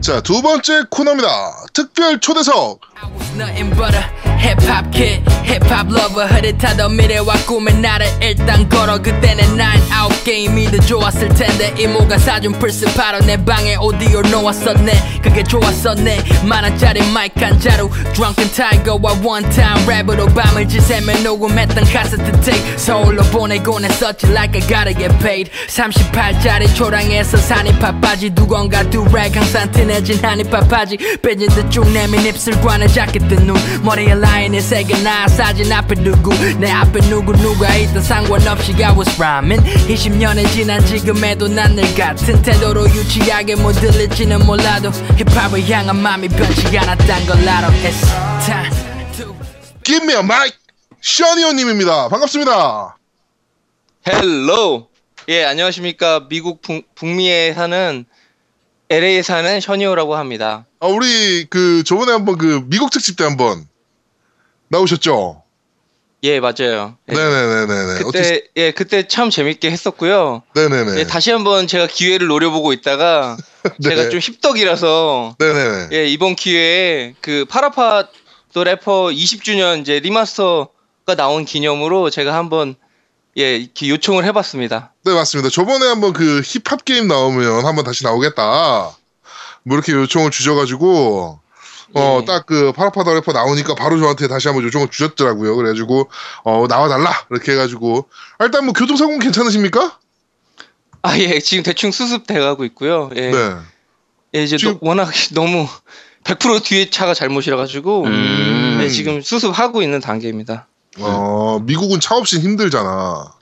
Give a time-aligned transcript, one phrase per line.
[0.00, 1.28] 자, 두 번째 코너입니다.
[1.74, 2.80] 특별 초대석.
[4.40, 8.98] 힙합 kid 힙합 lover 흐릿하던 미래와 꿈의 나를 일단 걸어.
[8.98, 15.20] 그때는 난 아홉 게임이 더 좋았을 텐데 이모가 사준 플스 바로 내 방에 오디오 놓았었네.
[15.22, 16.22] 그게 좋았었네.
[16.44, 19.14] 만원짜리 마이크 한 자루 Drunken Tiger와
[19.50, 25.50] time 랩으로 밤을 지새며 녹음했던 카세트 테이프 서울로 보내곤 했었지 like I gotta get paid.
[25.68, 30.96] 38짜리 초량에서 산 힙합 바지 두건과 durag 항상 티내진 한 힙합 바지.
[31.22, 35.94] 삐진 듯 쭉 내민 입술과는 작게 뜬 눈 머리에 라 인에 새겨 나 사진 앞에
[35.96, 41.84] 누구 내 앞에 누구 누가 있든 상관없이 I was rhyming 20년이 지난 지금에도 난 늘
[41.94, 48.70] 같은 태도로 유치하게 못 들릴지는 몰라도 힙합을 향한 마음이 변치 않았단 걸 알아 It's time
[49.16, 49.34] to
[49.84, 50.56] Give me a mic.
[51.02, 52.08] 셔니오님입니다.
[52.08, 52.96] 반갑습니다.
[54.06, 54.88] Hello.
[55.28, 56.26] 예, 안녕하십니까.
[56.28, 58.04] 미국 북, 북미에 사는
[58.90, 60.66] LA에 사는 셔니오라고 합니다.
[60.80, 63.66] 아, 우리 그 저번에 한번 그 미국 특집 때 한번
[64.70, 65.42] 나오셨죠?
[66.22, 66.96] 예, 맞아요.
[67.08, 67.14] 예.
[67.14, 68.04] 네네네네.
[68.04, 70.42] 그때 예, 그때 참 재밌게 했었고요.
[70.54, 71.00] 네네네.
[71.00, 73.36] 예, 다시 한번 제가 기회를 노려보고 있다가
[73.80, 73.88] 네.
[73.88, 75.88] 제가 좀 힙덕이라서 네네네.
[75.92, 78.08] 예, 이번 기회에 그 PaRappa
[78.52, 82.74] the Rapper 20주년 이제 remaster가 나온 기념으로 제가 한번
[83.38, 84.92] 예, 이렇게 요청을 해봤습니다.
[85.04, 85.48] 네 맞습니다.
[85.50, 88.94] 저번에 한번 그 힙합 게임 나오면 한번 다시 나오겠다.
[89.62, 91.40] 뭐 이렇게 요청을 주셔가지고
[91.94, 92.24] 어 예.
[92.24, 95.56] 딱그 파라파더 래퍼 나오니까 바로 저한테 다시 한번 요청을 주셨더라고요.
[95.56, 96.08] 그래가지고
[96.44, 99.98] 어 나와달라 이렇게 해가지고 아, 일단 뭐 교통사고 는 괜찮으십니까?
[101.02, 103.10] 아, 예, 지금 대충 수습돼가고 있고요.
[103.16, 103.30] 예.
[103.30, 103.54] 네.
[104.34, 105.66] 예, 이제 지금- 너- 워낙 너무
[106.24, 108.76] 100% 뒤에 차가 잘못이라 가지고 음.
[108.78, 110.68] 네, 지금 수습하고 있는 단계입니다.
[110.98, 113.32] 어 미국은 차 없이 힘들잖아.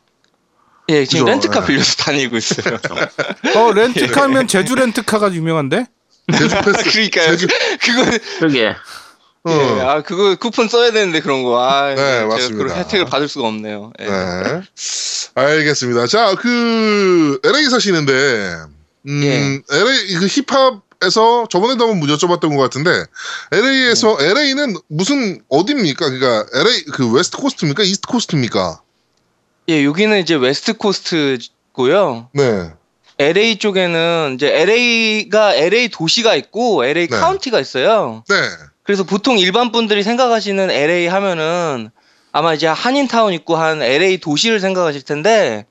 [0.91, 1.67] 예, 지금 그죠, 렌트카 예.
[1.67, 2.79] 빌려서 다니고 있어요.
[3.57, 5.87] 어 렌트카면 제주 렌트카가 유명한데?
[6.33, 6.83] 제주 패스.
[6.91, 7.37] 그러니까요.
[7.37, 7.47] 제주-
[7.81, 8.75] 그거 그러게.
[9.45, 9.51] 어.
[9.51, 11.61] 예, 아 그거 쿠폰 써야 되는데 그런 거.
[11.63, 12.57] 아, 네, 제가 맞습니다.
[12.65, 13.93] 그런 혜택을 받을 수가 없네요.
[14.01, 14.05] 예.
[14.05, 14.63] 네.
[15.35, 16.07] 알겠습니다.
[16.07, 18.13] 자, 그 LA 사시는데
[19.07, 19.63] 음, 예.
[19.75, 22.91] LA 그 힙합에서 저번에도 한번 여쭤봤던 것 같은데
[23.53, 24.27] LA에서 네.
[24.31, 26.11] LA는 무슨 어디입니까?
[26.11, 27.85] 그러니까 LA 그 West Coast입니까?
[27.85, 28.81] East Coast입니까?
[29.71, 32.29] 예, 여기는 이제 West Coast고요.
[32.33, 32.73] 네.
[33.19, 37.17] LA 쪽에는 이제 LA가 LA 도시가 있고 LA 네.
[37.17, 38.23] 카운티가 있어요.
[38.29, 38.37] 네.
[38.85, 41.91] 그래서 보통 일반 분들이 생각하시는 LA 하면은
[42.33, 45.67] 아마 이제 한인타운 있고 한 LA 도시를 생각하실 텐데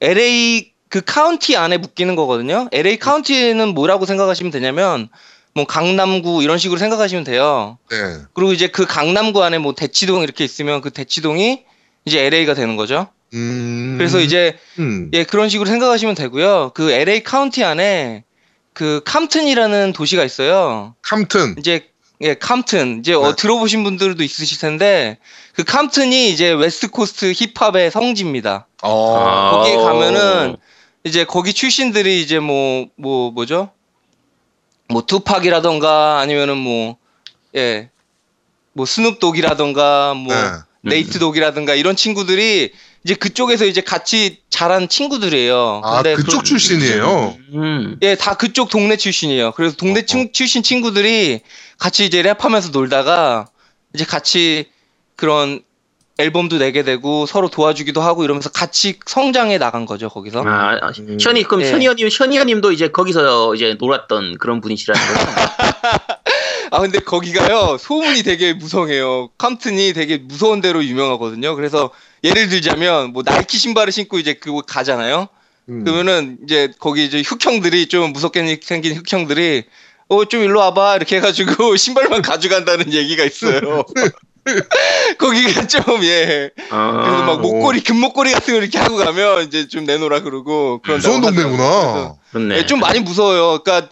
[0.00, 0.08] 네.
[0.08, 2.68] LA 그 카운티 안에 묶이는 거거든요.
[2.72, 5.08] LA 카운티는 뭐라고 생각하시면 되냐면
[5.54, 7.78] 뭐 강남구 이런 식으로 생각하시면 돼요.
[7.90, 7.96] 네.
[8.32, 11.64] 그리고 이제 그 강남구 안에 뭐 대치동 이렇게 있으면 그 대치동이
[12.04, 13.08] 이제 LA가 되는 거죠.
[13.34, 13.94] 음.
[13.98, 15.10] 그래서 이제 음.
[15.12, 16.72] 예 그런 식으로 생각하시면 되고요.
[16.74, 18.24] 그 LA 카운티 안에
[18.72, 20.94] 그 캄튼이라는 도시가 있어요.
[21.02, 21.56] 캄튼.
[21.58, 21.88] 이제
[22.20, 23.36] 예 캄튼 이제 어, 네.
[23.36, 25.18] 들어보신 분들도 있으실 텐데
[25.54, 28.66] 그 캄튼이 이제 West Coast 힙합의 성지입니다.
[28.82, 29.50] 어.
[29.52, 29.82] 거기에 아.
[29.82, 30.56] 가면은
[31.04, 32.90] 이제 거기 출신들이 이제 뭐뭐
[33.32, 33.70] 뭐, 죠
[34.90, 36.96] 뭐 투팍이라던가 아니면은 뭐
[37.56, 37.90] 예.
[38.72, 40.34] 뭐 스눕독이라던가 뭐
[40.82, 40.96] 네.
[40.96, 42.72] 네이트 독이라든가 이런 친구들이
[43.04, 45.80] 이제 그쪽에서 이제 같이 자란 친구들이에요.
[45.84, 47.36] 아, 근데 그쪽 그- 출신이에요.
[47.54, 47.96] 음.
[48.02, 49.52] 예, 다 그쪽 동네 출신이에요.
[49.52, 51.40] 그래서 동네 어, 친- 출신 친구들이
[51.78, 53.46] 같이 이제 랩하면서 놀다가
[53.94, 54.66] 이제 같이
[55.16, 55.62] 그런
[56.18, 60.44] 앨범도 내게 되고 서로 도와주기도 하고 이러면서 같이 성장해 나간 거죠 거기서.
[60.46, 61.70] 아, 아, 션이 그럼 예.
[61.70, 65.26] 션이님 션이님도 이제 거기서 이제 놀았던 그런 분이시라는 거죠?
[66.70, 69.30] 아 근데 거기가요 소문이 되게 무성해요.
[69.38, 71.54] 캄튼이 되게 무서운 데로 유명하거든요.
[71.56, 71.90] 그래서
[72.22, 75.28] 예를 들자면 뭐 나이키 신발을 신고 이제 그거 가잖아요.
[75.68, 75.84] 음.
[75.84, 79.64] 그러면은 이제 거기 이제 흑형들이 좀 무섭게 생긴 흑형들이
[80.08, 83.84] 어 좀 일로 와봐 이렇게 해가지고 신발만 가져간다는 얘기가 있어요.
[85.18, 86.50] 거기가 좀 예.
[86.70, 90.80] 아, 그래서 막 뭐- 목걸이 금목걸이 같은 거 이렇게 하고 가면 이제 좀 내놓으라 그러고
[90.82, 92.16] 그런 무서운 동네구나.
[92.56, 93.62] 예, 좀 많이 무서워요.
[93.62, 93.90] 그러니까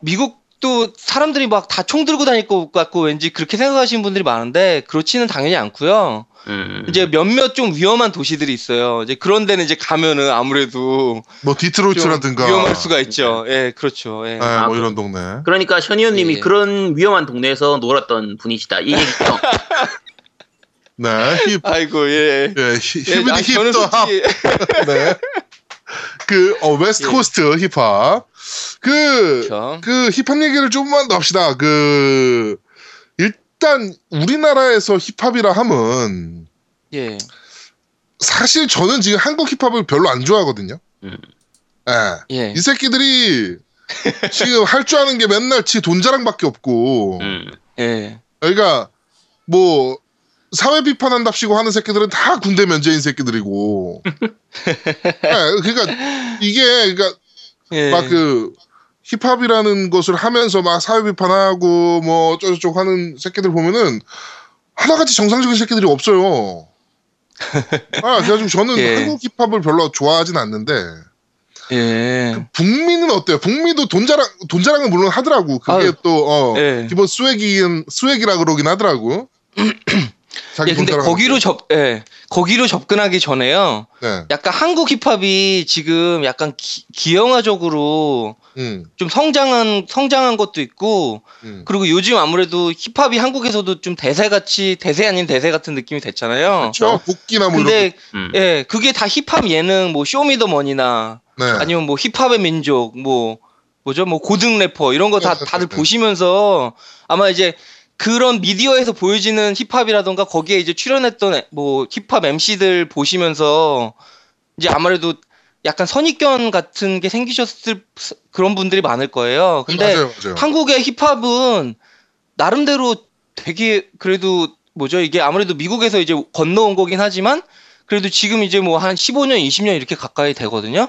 [0.00, 4.82] 미국 도 사람들이 막 다 총 들고 다닐 것 같고 왠지 그렇게 생각하시는 분들이 많은데
[4.86, 6.24] 그렇지는 당연히 않고요.
[6.46, 6.86] 음.
[6.88, 9.02] 이제 몇몇 좀 위험한 도시들이 있어요.
[9.02, 13.44] 이제 그런 데는 이제 가면은 아무래도 뭐좀 디트로이트라든가 위험할 수가 있죠.
[13.48, 14.22] 예, 그렇죠.
[14.26, 14.34] 예.
[14.38, 15.18] 네, 아, 뭐 그- 이런 동네.
[15.44, 16.40] 그러니까 셔니오님이 예.
[16.40, 18.80] 그런 위험한 동네에서 놀았던 분이시다.
[18.80, 19.38] 이 얘기죠.
[20.96, 21.08] 네.
[21.48, 21.60] 힙.
[21.64, 22.54] 아이고 예.
[22.56, 24.08] 예, 히- 예, 아, 힙도 합.
[24.08, 24.22] 솔직히
[24.86, 25.14] 네.
[26.26, 27.10] 그, 어, West 예.
[27.10, 28.26] Coast 힙합.
[28.80, 29.80] 그, 그렇죠.
[29.82, 31.54] 그 힙합 얘기를 조금만 더 합시다.
[31.56, 32.56] 그,
[33.18, 36.46] 일단 우리나라에서 힙합이라 함은
[36.94, 37.18] 예.
[38.18, 40.78] 사실 저는 지금 한국 힙합을 별로 안 좋아하거든요.
[41.04, 41.16] 음.
[41.88, 42.36] 예.
[42.36, 42.52] 예.
[42.56, 43.56] 이 새끼들이
[44.32, 47.50] 지금 할 줄 아는 게 맨날 지 돈 자랑밖에 없고 음.
[47.78, 48.20] 예.
[48.40, 48.88] 그러니까
[49.46, 49.96] 뭐
[50.52, 54.76] 사회 비판한답시고 하는 새끼들은 다 군대 면제인 새끼들이고 네,
[55.62, 56.62] 그러니까 이게
[56.94, 57.18] 그러니까
[57.72, 57.90] 예.
[57.90, 58.52] 막그
[59.02, 64.00] 힙합이라는 것을 하면서 막 사회 비판하고 뭐 어쩌고저쩌고 하는 새끼들 보면은
[64.74, 66.68] 하나같이 정상적인 새끼들이 없어요.
[68.02, 68.96] 아, 그래가지고 저는 예.
[68.96, 70.72] 한국 힙합을 별로 좋아하진 않는데
[71.72, 72.46] 예.
[72.52, 73.38] 북미는 어때요?
[73.38, 75.58] 북미도 돈 자랑 돈 자랑은 물론 하더라고.
[75.58, 76.86] 그게 아유, 또 어, 예.
[76.88, 79.28] 기본 swag이긴 swag이라 그러긴 하더라고.
[80.54, 81.00] 자기 예, 돈 근데.
[81.00, 82.04] 거기로 접, 예.
[82.28, 83.86] 거기로 접근하기 전에요.
[84.00, 84.24] 네.
[84.30, 91.62] 약간 한국 힙합이 지금 약간 기, 기형아적으로 음, 좀 성장한 성장한 것도 있고 음.
[91.66, 96.72] 그리고 요즘 아무래도 힙합이 한국에서도 좀 대세같이 대세 아닌 대세 같은 느낌이 됐잖아요.
[96.74, 97.64] 저 복귀나 뭐 이런.
[97.64, 98.32] 근데 음.
[98.34, 101.44] 예 그게 다 힙합 예능 뭐 쇼미더머니나 네.
[101.44, 103.38] 아니면 뭐 힙합의 민족 뭐
[103.84, 105.76] 뭐죠 뭐 고등 래퍼 이런 거다 네, 다들 네, 네.
[105.76, 106.74] 보시면서
[107.08, 107.54] 아마 이제
[108.02, 113.94] 그런 미디어에서 보여지는 힙합이라던가 거기에 이제 출연했던 에- 뭐 힙합 MC들 보시면서
[114.58, 115.14] 이제 아무래도
[115.64, 119.62] 약간 선입견 같은 게 생기셨을 스- 그런 분들이 많을 거예요.
[119.68, 120.34] 근데 맞아요, 맞아요.
[120.36, 121.76] 한국의 힙합은
[122.34, 122.96] 나름대로
[123.36, 127.40] 되게 그래도 뭐죠 이게 아무래도 미국에서 이제 건너온 거긴 하지만
[127.86, 130.88] 그래도 지금 이제 뭐 한 15년, 20년 이렇게 가까이 되거든요.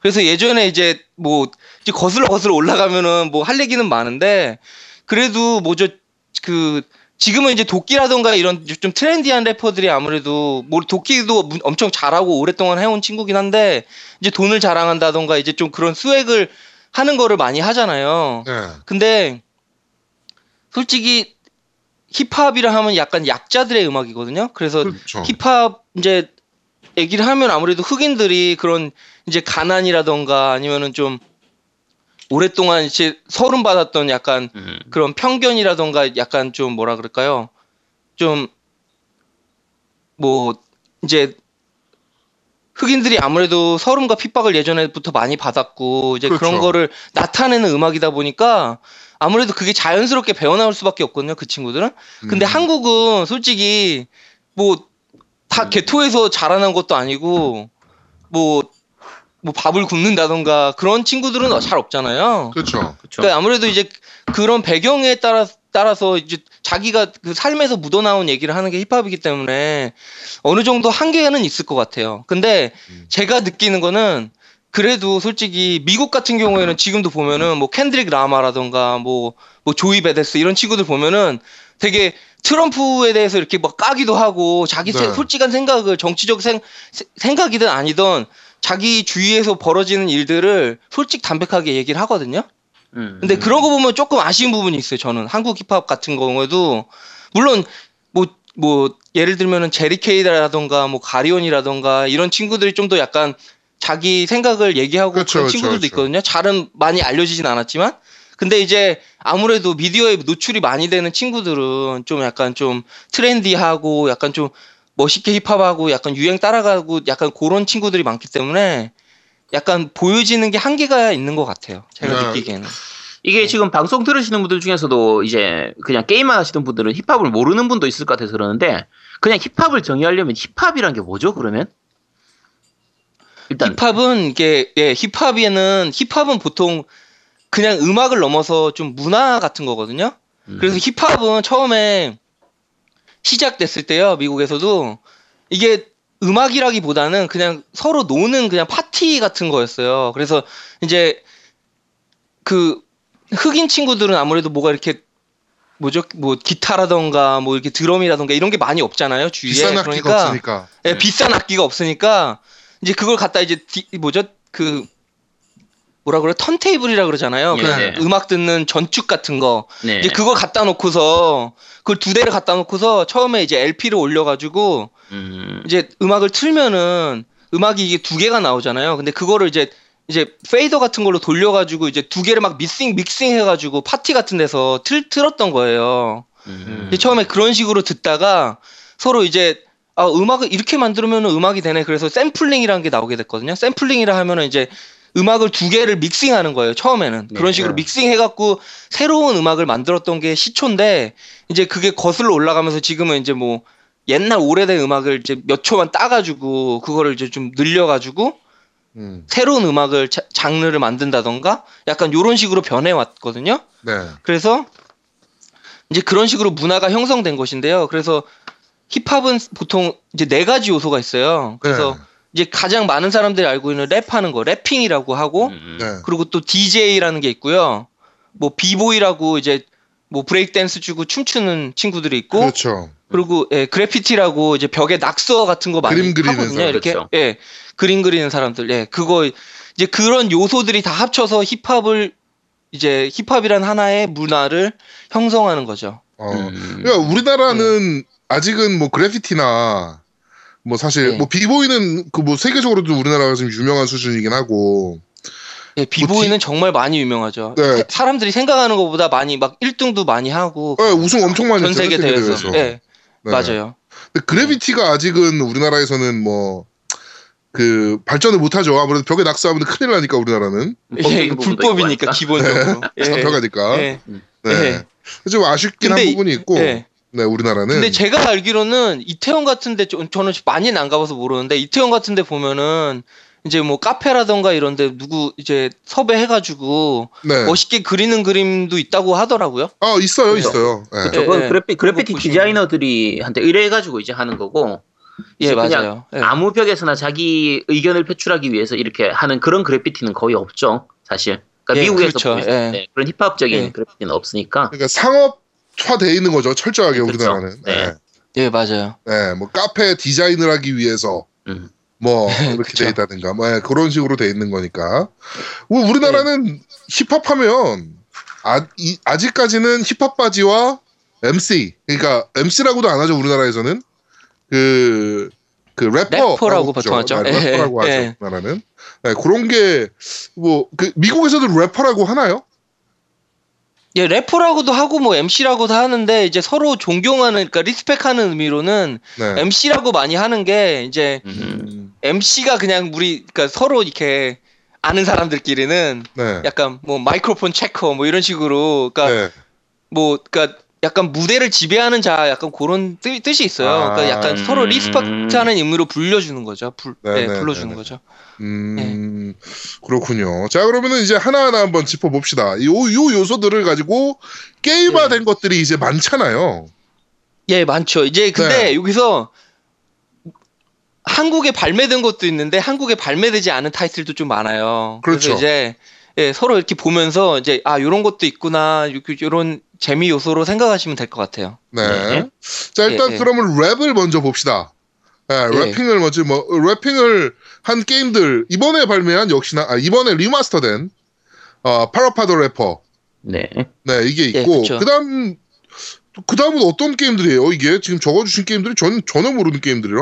[0.00, 1.50] 그래서 예전에 이제 뭐
[1.82, 4.58] 이제 거슬러 거슬러 올라가면은 뭐 할 얘기는 많은데
[5.04, 5.88] 그래도 뭐죠
[6.42, 6.82] 그
[7.18, 13.00] 지금은 이제 도끼라던가 이런 좀 트렌디한 래퍼들이 아무래도 뭐 도끼도 무- 엄청 잘하고 오랫동안 해온
[13.00, 13.84] 친구긴 한데
[14.20, 16.48] 이제 돈을 자랑한다던가 이제 좀 그런 스웩을
[16.92, 18.44] 하는 거를 많이 하잖아요.
[18.46, 18.52] 네.
[18.84, 19.42] 근데
[20.72, 21.34] 솔직히
[22.12, 24.48] 힙합이라 하면 약간 약자들의 음악이거든요.
[24.54, 25.22] 그래서 그렇죠.
[25.22, 26.30] 힙합 이제
[26.96, 28.90] 얘기를 하면 아무래도 흑인들이 그런
[29.26, 31.18] 이제 가난이라던가 아니면은 좀
[32.30, 34.78] 오랫동안 이제 서름 받았던 약간 음.
[34.90, 37.48] 그런 편견이라던가 약간 좀 뭐라 그럴까요?
[38.16, 38.48] 좀
[40.16, 40.54] 뭐
[41.04, 41.36] 이제
[42.74, 46.52] 흑인들이 아무래도 서름과 핍박을 예전에부터 많이 받았고 이제 그 그렇죠.
[46.52, 48.78] 런 거를 나타내는 음악이다 보니까
[49.18, 51.34] 아무래도 그게 자연스럽게 배어나올 수밖에 없거든요.
[51.36, 51.90] 그 친구들은.
[52.28, 52.48] 근데 음.
[52.48, 54.06] 한국은 솔직히
[54.54, 57.70] 뭐다 개토에서 자라난 것도 아니고
[58.28, 58.62] 뭐
[59.46, 62.50] 뭐 밥을 굽는다던가 그런 친구들은 잘 없잖아요.
[62.52, 62.96] 그렇죠.
[62.98, 63.22] 그렇죠.
[63.22, 63.88] 그러니까 아무래도 이제
[64.34, 69.92] 그런 배경에 따라 따라서 이제 자기가 그 삶에서 묻어나온 얘기를 하는 게 힙합이기 때문에
[70.42, 72.24] 어느 정도 한계는 있을 것 같아요.
[72.26, 73.06] 근데 음.
[73.08, 74.30] 제가 느끼는 거는
[74.72, 80.54] 그래도 솔직히 미국 같은 경우에는 지금도 보면은 뭐 캔드릭 라마라던가 뭐, 뭐 조이 베데스 이런
[80.56, 81.38] 친구들 보면은
[81.78, 84.98] 되게 트럼프에 대해서 이렇게 막 까기도 하고 자기 네.
[84.98, 86.60] 세- 솔직한 생각을 정치적 생,
[86.90, 88.24] 세- 생각이든 아니든
[88.66, 92.42] 자기 주위에서 벌어지는 일들을 솔직 담백하게 얘기를 하거든요.
[92.96, 93.18] 음.
[93.20, 94.98] 근데 그런 거 보면 조금 아쉬운 부분이 있어요.
[94.98, 96.86] 저는 한국 힙합 같은 경우에도
[97.32, 97.62] 물론
[98.10, 103.34] 뭐뭐 예를 들면은 제리 케이라던가 뭐 가리온이라던가 이런 친구들이 좀 더 약간
[103.78, 105.86] 자기 생각을 얘기하고 그 그렇죠, 런 그렇죠, 친구들도 그렇죠.
[105.86, 106.20] 있거든요.
[106.20, 107.92] 잘은 많이 알려지진 않았지만
[108.36, 112.82] 근데 이제 아무래도 미디어에 노출이 많이 되는 친구들은 좀 약간 좀
[113.12, 114.48] 트렌디하고 약간 좀
[114.96, 118.92] 멋있게 힙합하고 약간 유행 따라가고 약간 그런 친구들이 많기 때문에
[119.52, 121.84] 약간 보여지는 게 한계가 있는 것 같아요.
[121.94, 122.28] 제가 네.
[122.28, 122.66] 느끼기에는.
[123.22, 128.06] 이게 지금 방송 들으시는 분들 중에서도 이제 그냥 게임만 하시던 분들은 힙합을 모르는 분도 있을
[128.06, 128.86] 것 같아서 그러는데
[129.20, 131.66] 그냥 힙합을 정의하려면 힙합이란 게 뭐죠 그러면?
[133.48, 136.84] 일단 힙합은 이게 예, 힙합에는 힙합은 보통
[137.50, 140.12] 그냥 음악을 넘어서 좀 문화 같은 거거든요.
[140.48, 140.58] 음.
[140.60, 142.18] 그래서 힙합은 처음에
[143.26, 144.98] 시작됐을 때요, 미국에서도
[145.50, 145.86] 이게
[146.22, 150.12] 음악이라기보다는 그냥 서로 노는 그냥 파티 같은 거였어요.
[150.14, 150.44] 그래서
[150.80, 151.22] 이제
[152.44, 152.80] 그
[153.32, 155.02] 흑인 친구들은 아무래도 뭐가 이렇게
[155.78, 159.52] 뭐죠, 뭐 기타라던가 뭐 이렇게 드럼이라던가 이런 게 많이 없잖아요, 주위에.
[159.52, 160.68] 비싼 악기가 그러니까 없으니까.
[160.86, 162.38] 예, 비싼 악기가 없으니까
[162.80, 164.86] 이제 그걸 갖다 이제 디- 뭐죠 그
[166.06, 167.56] 뭐라 그래 턴테이블이라 그러잖아요.
[167.58, 167.94] 예, 그 예.
[167.98, 169.98] 음악 듣는 전축 같은 거 네.
[169.98, 175.62] 이제 그걸 갖다 놓고서 그걸 두 대를 갖다 놓고서 처음에 이제 LP를 올려가지고 음.
[175.66, 178.96] 이제 음악을 틀면은 음악이 이게 두 개가 나오잖아요.
[178.96, 179.68] 근데 그거를 이제
[180.06, 184.82] 이제 페이더 같은 걸로 돌려가지고 이제 두 개를 막 믹싱 믹싱 해가지고 파티 같은 데서
[184.84, 186.24] 틀 틀었던 거예요.
[186.46, 186.88] 음.
[187.00, 188.58] 처음에 그런 식으로 듣다가
[188.96, 189.60] 서로 이제
[189.96, 194.68] 아 음악을 이렇게 만들면 음악이 되네 그래서 샘플링이라는 게 나오게 됐거든요 샘플링이라 하면은 이제
[195.16, 197.82] 음악을 두 개를 믹싱하는 거예요 처음에는 그런 식으로 네.
[197.82, 201.14] 믹싱해갖고 새로운 음악을 만들었던 게 시초인데
[201.48, 203.62] 이제 그게 거슬러 올라가면서 지금은 이제 뭐
[204.08, 208.38] 옛날 오래된 음악을 이제 몇 초만 따가지고 그거를 이제 좀 늘려가지고
[208.96, 209.24] 음.
[209.26, 213.60] 새로운 음악을 자- 장르를 만든다던가 약간 요런 식으로 변해 왔거든요.
[213.82, 213.92] 네.
[214.22, 214.64] 그래서
[215.90, 217.86] 이제 그런 식으로 문화가 형성된 것인데요.
[217.88, 218.22] 그래서
[218.88, 221.58] 힙합은 보통 이제 네 가지 요소가 있어요.
[221.60, 222.02] 그래서 네.
[222.32, 225.78] 이제 가장 많은 사람들이 알고 있는 랩하는 거, 래핑이라고 하고 음.
[225.80, 225.86] 네.
[226.04, 227.86] 그리고 또 DJ라는 게 있고요.
[228.32, 229.64] 뭐 비보이라고 이제
[230.08, 232.90] 뭐 브레이크 댄스 주고 춤추는 친구들이 있고 그렇죠.
[233.08, 236.56] 그리고 예, 그래피티라고 이제 벽에 낙서 같은 거 많이 그림 그리는 하거든요.
[236.56, 237.08] 사람, 이렇게 그렇죠.
[237.14, 237.36] 예,
[237.76, 238.70] 그림 그리는 사람들.
[238.70, 239.30] 예, 그거
[239.76, 242.12] 이제 그런 요소들이 다 합쳐서 힙합을
[242.72, 244.72] 이제 힙합이란 하나의 문화를
[245.10, 246.00] 형성하는 거죠.
[246.18, 246.30] 어.
[246.32, 246.82] 음.
[246.82, 250.00] 그러니까 우리나라는 아직은 뭐 그래피티나
[250.66, 251.16] 뭐 사실 네.
[251.16, 254.98] 뭐 비보이는 그 뭐 세계적으로도 우리나라가 좀 유명한 수준이긴 하고
[255.76, 257.54] 예, 비보이는 정말 많이 유명하죠.
[257.56, 257.84] 네.
[257.88, 262.36] 사람들이 생각하는 것보다 많이 막 1등도 많이 하고 네, 우승 엄청 많이 전 세계 대회에서.
[262.36, 262.58] 세계대회에서.
[262.58, 262.80] 예,
[263.22, 263.30] 네.
[263.30, 263.74] 맞아요.
[264.12, 266.66] 근데 그래비티가 아직은 우리나라에서는 뭐
[267.56, 268.78] 그 발전을 못하죠.
[268.78, 270.76] 아무래도 벽에 낙서하면 큰일 나니까 우리나라는
[271.08, 272.10] 예, 불법이니까.
[272.10, 272.82] 기본적으로.
[272.98, 273.78] 예, 잡혀가니까.
[273.78, 274.00] 예,
[274.42, 274.52] 네.
[274.52, 274.84] 예.
[275.30, 276.58] 좀 아쉽긴 한 부분이 있고.
[276.58, 276.84] 예.
[277.16, 277.68] 네, 우리나라는.
[277.68, 283.02] 근데 제가 알기로는 이태원 같은데 저- 저는 많이는 안 가봐서 모르는데 이태원 같은데 보면은
[283.44, 287.44] 이제 뭐 카페라던가 이런데 누구 이제 섭외해가지고 네.
[287.44, 289.70] 멋있게 그리는 그림도 있다고 하더라고요.
[289.80, 290.84] 아 있어요, 그래서- 있어요.
[290.92, 290.98] 네.
[291.06, 291.48] 예, 그건 예.
[291.48, 294.82] 그래피, 그래피티 디자이너들이 한테 의뢰해가지고 이제 하는 거고
[295.40, 296.04] 예 이제 그냥 맞아요.
[296.14, 296.18] 예.
[296.20, 301.88] 아무 벽에서나 자기 의견을 표출하기 위해서 이렇게 하는 그런 그래피티는 거의 없죠 사실 그러니까 예,
[301.88, 302.50] 미국에서 그렇죠.
[302.50, 302.70] 예.
[302.72, 303.70] 때 그런 힙합적인 예.
[303.72, 305.36] 그래피티는 없으니까 그러니까 상업화
[305.98, 307.00] 돼 있는 거죠, 철저하게.
[307.00, 307.60] 우리나라는.
[307.64, 307.86] 네.
[307.86, 307.94] 네.
[308.36, 308.96] 예 맞아요.
[309.06, 311.68] 네, 뭐 카페 디자인을 하기 위해서 음.
[311.98, 312.72] 뭐 이렇게.
[312.84, 315.08] 돼 있다든가 뭐 예, 그런 식으로 돼 있는 거니까.
[315.68, 317.94] 뭐 우리나라는 힙합 하면
[318.42, 320.80] 아, 이, 아직까지는 힙합 바지와
[321.22, 323.82] MC 그러니까 MC라고도 안 하죠 우리나라에서는
[324.50, 325.30] 그.
[325.74, 327.22] 그 래퍼 래퍼라고 보통 하죠.
[327.26, 328.16] 예, 래퍼라고 하죠 예.
[328.18, 328.62] 우리나라는
[329.02, 329.88] 네, 그런 게
[330.36, 332.42] 뭐 그 미국에서도 래퍼라고 하나요?
[333.96, 339.40] 예 래퍼라고도 하고 뭐 MC라고도 하는데 이제 서로 존경하는 그러니까 respect하는 의미로는 네.
[339.40, 341.94] MC라고 많이 하는 게 이제 음.
[342.02, 344.38] MC가 그냥 우리 그러니까 서로 이렇게
[344.82, 346.42] 아는 사람들끼리는 네.
[346.44, 349.32] 약간 뭐 microphone checker 뭐 이런 식으로 그러니까 네.
[349.88, 353.68] 뭐 그러니까 약간 무대를 지배하는 자 약간 그런 뜻, 뜻이 있어요.
[353.68, 354.44] 아, 그러니까 약간 음.
[354.44, 356.72] 서로 리스펙트하는 의미로 불려주는 거죠.
[356.76, 357.76] 불, 네, 네, 네, 불러주는 네, 네.
[357.76, 358.00] 거죠.
[358.40, 359.34] 음,
[359.84, 360.48] 그렇군요.
[360.48, 362.62] 자, 그러면은 이제 하나하나 한번 짚어봅시다.
[362.62, 364.18] 요, 요 요소들을 가지고
[364.62, 366.68] 게임화된 것들이 이제 많잖아요.
[367.48, 368.04] 예, 많죠.
[368.04, 368.74] 이제 근데 네.
[368.74, 369.30] 여기서
[371.04, 375.00] 한국에 발매된 것도 있는데 한국에 발매되지 않은 타이틀도 좀 많아요.
[375.02, 375.30] 그렇죠.
[375.30, 375.76] 래서 이제
[376.18, 381.08] 예, 서로 이렇게 보면서 이제 아 요런 것도 있구나 요- 요런 재미 요소로 생각하시면 될
[381.08, 381.58] 것 같아요.
[381.70, 381.86] 네.
[381.86, 382.30] 네.
[382.72, 383.18] 자, 일단 예, 예.
[383.18, 384.72] 그러면 랩을 먼저 봅시다.
[385.30, 385.38] 예, 예.
[385.72, 390.88] rapping을 먼저, 뭐, rapping을 한 게임들, 이번에 발매한 역시나, 아, 이번에 remaster된,
[391.64, 392.80] 어, PaRappa the Rapper.
[393.22, 393.50] 네.
[393.82, 394.78] 네, 이게 예, 있고, 그쵸.
[394.78, 395.34] 그 다음,
[396.26, 397.52] 그 다음은 어떤 게임들이에요?
[397.52, 400.00] 이게 지금 적어주신 게임들이 전, 전혀 모르는 게임들이라.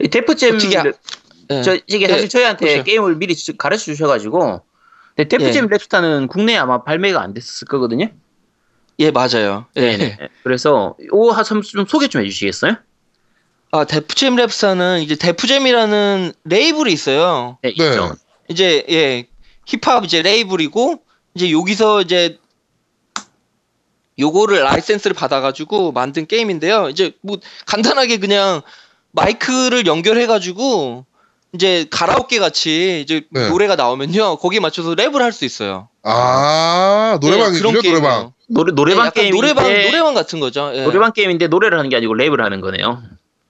[0.00, 0.84] 이 Def Jam 어떻게 아-
[1.50, 1.62] 예.
[1.62, 2.84] 저 이게 사실 예, 저희한테 그렇죠.
[2.84, 4.60] 게임을 미리 가르쳐 주셔가지고
[5.16, 5.76] 근데 Def Jam 예.
[5.76, 8.08] Rapstar는 국내에 아마 발매가 안 됐을 거거든요.
[8.98, 9.66] 예, 맞아요.
[9.76, 9.96] 예.
[9.96, 10.18] 네.
[10.42, 12.76] 그래서 오 하좀 좀 소개 좀 해주시겠어요?
[13.72, 17.58] 아, Def Jam Rapstar는 이제 Def Jam이라는 레이블이 있어요.
[17.62, 18.14] 네, 있죠.
[18.48, 19.26] 이제 예
[19.66, 21.02] 힙합 이제 레이블이고
[21.34, 22.38] 이제 여기서 이제
[24.18, 26.90] 요거를 라이센스를 받아가지고 만든 게임인데요.
[26.90, 28.60] 이제 뭐 간단하게 그냥
[29.12, 31.06] 마이크를 연결해가지고
[31.54, 33.48] 이제 가라오케 같이 이제 네.
[33.48, 35.88] 노래가 나오면요 거기에 맞춰서 랩을 할 수 있어요.
[36.02, 38.32] 아, 예, 그런 노래방.
[38.48, 40.72] 노래 예, 노래방 약간 게임인데 노래방 노래방 같은 거죠.
[40.74, 40.82] 예.
[40.82, 43.02] 노래방 게임인데 노래를 하는 게 아니고 랩을 하는 거네요.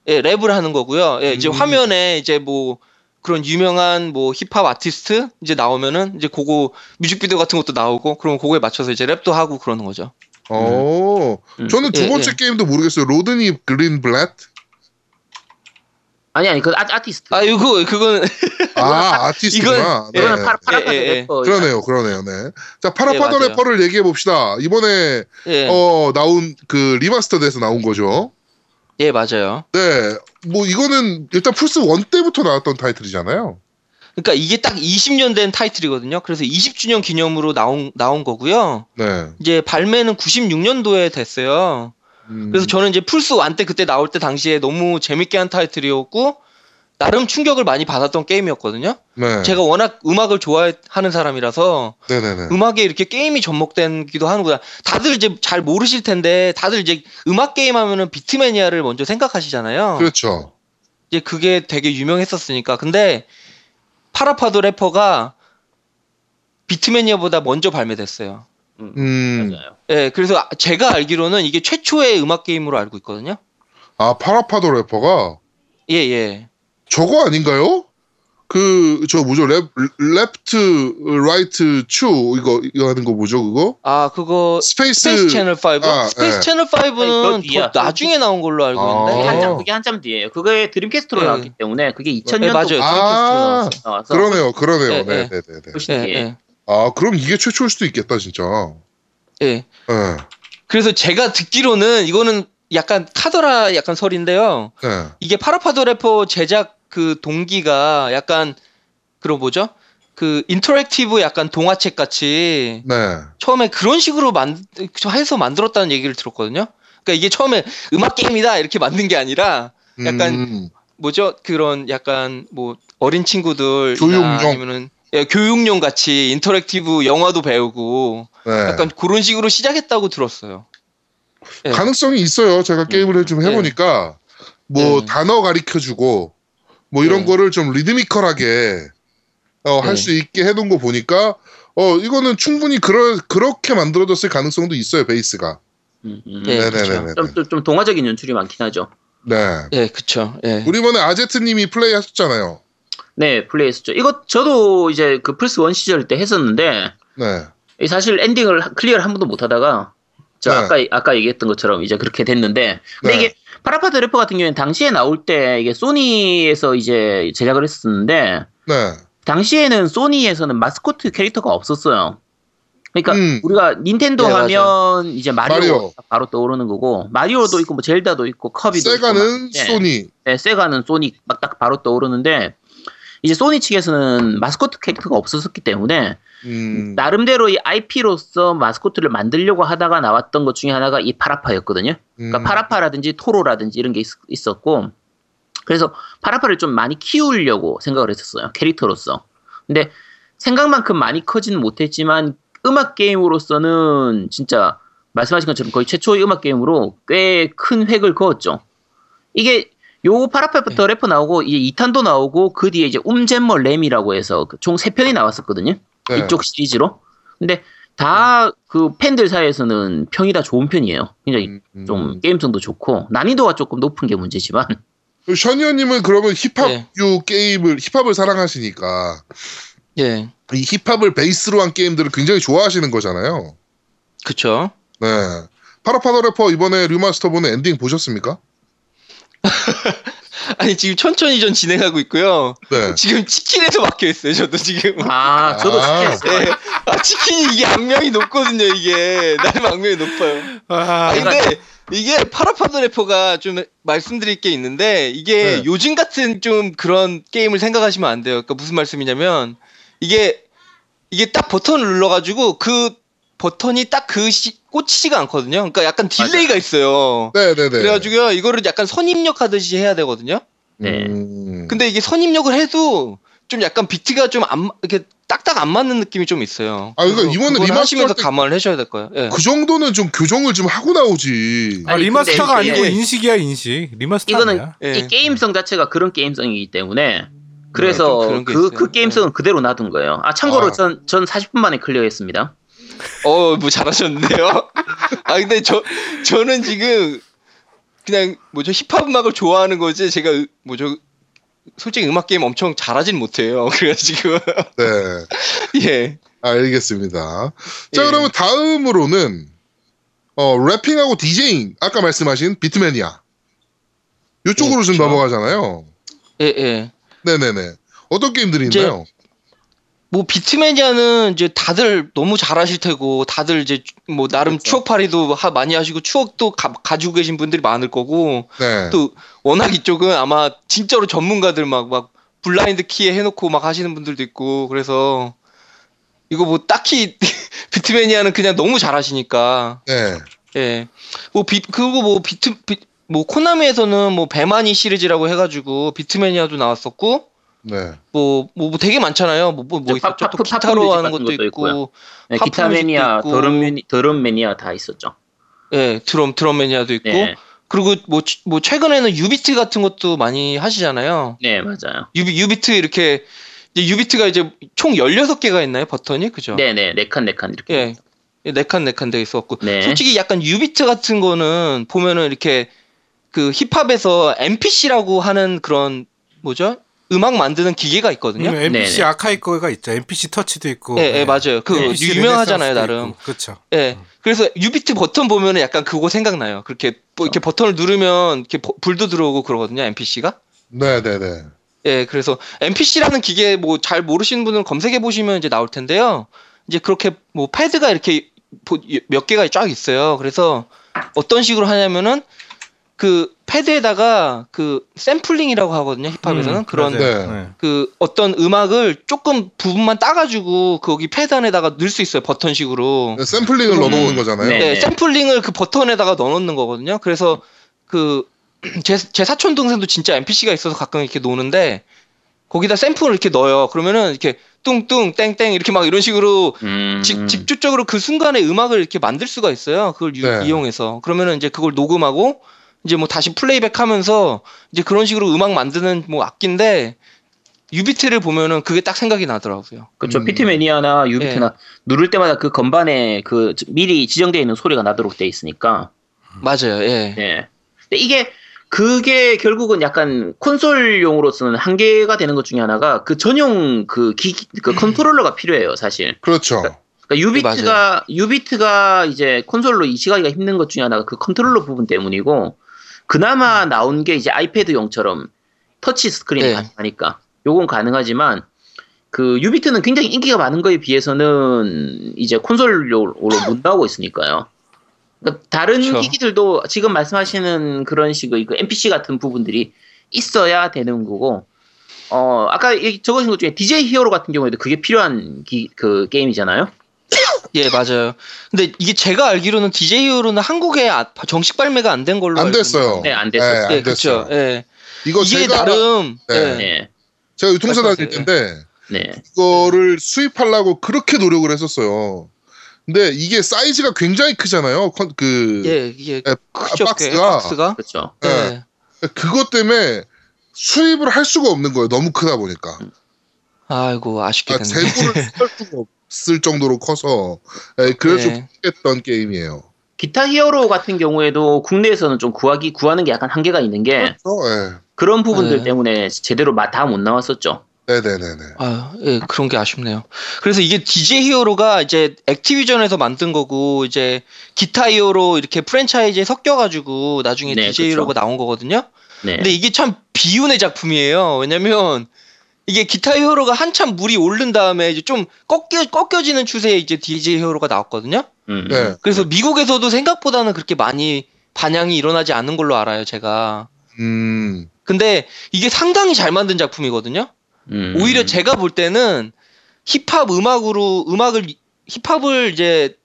[0.07, 1.19] 예, 랩을 하는 거고요.
[1.23, 1.53] 예, 이제 음.
[1.53, 2.77] 화면에 이제 뭐
[3.21, 8.59] 그런 유명한 뭐 힙합 아티스트 이제 나오면은 이제 그거 뮤직비디오 같은 것도 나오고 그럼 그거에
[8.59, 10.11] 맞춰서 이제 랩도 하고 그러는 거죠.
[10.49, 11.69] 어, 음.
[11.69, 12.35] 저는 두 예, 번째 예.
[12.37, 13.05] 게임도 모르겠어요.
[13.05, 14.29] Rodney Greenblat?
[16.33, 17.33] 아니 아니 그 아, 아티스트.
[17.33, 18.23] 아, 이거 그거는
[18.75, 20.09] 아, 아티스트구나.
[20.13, 20.19] 네.
[20.19, 21.13] 이거는 PaRappa PaRappa 예, 예, 예.
[21.13, 21.41] Rapper.
[21.41, 22.51] 그러네요, 그러네요, 네.
[22.81, 23.47] 자, PaRappa the 예.
[23.49, 24.57] Rapper를 얘기해 봅시다.
[24.59, 28.31] 이번에, 예, 어, 나온, 그, remaster돼서 나온 거죠.
[28.99, 29.63] 예 맞아요.
[29.73, 29.79] 네.
[30.47, 33.57] 뭐, 이거는 일단 플스1 때부터 나왔던 타이틀이잖아요.
[34.15, 36.19] 그러니까 이게 딱 20년 된 타이틀이거든요.
[36.19, 38.85] 그래서 20주년 기념으로 나온 나온 거고요.
[38.95, 39.29] 네.
[39.39, 41.93] 이제 발매는 96년도에 됐어요.
[42.29, 46.37] 음, 그래서 저는 이제 플스 1때 그때 나올 때 당시에 너무 재밌게 한 타이틀이었고
[46.97, 48.95] 나름 충격을 많이 받았던 게임이었거든요.
[49.15, 49.43] 네.
[49.43, 52.47] 제가 워낙 음악을 좋아하는 사람이라서 네네네.
[52.51, 54.59] 음악에 이렇게 게임이 접목된기도 하는구나.
[54.85, 59.97] 다들 이제 잘 모르실 텐데 다들 이제 음악 게임 하면은 비트매니아를 먼저 생각하시잖아요.
[59.97, 60.53] 그렇죠.
[61.09, 62.77] 이제 그게 되게 유명했었으니까.
[62.77, 63.25] 근데
[64.13, 65.33] 파라파도 래퍼가
[66.67, 68.45] 비트매니아보다 먼저 발매됐어요.
[68.79, 69.49] 음, 음.
[69.51, 69.75] 맞아요.
[69.89, 73.37] 예, 그래서 아- 제가 알기로는 이게 최초의 음악 게임으로 알고 있거든요.
[73.97, 75.37] 아 PaRappa the Rapper가
[75.89, 76.49] 예, 예.
[76.89, 77.85] 저거 아닌가요?
[78.47, 79.47] 그 저 뭐죠?
[79.47, 79.67] left
[79.97, 80.95] left
[81.27, 82.05] right chu
[82.37, 83.43] 이거 이거 하는 거 뭐죠?
[83.43, 83.77] 그거?
[83.81, 85.69] 아, 그거 Space Space Channel 5?
[85.83, 86.39] 아, Space 예.
[86.41, 87.71] 채널 아니, 5는 그거 뒤야.
[87.71, 89.09] 더 나중에 나온 걸로 알고 아.
[89.11, 89.27] 있는데.
[89.27, 90.29] 한참 그게 한참 뒤에요.
[90.29, 91.25] 그게 Dreamcast로 예.
[91.25, 92.81] 나왔기 때문에 그게 2000년도 네, 맞아요.
[92.83, 94.91] 아, 나와서 그러네요, 그러네요.
[94.99, 95.29] 예, 네, 예.
[95.29, 95.41] 네,
[95.87, 96.37] 네, 네.
[96.65, 98.43] 아 그럼 이게 최초일 수도 있겠다 진짜.
[99.41, 99.47] 예.
[99.47, 99.63] 예.
[100.67, 104.71] 그래서 제가 듣기로는 이거는 약간 카더라 약간 설인데요.
[104.81, 105.07] 네.
[105.19, 108.55] 이게 PaRappa the Rapper 제작 그 동기가 약간
[109.19, 109.69] 그런 뭐죠?
[110.15, 112.95] 그 interactive 약간 동화책 같이 네.
[113.39, 114.63] 처음에 그런 식으로 만
[115.11, 116.67] 해서 만들었다는 얘기를 들었거든요.
[117.03, 119.71] 그러니까 이게 처음에 음악 게임이다 이렇게 만든 게 아니라
[120.05, 121.35] 약간 음, 뭐죠?
[121.43, 123.97] 그런 약간 뭐 어린 친구들.
[124.47, 128.51] 아니면은 예, 교육용 같이 interactive 영화도 배우고 네.
[128.51, 130.65] 약간 그런 식으로 시작했다고 들었어요.
[131.65, 131.69] 예.
[131.69, 132.63] 가능성이 있어요.
[132.63, 134.17] 제가 게임을 좀 해보니까
[134.67, 135.05] 뭐 네.
[135.05, 136.33] 단어 가리켜주고
[136.89, 137.25] 뭐 이런 네.
[137.25, 138.87] 거를 좀 리드미컬하게
[139.65, 140.01] 어, 할 네.
[140.01, 141.35] 수 있게 해놓은 거 보니까
[141.75, 145.59] 어 이거는 충분히 그러, 그렇게 만들어졌을 가능성도 있어요 베이스가.
[146.05, 146.43] 음, 음.
[146.47, 147.13] 예, 네네네.
[147.15, 148.89] 좀, 좀, 좀 동화적인 연출이 많긴 하죠.
[149.25, 149.35] 네.
[149.73, 150.37] 예, 그쵸.
[150.43, 150.63] 예.
[150.67, 152.62] 우리 이번에 아제트님이 플레이 하셨잖아요.
[153.15, 153.91] 네, 플레이했었죠.
[153.93, 157.43] 이거 저도 이제 그 플스 원 시절 때 했었는데 네.
[157.81, 159.93] 이 사실 엔딩을 하- 클리어를 한 번도 못 하다가
[160.39, 160.57] 저 네.
[160.57, 163.23] 아까 아까 얘기했던 것처럼 이제 그렇게 됐는데 근데 네.
[163.23, 168.93] 이게 PaRappa the Rapper 같은 경우에는 당시에 나올 때 이게 소니에서 이제 제작을 했었는데 네.
[169.25, 172.17] 당시에는 소니에서는 마스코트 캐릭터가 없었어요.
[172.91, 173.39] 그러니까 음.
[173.43, 175.93] 우리가 닌텐도 네, 하면 이제 마리오, 마리오.
[176.09, 179.65] 바로 떠오르는 거고 마리오도 있고 뭐 젤다도 있고 커비도 세가는 있고 막, 네.
[179.65, 180.05] 소니.
[180.25, 182.53] 네, 세가는 소니 막 딱 바로 떠오르는데
[183.23, 186.93] 이제 소니 측에서는 마스코트 캐릭터가 없었기 때문에 음.
[186.95, 191.95] 나름대로 이 IP로서 마스코트를 만들려고 하다가 나왔던 것 중에 하나가 이 파라파였거든요.
[192.17, 192.43] 그러니까 음.
[192.43, 194.91] 파라파라든지 토로라든지 이런 게 있, 었고
[195.65, 198.51] 그래서 파라파를 좀 많이 키우려고 생각을 했었어요.
[198.53, 199.23] 캐릭터로서.
[199.67, 199.89] 근데
[200.37, 204.79] 생각만큼 많이 커지는 못했지만 음악 게임으로서는 진짜
[205.13, 208.59] 말씀하신 것처럼 거의 최초의 음악 게임으로 꽤 큰 획을 그었죠.
[209.33, 209.71] 이게
[210.05, 215.13] 요 파라파부터 래퍼 나오고 이제 2탄도 나오고 그 뒤에 이제 움잼머 램이라고 해서 그총 3편이
[215.13, 215.75] 나왔었거든요.
[216.09, 216.17] 네.
[216.17, 216.99] 이쪽 시리즈로.
[217.39, 217.63] 근데
[217.95, 221.13] 다 그 팬들 사이에서는 평이 다 좋은 편이에요.
[221.25, 221.85] 굉장히 음.
[221.85, 224.65] 좀 게임성도 좋고 난이도가 조금 높은 게 문제지만
[225.27, 226.87] 션이언님은 그러면 힙합 네.
[226.97, 229.21] 유 게임을 힙합을 사랑하시니까
[229.99, 230.27] 예.
[230.53, 233.55] 이 힙합을 베이스로 한 게임들을 굉장히 좋아하시는 거잖아요.
[234.25, 234.71] 그쵸.
[234.99, 235.07] 네.
[235.83, 238.39] PaRappa the Rapper 이번에 remaster본의 엔딩 보셨습니까?
[240.57, 242.55] 아니, 지금 천천히 전 진행하고 있고요.
[242.69, 242.95] 네.
[242.95, 245.09] 지금 치킨에서 막혀 있어요, 저도 지금.
[245.09, 246.15] 아 저도 아.
[246.15, 246.53] 스트레스 예.
[246.85, 249.37] 아, 치킨이 이게 악명이 높거든요, 이게.
[249.37, 250.43] 나름 악명이 높아요.
[250.67, 251.59] 아, 아, 근데
[251.91, 255.61] 이게 PaRappa the Rapper가 좀 말씀드릴 게 있는데 이게 네.
[255.65, 258.35] 요즘 같은 좀 그런 게임을 생각하시면 안 돼요.
[258.35, 259.57] 그러니까 무슨 말씀이냐면
[259.99, 260.41] 이게
[261.11, 262.95] 이게 딱 버튼 을 눌러가지고 그
[263.47, 264.29] 버튼이 딱그
[264.71, 265.57] 꽂히지가 않거든요.
[265.57, 267.31] 그러니까 약간 delay가 있어요.
[267.33, 267.69] 네네네.
[267.69, 270.39] 그래가지고요 이거를 약간 선입력하듯이 해야 되거든요.
[270.77, 271.05] 네.
[271.07, 271.67] 음.
[271.67, 276.41] 근데 이게 선입력을 해도 좀 약간 비트가 좀 안 이렇게 딱딱 안 맞는 느낌이 좀
[276.41, 276.93] 있어요.
[276.95, 279.09] 아, 그러니까 이번에 remaster 감안을 하셔야 될 거예요.
[279.15, 279.29] 예.
[279.33, 281.83] 그 정도는 좀 교정을 좀 하고 나오지.
[281.87, 283.89] 아, 아니, remaster가 근데 아니고 이게- 이식이야 이식.
[283.99, 284.75] remaster 이거는 아니야.
[284.85, 284.99] 예.
[284.99, 287.29] 이 게임성 자체가 그런 게임성이기 때문에 좀
[287.73, 288.69] 그래서 게 그.
[288.69, 290.21] 그 게임성은 그대로 놔둔 거예요.
[290.23, 290.71] 아 참고로 아.
[290.71, 292.53] 전, 전 40분 만에 클리어했습니다.
[293.25, 294.69] 어, 뭐 잘하셨는데요?
[295.25, 295.83] 아, 근데 저,
[296.25, 297.21] 저는 지금
[298.05, 300.97] 그냥 뭐죠, 힙합 음악을 좋아하는 거지, 제가 으- 뭐죠,
[301.77, 303.67] 솔직히 음악 게임 엄청 잘하진 못해요.
[303.73, 304.37] 그래가지고,
[304.77, 305.25] 네.
[305.87, 306.19] 예.
[306.41, 307.53] 알겠습니다.
[307.93, 308.05] 자, 예.
[308.09, 309.47] 그러면 다음으로는,
[310.35, 313.21] 어, 래핑하고 디제잉, 아까 말씀하신 비트맨이야.
[314.49, 315.03] 이쪽으로 예, 좀 그쵸.
[315.03, 315.85] 넘어가잖아요.
[316.41, 316.91] 예, 예.
[317.21, 317.75] 네네네.
[318.09, 319.05] 어떤 게임들이 이제- 있나요?
[320.13, 324.69] 뭐, 비트매니아는 이제 다들 너무 잘하실 테고, 다들 이제 뭐, 나름 그렇죠.
[324.69, 328.91] 추억팔이도 하- 많이 하시고, 추억도 가, 가지고 계신 분들이 많을 거고, 네.
[328.91, 334.67] 또 워낙 이쪽은 아마 진짜로 전문가들 막, 막 블라인드 키에 해놓고 막 하시는 분들도 있고,
[334.67, 335.33] 그래서
[336.29, 337.17] 이거 뭐 딱히
[337.71, 340.19] beatmania는 그냥 너무 잘하시니까, 네.
[340.57, 340.87] 예.
[341.31, 347.32] 뭐 비, 그리고 뭐 비트, 비, 뭐 코나미에서는 뭐 BEMANI 시리즈라고 해가지고 beatmania도 나왔었고,
[347.63, 347.91] 네.
[348.11, 349.53] 뭐, 뭐, 뭐 되게 많잖아요.
[349.53, 350.29] 뭐, 뭐, 뭐저 파- 있었죠.
[350.37, 351.91] 또 기타로 하는 것도 있고.
[352.29, 353.31] 네, 기타 매니아, 있고.
[353.31, 355.15] 드럼, 매니, 드럼 매니아 다 있었죠.
[355.73, 357.35] 예, 드럼, 드럼 mania도 있고, 네,
[357.69, 361.37] 그리고 뭐, 추- 뭐 최근에는 jubeat 같은 것도 많이 하시잖아요.
[361.41, 362.07] 네 맞아요.
[362.15, 363.23] 유비, jubeat 이렇게
[363.73, 365.85] 이제 jubeat가 이제 총 16개가 있나요?
[365.85, 366.29] 버튼이?
[366.29, 366.55] 그죠?
[366.55, 367.73] 네 네 네 칸 네 칸 이렇게.
[368.45, 368.51] 예.
[368.51, 369.55] 네 칸 네칸 돼 있었고.
[369.63, 369.81] 네.
[369.81, 372.69] 솔직히 약간 jubeat 같은 거는 보면은 이렇게
[373.31, 376.05] 그 힙합에서 MPC라고 하는 그런
[376.41, 376.75] 뭐죠?
[377.13, 378.49] 음악 만드는 기계가 있거든요.
[378.49, 379.09] 음, MPC 네네.
[379.09, 379.91] AKAI 거가 있죠.
[379.91, 380.99] MPC 터치도 있고.
[380.99, 381.61] 예, 예, 맞아요.
[381.63, 383.13] 그 MPC 유명하잖아요, 나름.
[383.23, 383.57] 그렇죠.
[383.73, 383.97] 예.
[384.21, 386.63] 그래서 jubeat 버튼 보면은 약간 그거 생각나요.
[386.63, 390.39] 그렇게 뭐 이렇게 버튼을 누르면 이렇게 버- 불도 들어오고 그러거든요, MPC가.
[390.69, 391.43] 네 네 네.
[391.85, 396.27] 예, 그래서 MPC라는 기계 뭐 잘 모르시는 분은 검색해 보시면 이제 나올 텐데요.
[396.67, 398.29] 이제 그렇게 뭐 패드가 이렇게
[398.65, 400.17] 보- 몇 개가 쫙 있어요.
[400.17, 400.65] 그래서
[401.15, 402.21] 어떤 식으로 하냐면은
[402.95, 406.97] 그 패드에다가 그 샘플링이라고 하거든요, 힙합에서는 음, 그런.
[406.97, 407.25] 네.
[407.27, 407.47] 네.
[407.57, 413.17] 그 어떤 음악을 조금 부분만 따가지고 거기 패드 안에다가 넣을 수 있어요, 버튼식으로.
[413.25, 414.49] 샘플링을 넣어놓는 거잖아요.
[414.49, 414.59] 네.
[414.59, 416.97] 네, 샘플링을 그 버튼에다가 넣어놓는 거거든요.
[416.99, 417.41] 그래서
[417.85, 418.25] 그
[418.85, 421.83] 제 제 사촌 동생도 진짜 MPC가 있어서 가끔 이렇게 노는데
[422.47, 423.67] 거기다 샘플을 이렇게 넣어요.
[423.67, 428.99] 그러면은 이렇게 뚱뚱 땡땡 이렇게 막 이런 식으로 음, 직, 직접적으로 그 순간에 음악을 이렇게
[428.99, 429.91] 만들 수가 있어요.
[429.93, 430.45] 그걸 유- 네.
[430.45, 432.39] 이용해서 그러면은 이제 그걸 녹음하고
[432.83, 434.41] 이제 뭐 다시 playback 하면서
[434.71, 436.97] 이제 그런 식으로 음악 만드는 뭐 악기인데
[437.71, 439.87] jubeat를 보면은 그게 딱 생각이 나더라고요.
[439.97, 440.19] 그렇죠.
[440.19, 440.25] 음.
[440.25, 445.89] beatmania나 jubeat나 누를 때마다 그 건반에 그 미리 지정되어 있는 소리가 나도록 돼 있으니까.
[446.41, 446.83] 맞아요.
[446.83, 447.15] 예.
[447.17, 447.47] 예.
[447.81, 448.31] 근데 이게
[448.69, 455.35] 그게 결국은 약간 콘솔용으로서는 한계가 되는 것 중에 하나가 그 전용 그 기기 그 컨트롤러가
[455.35, 456.15] 필요해요, 사실.
[456.21, 456.61] 그렇죠.
[457.07, 462.57] 그러니까 jubeat가 jubeat가 이제 콘솔로 이식하기가 힘든 것 중에 하나가 그 컨트롤러 부분 때문이고
[463.07, 465.27] 그나마 나온 게 이제 iPad용처럼
[465.81, 466.53] 터치 스크린이 네.
[466.53, 468.43] 가능하니까 요건 가능하지만
[469.09, 473.13] 그 jubeat는 굉장히 인기가 많은 거에 비해서는 이제 콘솔용으로
[473.47, 474.47] 못 나오고 있으니까요.
[475.19, 475.99] 그러니까 다른 그쵸.
[476.01, 479.73] 기기들도 지금 말씀하시는 그런 식의 그 NPC 같은 부분들이
[480.09, 481.45] 있어야 되는 거고
[482.09, 486.67] 어 아까 이- 적으신 것 중에 DJ 히어로 같은 경우에도 그게 필요한 기, 그 게임이잖아요.
[487.55, 488.13] 예, 맞아요.
[488.51, 492.57] 근데 이게 제가 알기로는 DJ 히어로는 한국에 아- 정식 발매가 안 된 걸로 안 알고
[492.57, 493.01] 됐어요.
[493.03, 493.53] 네, 안 됐었어요.
[493.59, 494.25] 네, 안 예, 그렇죠.
[494.27, 494.27] 됐어요.
[494.31, 494.65] 예.
[495.05, 496.35] 이거 이게 제가 나름 네.
[496.35, 496.55] 예.
[496.55, 496.89] 네,
[497.35, 498.09] 제가 유통사 다닐.
[498.09, 498.57] 텐데
[498.89, 502.29] 네, 이거를 수입하려고 그렇게 노력을 했었어요.
[502.85, 504.91] 근데 이게 사이즈가 굉장히 크잖아요.
[504.91, 507.29] 컨- 그 예, 이게 예, 크죠, 꽤, 박스가.
[507.39, 507.75] 박스가.
[507.75, 508.13] 그렇죠.
[508.25, 508.63] 예.
[509.13, 510.03] 그것 때문에
[510.53, 511.87] 수입을 할 수가 없는 거예요.
[511.87, 512.77] 너무 크다 보니까.
[513.67, 514.93] 아이고 아쉽게 아, 됐네.
[514.93, 515.87] 재고를 할 수가 없
[516.29, 517.39] 을 정도로 커서
[517.79, 518.47] 예, 그래서 네.
[518.65, 519.63] 했던 게임이에요.
[519.97, 524.47] 기타 히어로 같은 경우에도 국내에서는 좀 구하기 구하는 게 약간 한계가 있는 게 그렇죠?
[524.47, 524.73] 예.
[524.95, 525.63] 그런 부분들 네.
[525.63, 527.63] 때문에 제대로 다 못 나왔었죠.
[527.85, 528.43] 네네네네.
[528.59, 530.03] 아, 예, 그런 게 아쉽네요.
[530.41, 534.21] 그래서 이게 DJ 히어로가 이제 액티비전에서 만든 거고 이제
[534.55, 537.95] 기타 히어로 이렇게 프랜차이즈에 섞여가지고 나중에 네, DJ 그쵸.
[537.95, 538.83] 히어로가 나온 거거든요.
[539.23, 541.37] 네, 근데 이게 참 비운의 작품이에요.
[541.37, 542.07] 왜냐면
[542.65, 547.67] 이게 기타 히어로가 한참 물이 오른 다음에 이제 좀 꺾여 꺾여지는 추세에 이제 DJ 히어로가
[547.67, 548.23] 나왔거든요.
[548.49, 548.95] 음, 네.
[549.01, 553.67] 그래서 미국에서도 생각보다는 그렇게 많이 반향이 일어나지 않은 걸로 알아요, 제가.
[553.99, 554.69] 음.
[554.83, 557.27] 근데 이게 상당히 잘 만든 작품이거든요.
[557.71, 557.95] 음.
[557.97, 559.31] 오히려 제가 볼 때는
[559.85, 561.47] 힙합 음악으로 음악을
[561.87, 562.95] 힙합을 이제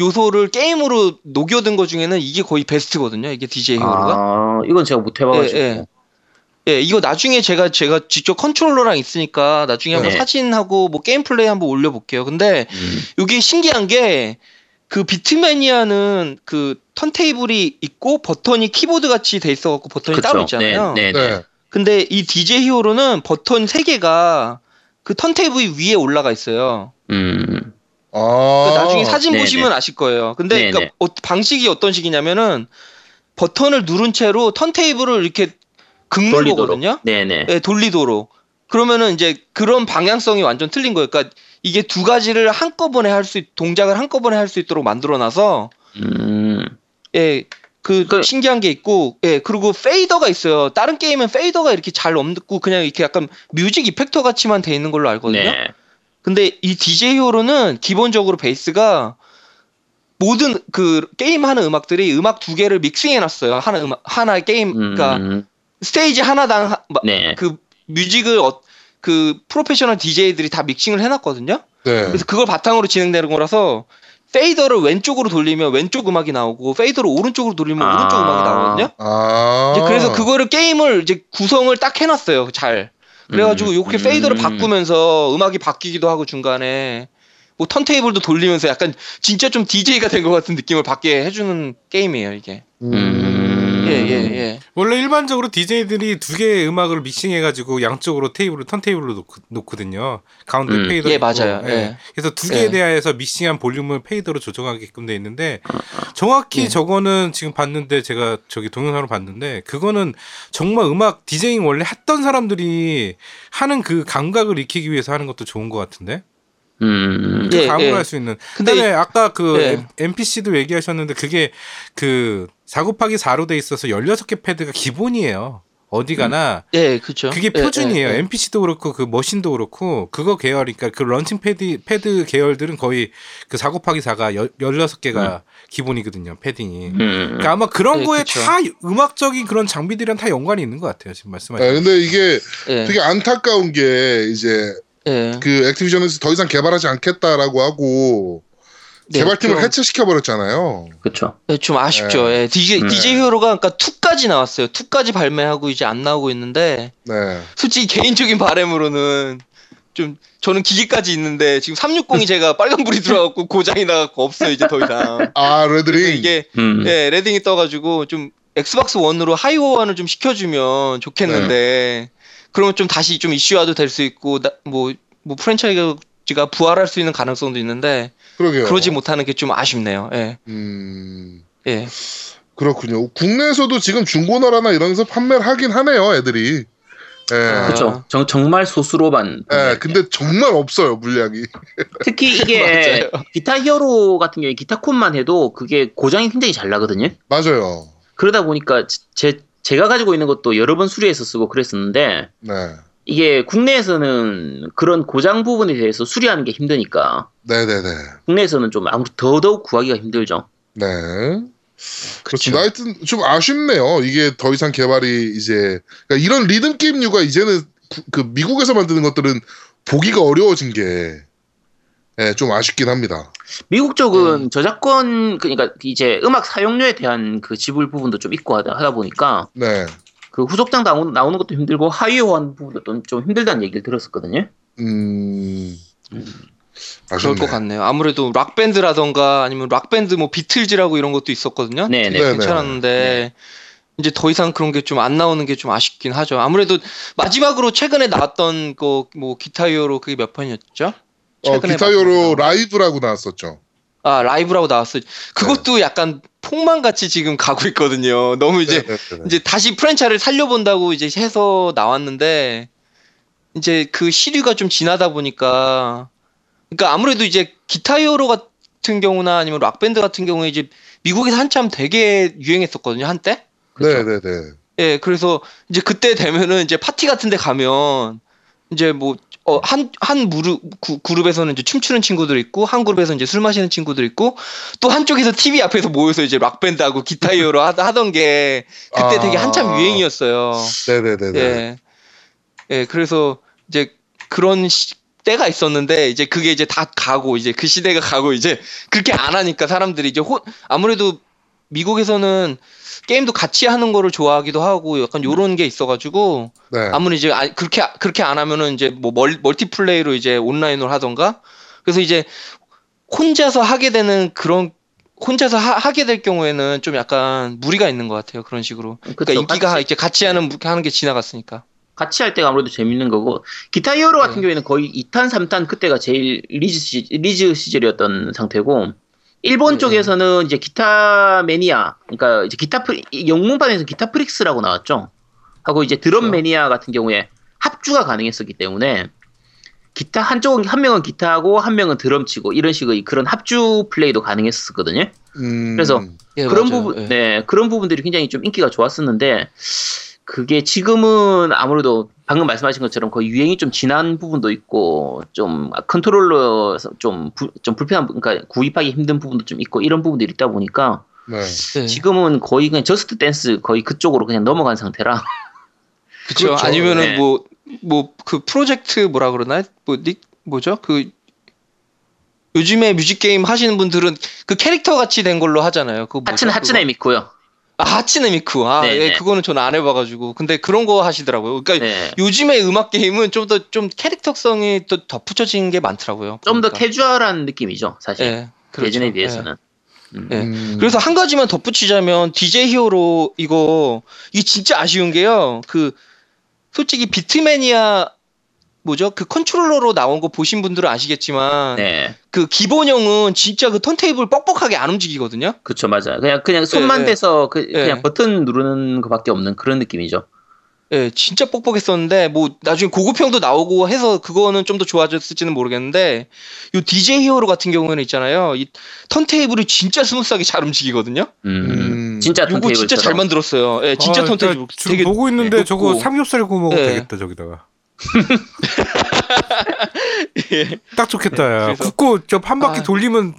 [0.00, 3.30] 요소를 게임으로 녹여든 것 중에는 이게 거의 베스트거든요.
[3.30, 4.14] 이게 DJ Hero가.
[4.16, 5.58] 아, 이건 제가 못 해봐가지고.
[5.58, 5.86] 예, 예.
[6.70, 10.18] 예, 이거 나중에 제가 제가 직접 컨트롤러랑 있으니까 나중에 한번 네.
[10.18, 12.24] 사진하고 뭐 게임 플레이 한번 올려볼게요.
[12.24, 14.38] 근데 음, 이게 신기한 게
[14.90, 20.22] 그 beatmania는 그 턴테이블이 있고 버튼이 키보드 같이 돼 있어갖고 버튼이 그쵸.
[20.28, 20.94] 따로 있잖아요.
[20.94, 21.28] 네, 네, 네.
[21.36, 21.42] 네.
[21.68, 24.58] 근데 이 DJ 히어로는 버튼 3 개가
[25.04, 26.92] 그 턴테이블 위에 올라가 있어요.
[27.10, 27.72] 음,
[28.10, 28.18] 아.
[28.64, 29.44] 그러니까 나중에 사진 네네.
[29.44, 30.34] 보시면 아실 거예요.
[30.36, 30.70] 근데 네네.
[30.72, 32.66] 그러니까 어- 방식이 어떤 식이냐면은
[33.36, 35.52] 버튼을 누른 채로 턴테이블을 이렇게
[36.10, 36.66] 긁는 돌리도록.
[36.68, 36.98] 거거든요.
[37.02, 37.46] 네네.
[37.48, 38.30] 예, 돌리도록.
[38.68, 41.08] 그러면은 이제 그런 방향성이 완전 틀린 거예요.
[41.08, 46.64] 그러니까 이게 두 가지를 한꺼번에 할 수, 있- 동작을 한꺼번에 할 수 있도록 만들어놔서 음,
[47.16, 47.44] 예,
[47.82, 50.68] 그 그- 신기한 게 있고, 예, 그리고 fader가 있어요.
[50.70, 55.08] 다른 게임은 fader가 이렇게 잘 없고 그냥 이렇게 약간 music effector 같이만 돼 있는 걸로
[55.08, 55.42] 알거든요.
[55.42, 55.68] 네.
[56.22, 59.16] 근데 이 DJ Hero는 기본적으로 베이스가
[60.18, 63.54] 모든 그 게임 하는 음악들이 음악 두 개를 믹싱해 놨어요.
[63.58, 65.46] 하나 음악 하나의 게임 그러니까 음,
[65.82, 67.34] 스테이지 하나당 하- 네.
[67.36, 68.60] 그 music을 어,
[69.00, 71.60] 그 professional DJ들이 다 믹싱을 해놨거든요.
[71.84, 72.04] 네.
[72.06, 73.84] 그래서 그걸 바탕으로 진행되는 거라서
[74.32, 77.94] 페이더를 왼쪽으로 돌리면 왼쪽 음악이 나오고 페이더를 오른쪽으로 돌리면 아.
[77.94, 78.88] 오른쪽 음악이 나오거든요.
[78.98, 79.74] 아.
[79.76, 82.50] 이제 그래서 그거를 게임을 이제 구성을 딱 해놨어요.
[82.52, 82.90] 잘.
[83.30, 84.02] 그래가지고 음, 이렇게 음.
[84.02, 87.08] 페이더를 바꾸면서 음악이 바뀌기도 하고 중간에
[87.56, 92.64] 뭐 턴테이블도 돌리면서 약간 진짜 좀 DJ가 된 것 같은 느낌을 받게 해주는 게임이에요 이게.
[92.82, 92.92] 음.
[93.90, 94.60] 음, 예, 예, 예.
[94.74, 100.20] 원래 일반적으로 DJ들이 두 개의 음악을 믹싱해가지고 양쪽으로 테이블을 턴테이블로 놓, 놓거든요.
[100.46, 100.88] 가운데 음.
[100.88, 101.10] 페이더.
[101.10, 101.26] 예, 있고.
[101.26, 101.62] 맞아요.
[101.66, 101.96] 예.
[102.14, 102.70] 그래서 두 개에 예.
[102.70, 105.60] 대하여서 믹싱한 볼륨을 페이더로 조정하게끔 돼 있는데
[106.14, 106.68] 정확히 예.
[106.68, 110.14] 저거는 지금 봤는데 제가 저기 동영상으로 봤는데 그거는
[110.50, 113.16] 정말 음악 디제잉 원래 했던 사람들이
[113.50, 116.22] 하는 그 감각을 익히기 위해서 하는 것도 좋은 것 같은데.
[116.82, 117.48] 음.
[117.50, 117.92] 그 예, 감을 예.
[117.92, 118.36] 할수 있는.
[118.56, 119.86] 근데 근데 아까 그 예.
[119.98, 121.52] NPC도 얘기하셨는데 그게
[121.96, 125.62] 그4 곱하기 4로 돼 있어서 16개 패드가 기본이에요.
[125.90, 127.30] 어디 가나 예, 그렇죠.
[127.30, 128.08] 그게 예, 표준이에요.
[128.08, 128.18] 예, 예.
[128.18, 133.10] MPC도 그렇고 그 Maschine도 그렇고 그거 계열이니까 그 launching pad pad 계열들은 거의
[133.48, 136.36] 그4 곱하기 4가 16개가 기본이거든요.
[136.38, 136.86] 패딩이.
[136.86, 136.96] 음.
[136.96, 138.40] 그러니까 아마 그런 네, 거에 그쵸.
[138.40, 141.12] 다 음악적인 그런 장비들이랑 다 연관이 있는 것 같아요.
[141.12, 141.66] 지금 말씀하신.
[141.66, 142.38] 네, 근데 이게
[142.68, 144.72] 예, 되게 안타까운 게 이제
[145.06, 145.32] 예.
[145.40, 148.42] 그 Activision에서 더 이상 개발하지 않겠다라고 하고
[149.08, 150.88] 네, 개발팀을 좀- 해체시켜 버렸잖아요.
[151.00, 151.36] 그렇죠.
[151.48, 152.30] 네, 좀 아쉽죠.
[152.32, 152.46] 예.
[152.48, 152.88] DJ, 네.
[152.88, 154.68] DJ Hero가 그러니까 2까지 나왔어요.
[154.68, 157.40] 2까지 발매하고 이제 안 나오고 있는데 네.
[157.56, 159.40] 솔직히 개인적인 바람으로는
[159.94, 165.32] 좀 저는 기기까지 있는데 지금 360이 제가 빨간불이 들어갖고 고장이 나갖고 없어요 이제 더 이상.
[165.34, 166.16] 아 red ring.
[166.16, 166.84] 이게 음.
[166.86, 172.10] 예, red ring이 떠가지고 좀 Xbox One으로 하위호환을 좀 시켜주면 좋겠는데
[172.52, 177.58] 그러면 좀 다시 좀 이슈화도 될 수 있고 뭐뭐 뭐 프랜차이즈가 부활할 수 있는 가능성도
[177.58, 178.64] 있는데 그러게요.
[178.66, 180.10] 그러지 못하는 게 좀 아쉽네요.
[180.12, 181.42] 예, 음.
[181.66, 181.86] 예.
[182.56, 183.08] 그렇군요.
[183.10, 186.64] 국내에서도 지금 중고나라나 이런 데서 판매를 하긴 하네요, 애들이.
[187.32, 187.36] 예.
[187.36, 187.66] 아.
[187.66, 188.04] 그렇죠.
[188.08, 189.44] 정, 정말 소수로만.
[189.52, 191.42] 예, 근데 정말 없어요, 물량이.
[192.04, 193.08] 특히 이게.
[193.32, 197.08] 기타 히어로 같은 경우에 기타 콘만 해도 그게 고장이 굉장히 잘 나거든요.
[197.28, 197.88] 맞아요.
[198.16, 202.52] 그러다 보니까 제, 제가 가지고 있는 것도 여러 번 수리해서 쓰고 그랬었는데 네.
[203.04, 207.88] 이게 국내에서는 그런 고장 부분에 대해서 수리하는 게 힘드니까 네네네.
[208.26, 210.48] 국내에서는 좀 아무래도 더더욱 구하기가 힘들죠.
[210.74, 210.86] 네.
[212.24, 212.56] 그렇죠.
[212.58, 214.00] 하여튼 좀 아쉽네요.
[214.04, 219.40] 이게 더 이상 개발이 이제 그러니까 이런 리듬 게임류가 이제는 구- 그 미국에서 만드는 것들은
[219.86, 221.22] 보기가 어려워진 게
[222.18, 223.32] 예, 좀 아쉽긴 합니다.
[223.68, 224.48] 미국 쪽은 네.
[224.50, 229.86] 저작권 그러니까 이제 음악 사용료에 대한 그 지불 부분도 좀 있고 하다, 하다 보니까 네.
[230.30, 234.48] 그 후속작 나오는, 나오는 것도 힘들고 하이오한 부분도 좀, 좀 힘들다는 얘기를 들었었거든요.
[234.80, 235.76] 음.
[236.10, 237.34] 그럴 아쉽네.
[237.34, 237.82] 것 같네요.
[237.82, 241.88] 아무래도 Rock Band라던가 아니면 Rock Band 뭐 Beatles라고 이런 것도 있었거든요.
[241.88, 242.10] 네, 네.
[242.10, 243.32] 되게 네, 괜찮았는데
[243.98, 246.38] 이제 더 이상 그런 게 좀 안 나오는 게 좀 아쉽긴 하죠.
[246.40, 246.78] 아무래도
[247.16, 250.92] 마지막으로 최근에 나왔던 그뭐 Guitar Hero 그게 몇 편이었죠?
[251.42, 253.60] 어, Guitar Hero Live라고 나왔었죠.
[254.02, 255.02] 아 Live라고 나왔어요.
[255.34, 258.36] 그것도 약간 폭망 같이 지금 가고 있거든요.
[258.36, 259.22] 너무 이제 네, 네, 네.
[259.26, 262.68] 이제 다시 프랜차이즈를 살려본다고 이제 해서 나왔는데
[263.54, 266.08] 이제 그 시류가 좀 지나다 보니까
[266.70, 270.68] 그러니까 아무래도 이제 Guitar Hero 같은 경우나 아니면 Rock Band 같은 경우에 이제
[271.02, 273.44] 미국에서 한참 되게 유행했었거든요 한때.
[273.80, 274.30] 네, 네, 네.
[274.78, 278.20] 예, 그래서 이제 그때 되면은 이제 파티 같은 데 가면
[278.70, 279.16] 이제 뭐,
[279.50, 283.68] 어, 한, 한 무르, 구, 그룹에서는 이제 춤추는 친구들 있고, 한 그룹에서 이제 술 마시는
[283.68, 284.36] 친구들 있고,
[284.78, 289.20] 또 한쪽에서 TV 앞에서 모여서 이제 Rock Band하고 Guitar Hero 하- 하던 게, 그때 아.
[289.20, 290.52] 되게 한참 유행이었어요.
[290.86, 291.40] 네, 네, 네, 네.
[291.40, 291.76] 예.
[292.70, 293.92] 예, 그래서 이제
[294.28, 299.12] 그런 시, 때가 있었는데, 이제 그게 이제 다 가고, 이제 그 시대가 가고, 이제 그렇게
[299.12, 301.18] 안 하니까 사람들이 이제 호, 아무래도
[301.70, 302.56] 미국에서는
[303.06, 306.78] 게임도 같이 하는 거를 좋아하기도 하고, 약간 요런 게 있어가지고, 네.
[306.92, 311.40] 아무리 이제 아- 그렇게 그렇게 안 하면은 이제 뭐 멀, 멀티플레이로 이제 온라인으로 하던가?
[311.84, 312.24] 그래서 이제
[313.16, 314.72] 혼자서 하게 되는 그런
[315.26, 318.98] 혼자서 하, 게될 경우에는 좀 약간 무리가 있는 것 같아요 그런 식으로.
[319.02, 321.64] 그러니까 그쵸, 인기가 같이- 이제 같이 하는 하는 게 지나갔으니까.
[321.94, 324.40] 같이 할 때가 아무래도 재밌는 거고 Guitar Hero 같은 네.
[324.42, 328.92] 경우에는 거의 2탄, 3탄 그때가 제일 리즈, 시, 리즈 시절이었던 상태고
[329.42, 329.78] 일본 네.
[329.78, 335.10] 쪽에서는 이제 Guitar Mania 그러니까 이제 Guitar Frea-, 영문판에서 Guitar Freaks라고 나왔죠.
[335.62, 336.32] 하고 이제 Drum 그렇죠.
[336.32, 339.08] 매니아 같은 경우에 합주가 가능했었기 때문에
[339.94, 345.10] 기타 한쪽은 한 명은 기타하고 한 명은 드럼 치고 이런 식의 그런 합주 플레이도 가능했었거든요.
[345.36, 346.02] 음, 그래서
[346.36, 346.82] 예, 그런 맞아요.
[346.82, 347.08] 부분, 예.
[347.08, 349.48] 네, 그런 부분들이 굉장히 좀 인기가 좋았었는데,
[350.24, 357.32] 그게 지금은 아무래도 방금 말씀하신 것처럼 거의 유행이 좀 지난 부분도 있고, 좀 컨트롤러 좀,
[357.34, 361.40] 부- 좀 불편한, 부- 그러니까 구입하기 힘든 부분도 좀 있고, 이런 부분들이 있다 보니까, 네.
[361.42, 361.86] 네.
[361.86, 365.22] 지금은 거의 그냥 Just Dance 거의 그쪽으로 그냥 넘어간 상태라.
[366.28, 366.64] 그쵸 그렇죠.
[366.66, 367.16] 아니면은 네.
[367.18, 371.10] 뭐뭐 그 프로젝트 뭐라 그러나 뭐 닉 뭐죠 그
[372.56, 376.06] 요즘에 뮤직 게임 하시는 분들은 그 캐릭터 같이 된 걸로 하잖아요.
[376.06, 376.48] 그 뭐죠?
[376.48, 376.84] 하츠네?
[376.84, 377.30] 미쿠요.
[377.80, 378.66] 아, 하츠네 미쿠.
[378.66, 379.12] 아, 네, 예, 네.
[379.12, 380.34] 그거는 저는 안 해봐가지고.
[380.34, 381.62] 근데 그런 거 하시더라고요.
[381.62, 382.10] 그러니까 네.
[382.18, 386.40] 요즘에 음악 게임은 좀더좀 캐릭터성이 또 덧붙여진 게 많더라고요.
[386.44, 386.78] 좀더 보니까.
[386.78, 388.26] 캐주얼한 느낌이죠, 사실.
[388.26, 388.86] 예, 그렇죠.
[388.86, 389.56] 예전에 비해서는.
[390.32, 390.36] 예.
[390.36, 390.76] 음.
[390.78, 395.60] 그래서 한 가지만 덧붙이자면 DJ Hero 이거 이게 진짜 아쉬운 게요.
[395.68, 395.92] 그
[396.72, 398.08] 솔직히 beatmania
[398.82, 399.10] 뭐죠?
[399.10, 402.14] 그 컨트롤러로 나온 거 보신 분들은 아시겠지만 네.
[402.30, 405.52] 그 기본형은 진짜 그 턴테이블 뻑뻑하게 안 움직이거든요.
[405.62, 406.20] 그쵸, 맞아요.
[406.20, 407.06] 그냥, 그냥 손만 예, 예.
[407.06, 407.86] 대서 그, 예.
[407.88, 410.24] 냥 버튼 누르는 것밖에 없는 그런 느낌이죠.
[410.92, 416.26] 예, 진짜 뻑뻑했었는데 뭐 나중에 고급형도 나오고 해서 그거는 좀 더 좋아졌을지는 모르겠는데
[416.74, 418.54] 요 DJ Hero 같은 경우는 있잖아요.
[418.56, 418.66] 이
[419.08, 421.26] 턴테이블이 진짜 smooth하게 잘 움직이거든요.
[421.44, 421.50] 음.
[422.16, 422.20] 음.
[422.20, 422.74] 진짜 턴테이블.
[422.74, 423.86] 진짜 잘 만들었어요.
[423.86, 425.64] 예, 진짜 아, 턴테이블 되게 보고 있는데 높고.
[425.64, 426.86] 저거 삼겹살 구워 먹어도 예.
[426.86, 427.66] 되겠다 저기다가.
[430.52, 430.78] 예.
[430.96, 431.44] 딱 좋겠다.
[431.44, 431.64] 야.
[431.66, 432.82] 그래서- 굽고 저한 바퀴 아.
[432.82, 433.34] 돌리면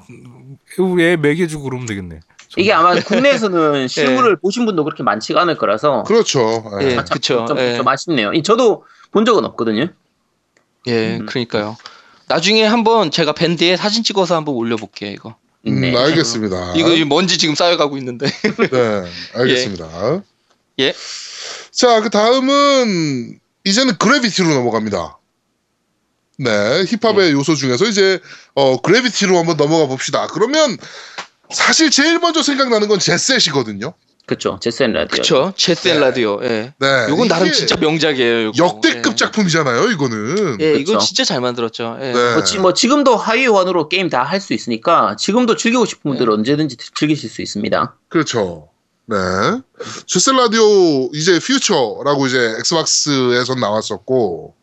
[0.99, 2.19] 애 먹여주고 그러면 되겠네.
[2.57, 6.63] 이게 아마 국내에서는 실물을 보신 분도 그렇게 많지가 않을 거라서 그렇죠.
[6.81, 6.85] 예.
[6.85, 6.95] 예.
[6.95, 7.77] 참 그쵸, 좀, 예.
[7.77, 8.33] 좀 아쉽네요.
[8.33, 9.87] 이 저도 본 적은 없거든요.
[10.87, 11.25] 예, 음.
[11.25, 11.77] 그러니까요.
[12.27, 15.35] 나중에 한번 제가 밴드에 사진 찍어서 한번 올려볼게요, 이거.
[15.67, 15.95] 음, 네.
[15.95, 16.73] 알겠습니다.
[16.75, 18.27] 이거 먼지 지금 쌓여가고 있는데.
[18.27, 19.03] 네,
[19.35, 20.23] 알겠습니다.
[20.79, 20.93] 예.
[21.71, 25.17] 자, 그 다음은 이제는 그래비티로 넘어갑니다.
[26.39, 28.19] 네, 힙합의 요소 중에서 이제
[28.55, 30.27] 어 그래비티로 한번 넘어가 봅시다.
[30.27, 30.77] 그러면
[31.51, 33.93] 사실 제일 먼저 생각나는 건 제셋이거든요.
[34.25, 34.57] 그쵸.
[34.61, 35.17] 제센 라디오.
[35.17, 35.53] 그쵸?
[35.57, 35.99] 제센 네.
[35.99, 36.39] 라디오.
[36.43, 36.73] 예.
[36.79, 38.45] 네, 요건 나름 진짜 명작이에요.
[38.47, 38.57] 요거.
[38.57, 39.15] 역대급 예.
[39.15, 40.57] 작품이잖아요, 이거는.
[40.61, 40.79] 예, 그쵸.
[40.79, 41.97] 이건 진짜 잘 만들었죠.
[42.01, 42.13] 예.
[42.13, 42.33] 네.
[42.35, 46.77] 뭐, 지, 뭐 지금도 하이원으로 게임 다 할 수 있으니까 지금도 즐기고 싶은 분들은 언제든지
[46.95, 47.95] 즐기실 수 있습니다.
[48.07, 48.69] 그렇죠.
[49.05, 49.17] 네.
[50.05, 54.55] 제셋 라디오 이제 Future라고 이제 Xbox에서 나왔었고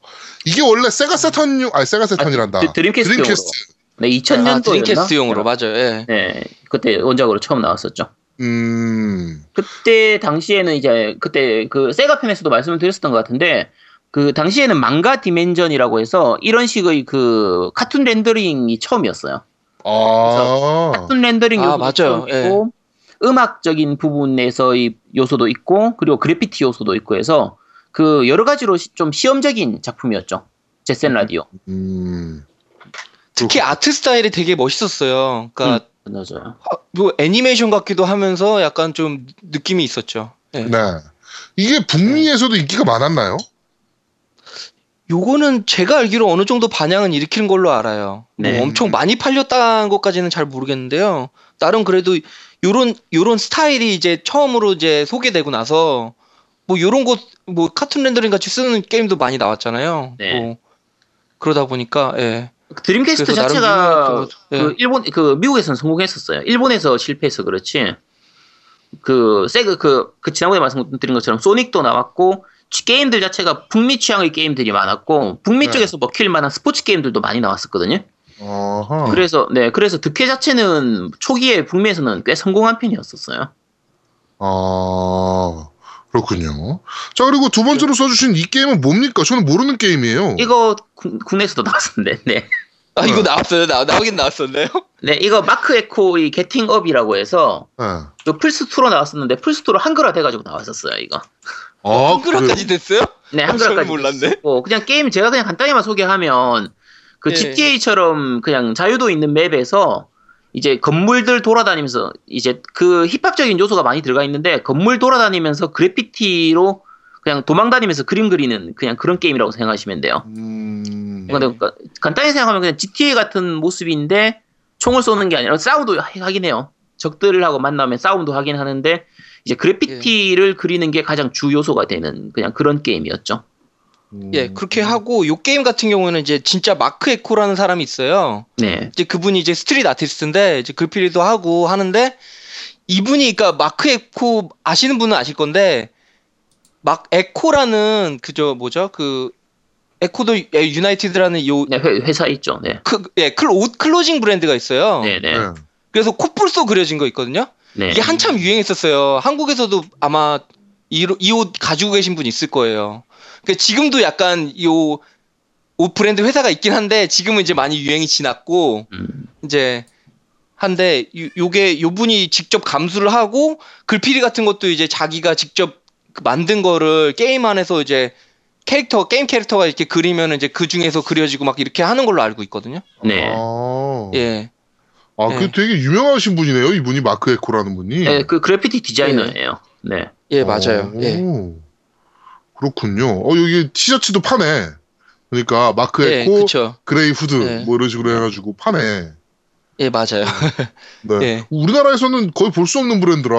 [0.46, 2.60] 이게 원래 Sega Saturn용 아니 Sega Saturn이란다.
[2.60, 3.24] 드- Dreamcast용으로.
[3.24, 3.72] Dreamcast.
[3.98, 4.64] 네, 아, 2000년도였나?
[4.64, 5.74] Dreamcast용으로 맞아요.
[5.76, 6.04] 예.
[6.08, 8.08] 네, 그때 원작으로 처음 나왔었죠.
[8.40, 9.44] 음.
[9.52, 13.70] 그때 당시에는 이제 그때 그 Sega 편에서도 말씀을 드렸었던 것 같은데
[14.12, 19.42] 그 당시에는 manga dimension이라고 해서 이런 식의 그 카툰 렌더링이 처음이었어요.
[19.84, 20.92] 아.
[20.94, 22.26] 카툰 렌더링 아, 요소도 맞아요.
[22.30, 22.44] 예.
[22.46, 22.72] 있고
[23.24, 27.56] 음악적인 부분에서의 요소도 있고 그리고 그래피티 요소도 있고 해서
[27.90, 30.46] 그 여러 가지로 시- 좀 시험적인 작품이었죠.
[30.84, 31.44] 제센 라디오.
[31.68, 32.44] 음.
[33.34, 35.50] 특히 아트 스타일이 되게 멋있었어요.
[35.54, 36.56] 그러니까 맞아요.
[36.92, 40.32] 뭐 애니메이션 같기도 하면서 약간 좀 느낌이 있었죠.
[40.54, 40.64] 예.
[40.64, 40.78] 네.
[41.56, 43.36] 이게 북미에서도 인기가 많았나요?
[45.10, 48.26] 요거는 제가 알기로 어느 정도 반향은 일으키는 걸로 알아요.
[48.36, 48.60] 뭐 네.
[48.60, 51.30] 엄청 많이 팔렸다는 것까지는 잘 모르겠는데요.
[51.58, 52.14] 나름 그래도
[52.64, 56.14] 요런 요런 스타일이 이제 처음으로 이제 소개되고 나서
[56.66, 60.14] 뭐 요런 거뭐 카툰 렌더링 같이 쓰는 게임도 많이 나왔잖아요.
[60.18, 60.40] 네.
[60.40, 60.56] 뭐
[61.38, 62.50] 그러다 보니까 예.
[62.82, 64.38] 드림캐스트 그래서 나름 자체가 거죠.
[64.52, 64.58] 예.
[64.58, 66.42] 그 일본 그 미국에서는 성공했었어요.
[66.42, 67.94] 일본에서 실패해서 그렇지.
[69.02, 74.72] 그 세그 그, 그 지난번에 말씀드린 것처럼 소닉도 나왔고 취- 게임들 자체가 북미 취향의 게임들이
[74.72, 75.72] 많았고 북미 네.
[75.72, 77.98] 쪽에서 먹힐 만한 스포츠 게임들도 많이 나왔었거든요.
[78.40, 79.10] 어허.
[79.10, 83.48] 그래서 네 그래서 득회 자체는 초기에 북미에서는 꽤 성공한 편이었었어요.
[84.38, 85.68] 아.
[86.10, 86.80] 그렇군요.
[87.14, 89.24] 자, 그리고 두 번째로 써주신 이 게임은 뭡니까?
[89.24, 90.36] 저는 모르는 게임이에요.
[90.38, 92.48] 이거 군- 국내에서도 나왔었는데 네.
[92.94, 93.22] 아 이거 어.
[93.22, 93.66] 나왔어요.
[93.66, 94.68] 나 나오긴 나왔었네요.
[95.02, 97.84] 네 이거 마크 에코의 게팅업이라고 해서 네.
[98.24, 101.20] 그 플스 2로 나왔었는데 플스 2로 한글화 돼가지고 나왔었어요 이거.
[101.84, 103.00] 아, 한글화까지 됐어요?
[103.32, 104.16] 네, 아, 한글화까지 몰랐네.
[104.26, 106.72] 있었고, 그냥 게임 제가 그냥 간단히만 소개하면
[107.20, 107.34] 그 예.
[107.34, 110.08] GTA처럼 그냥 자유도 있는 맵에서
[110.52, 116.82] 이제 건물들 돌아다니면서 이제 그 힙합적인 요소가 많이 들어가 있는데 건물 돌아다니면서 그래피티로
[117.22, 120.22] 그냥 도망다니면서 그림 그리는 그냥 그런 게임이라고 생각하시면 돼요.
[120.36, 121.26] 음.
[121.30, 124.40] 근데 그- 간단히 생각하면 그냥 GTA 같은 모습인데
[124.78, 126.70] 총을 쏘는 게 아니라 싸움도 하- 하긴 해요.
[126.96, 129.04] 적들하고 만나면 싸움도 하긴 하는데
[129.44, 133.42] 이제 그래피티를 그리는 게 가장 주 요소가 되는 그냥 그런 게임이었죠.
[134.12, 134.30] 음.
[134.34, 138.46] 예, 그렇게 하고 요 게임 같은 경우는 이제 진짜 마크 에코라는 사람이 있어요.
[138.56, 138.90] 네.
[138.92, 142.16] 이제 그분이 이제 street artist인데 이제 그래피티도 하고 하는데
[142.86, 145.90] 이분이 그러니까 마크 에코 아시는 분은 아실 건데
[146.80, 149.30] 막 에코라는 그저 뭐죠 그
[150.00, 152.60] 에코도 예, 유나이티드라는 요 네, 회, 회사 있죠.
[152.62, 152.78] 네.
[152.84, 155.02] 크, 예, 클, 옷 clothing 브랜드가 있어요.
[155.02, 155.36] 네, 네.
[155.36, 155.46] 네.
[155.90, 157.46] 그래서 코뿔소 그려진 거 있거든요.
[157.74, 157.90] 네.
[157.90, 159.18] 이게 한참 유행했었어요.
[159.22, 160.38] 한국에서도 아마
[160.90, 163.02] 이 옷 가지고 계신 분 있을 거예요.
[163.48, 165.00] 그러니까 지금도 약간 요
[165.80, 169.86] 옷 브랜드 회사가 있긴 한데 지금은 이제 많이 유행이 지났고 음, 이제
[170.56, 175.76] 한데 요, 요게 요 분이 직접 감수를 하고 그래피티 같은 것도 이제 자기가 직접
[176.12, 178.12] 그 만든 거를 게임 안에서 이제
[178.66, 182.80] 캐릭터 게임 캐릭터가 이렇게 그리면 이제 그 중에서 그려지고 막 이렇게 하는 걸로 알고 있거든요.
[183.04, 183.22] 네.
[183.32, 184.50] 아, 예.
[185.16, 185.38] 아, 네.
[185.38, 186.74] 그 되게 유명하신 분이네요.
[186.74, 188.00] 이분이 마크 에코라는 분이.
[188.00, 189.60] 네, 그 그래피티 디자이너예요.
[189.82, 190.06] 네.
[190.32, 190.92] 예, 맞아요.
[190.92, 191.24] 오, 예.
[192.58, 193.20] 그렇군요.
[193.24, 194.68] 어, 여기 티셔츠도 파네.
[195.30, 196.76] 그러니까 마크 예, 에코, 그쵸.
[196.84, 197.64] gray 후드 네.
[197.64, 199.12] 뭐 이런 식으로 해가지고 파네.
[199.80, 200.24] 예, 맞아요.
[201.02, 201.22] 네.
[201.22, 201.44] 예.
[201.50, 203.36] 우리나라에서는 거의 볼 수 없는 브랜드라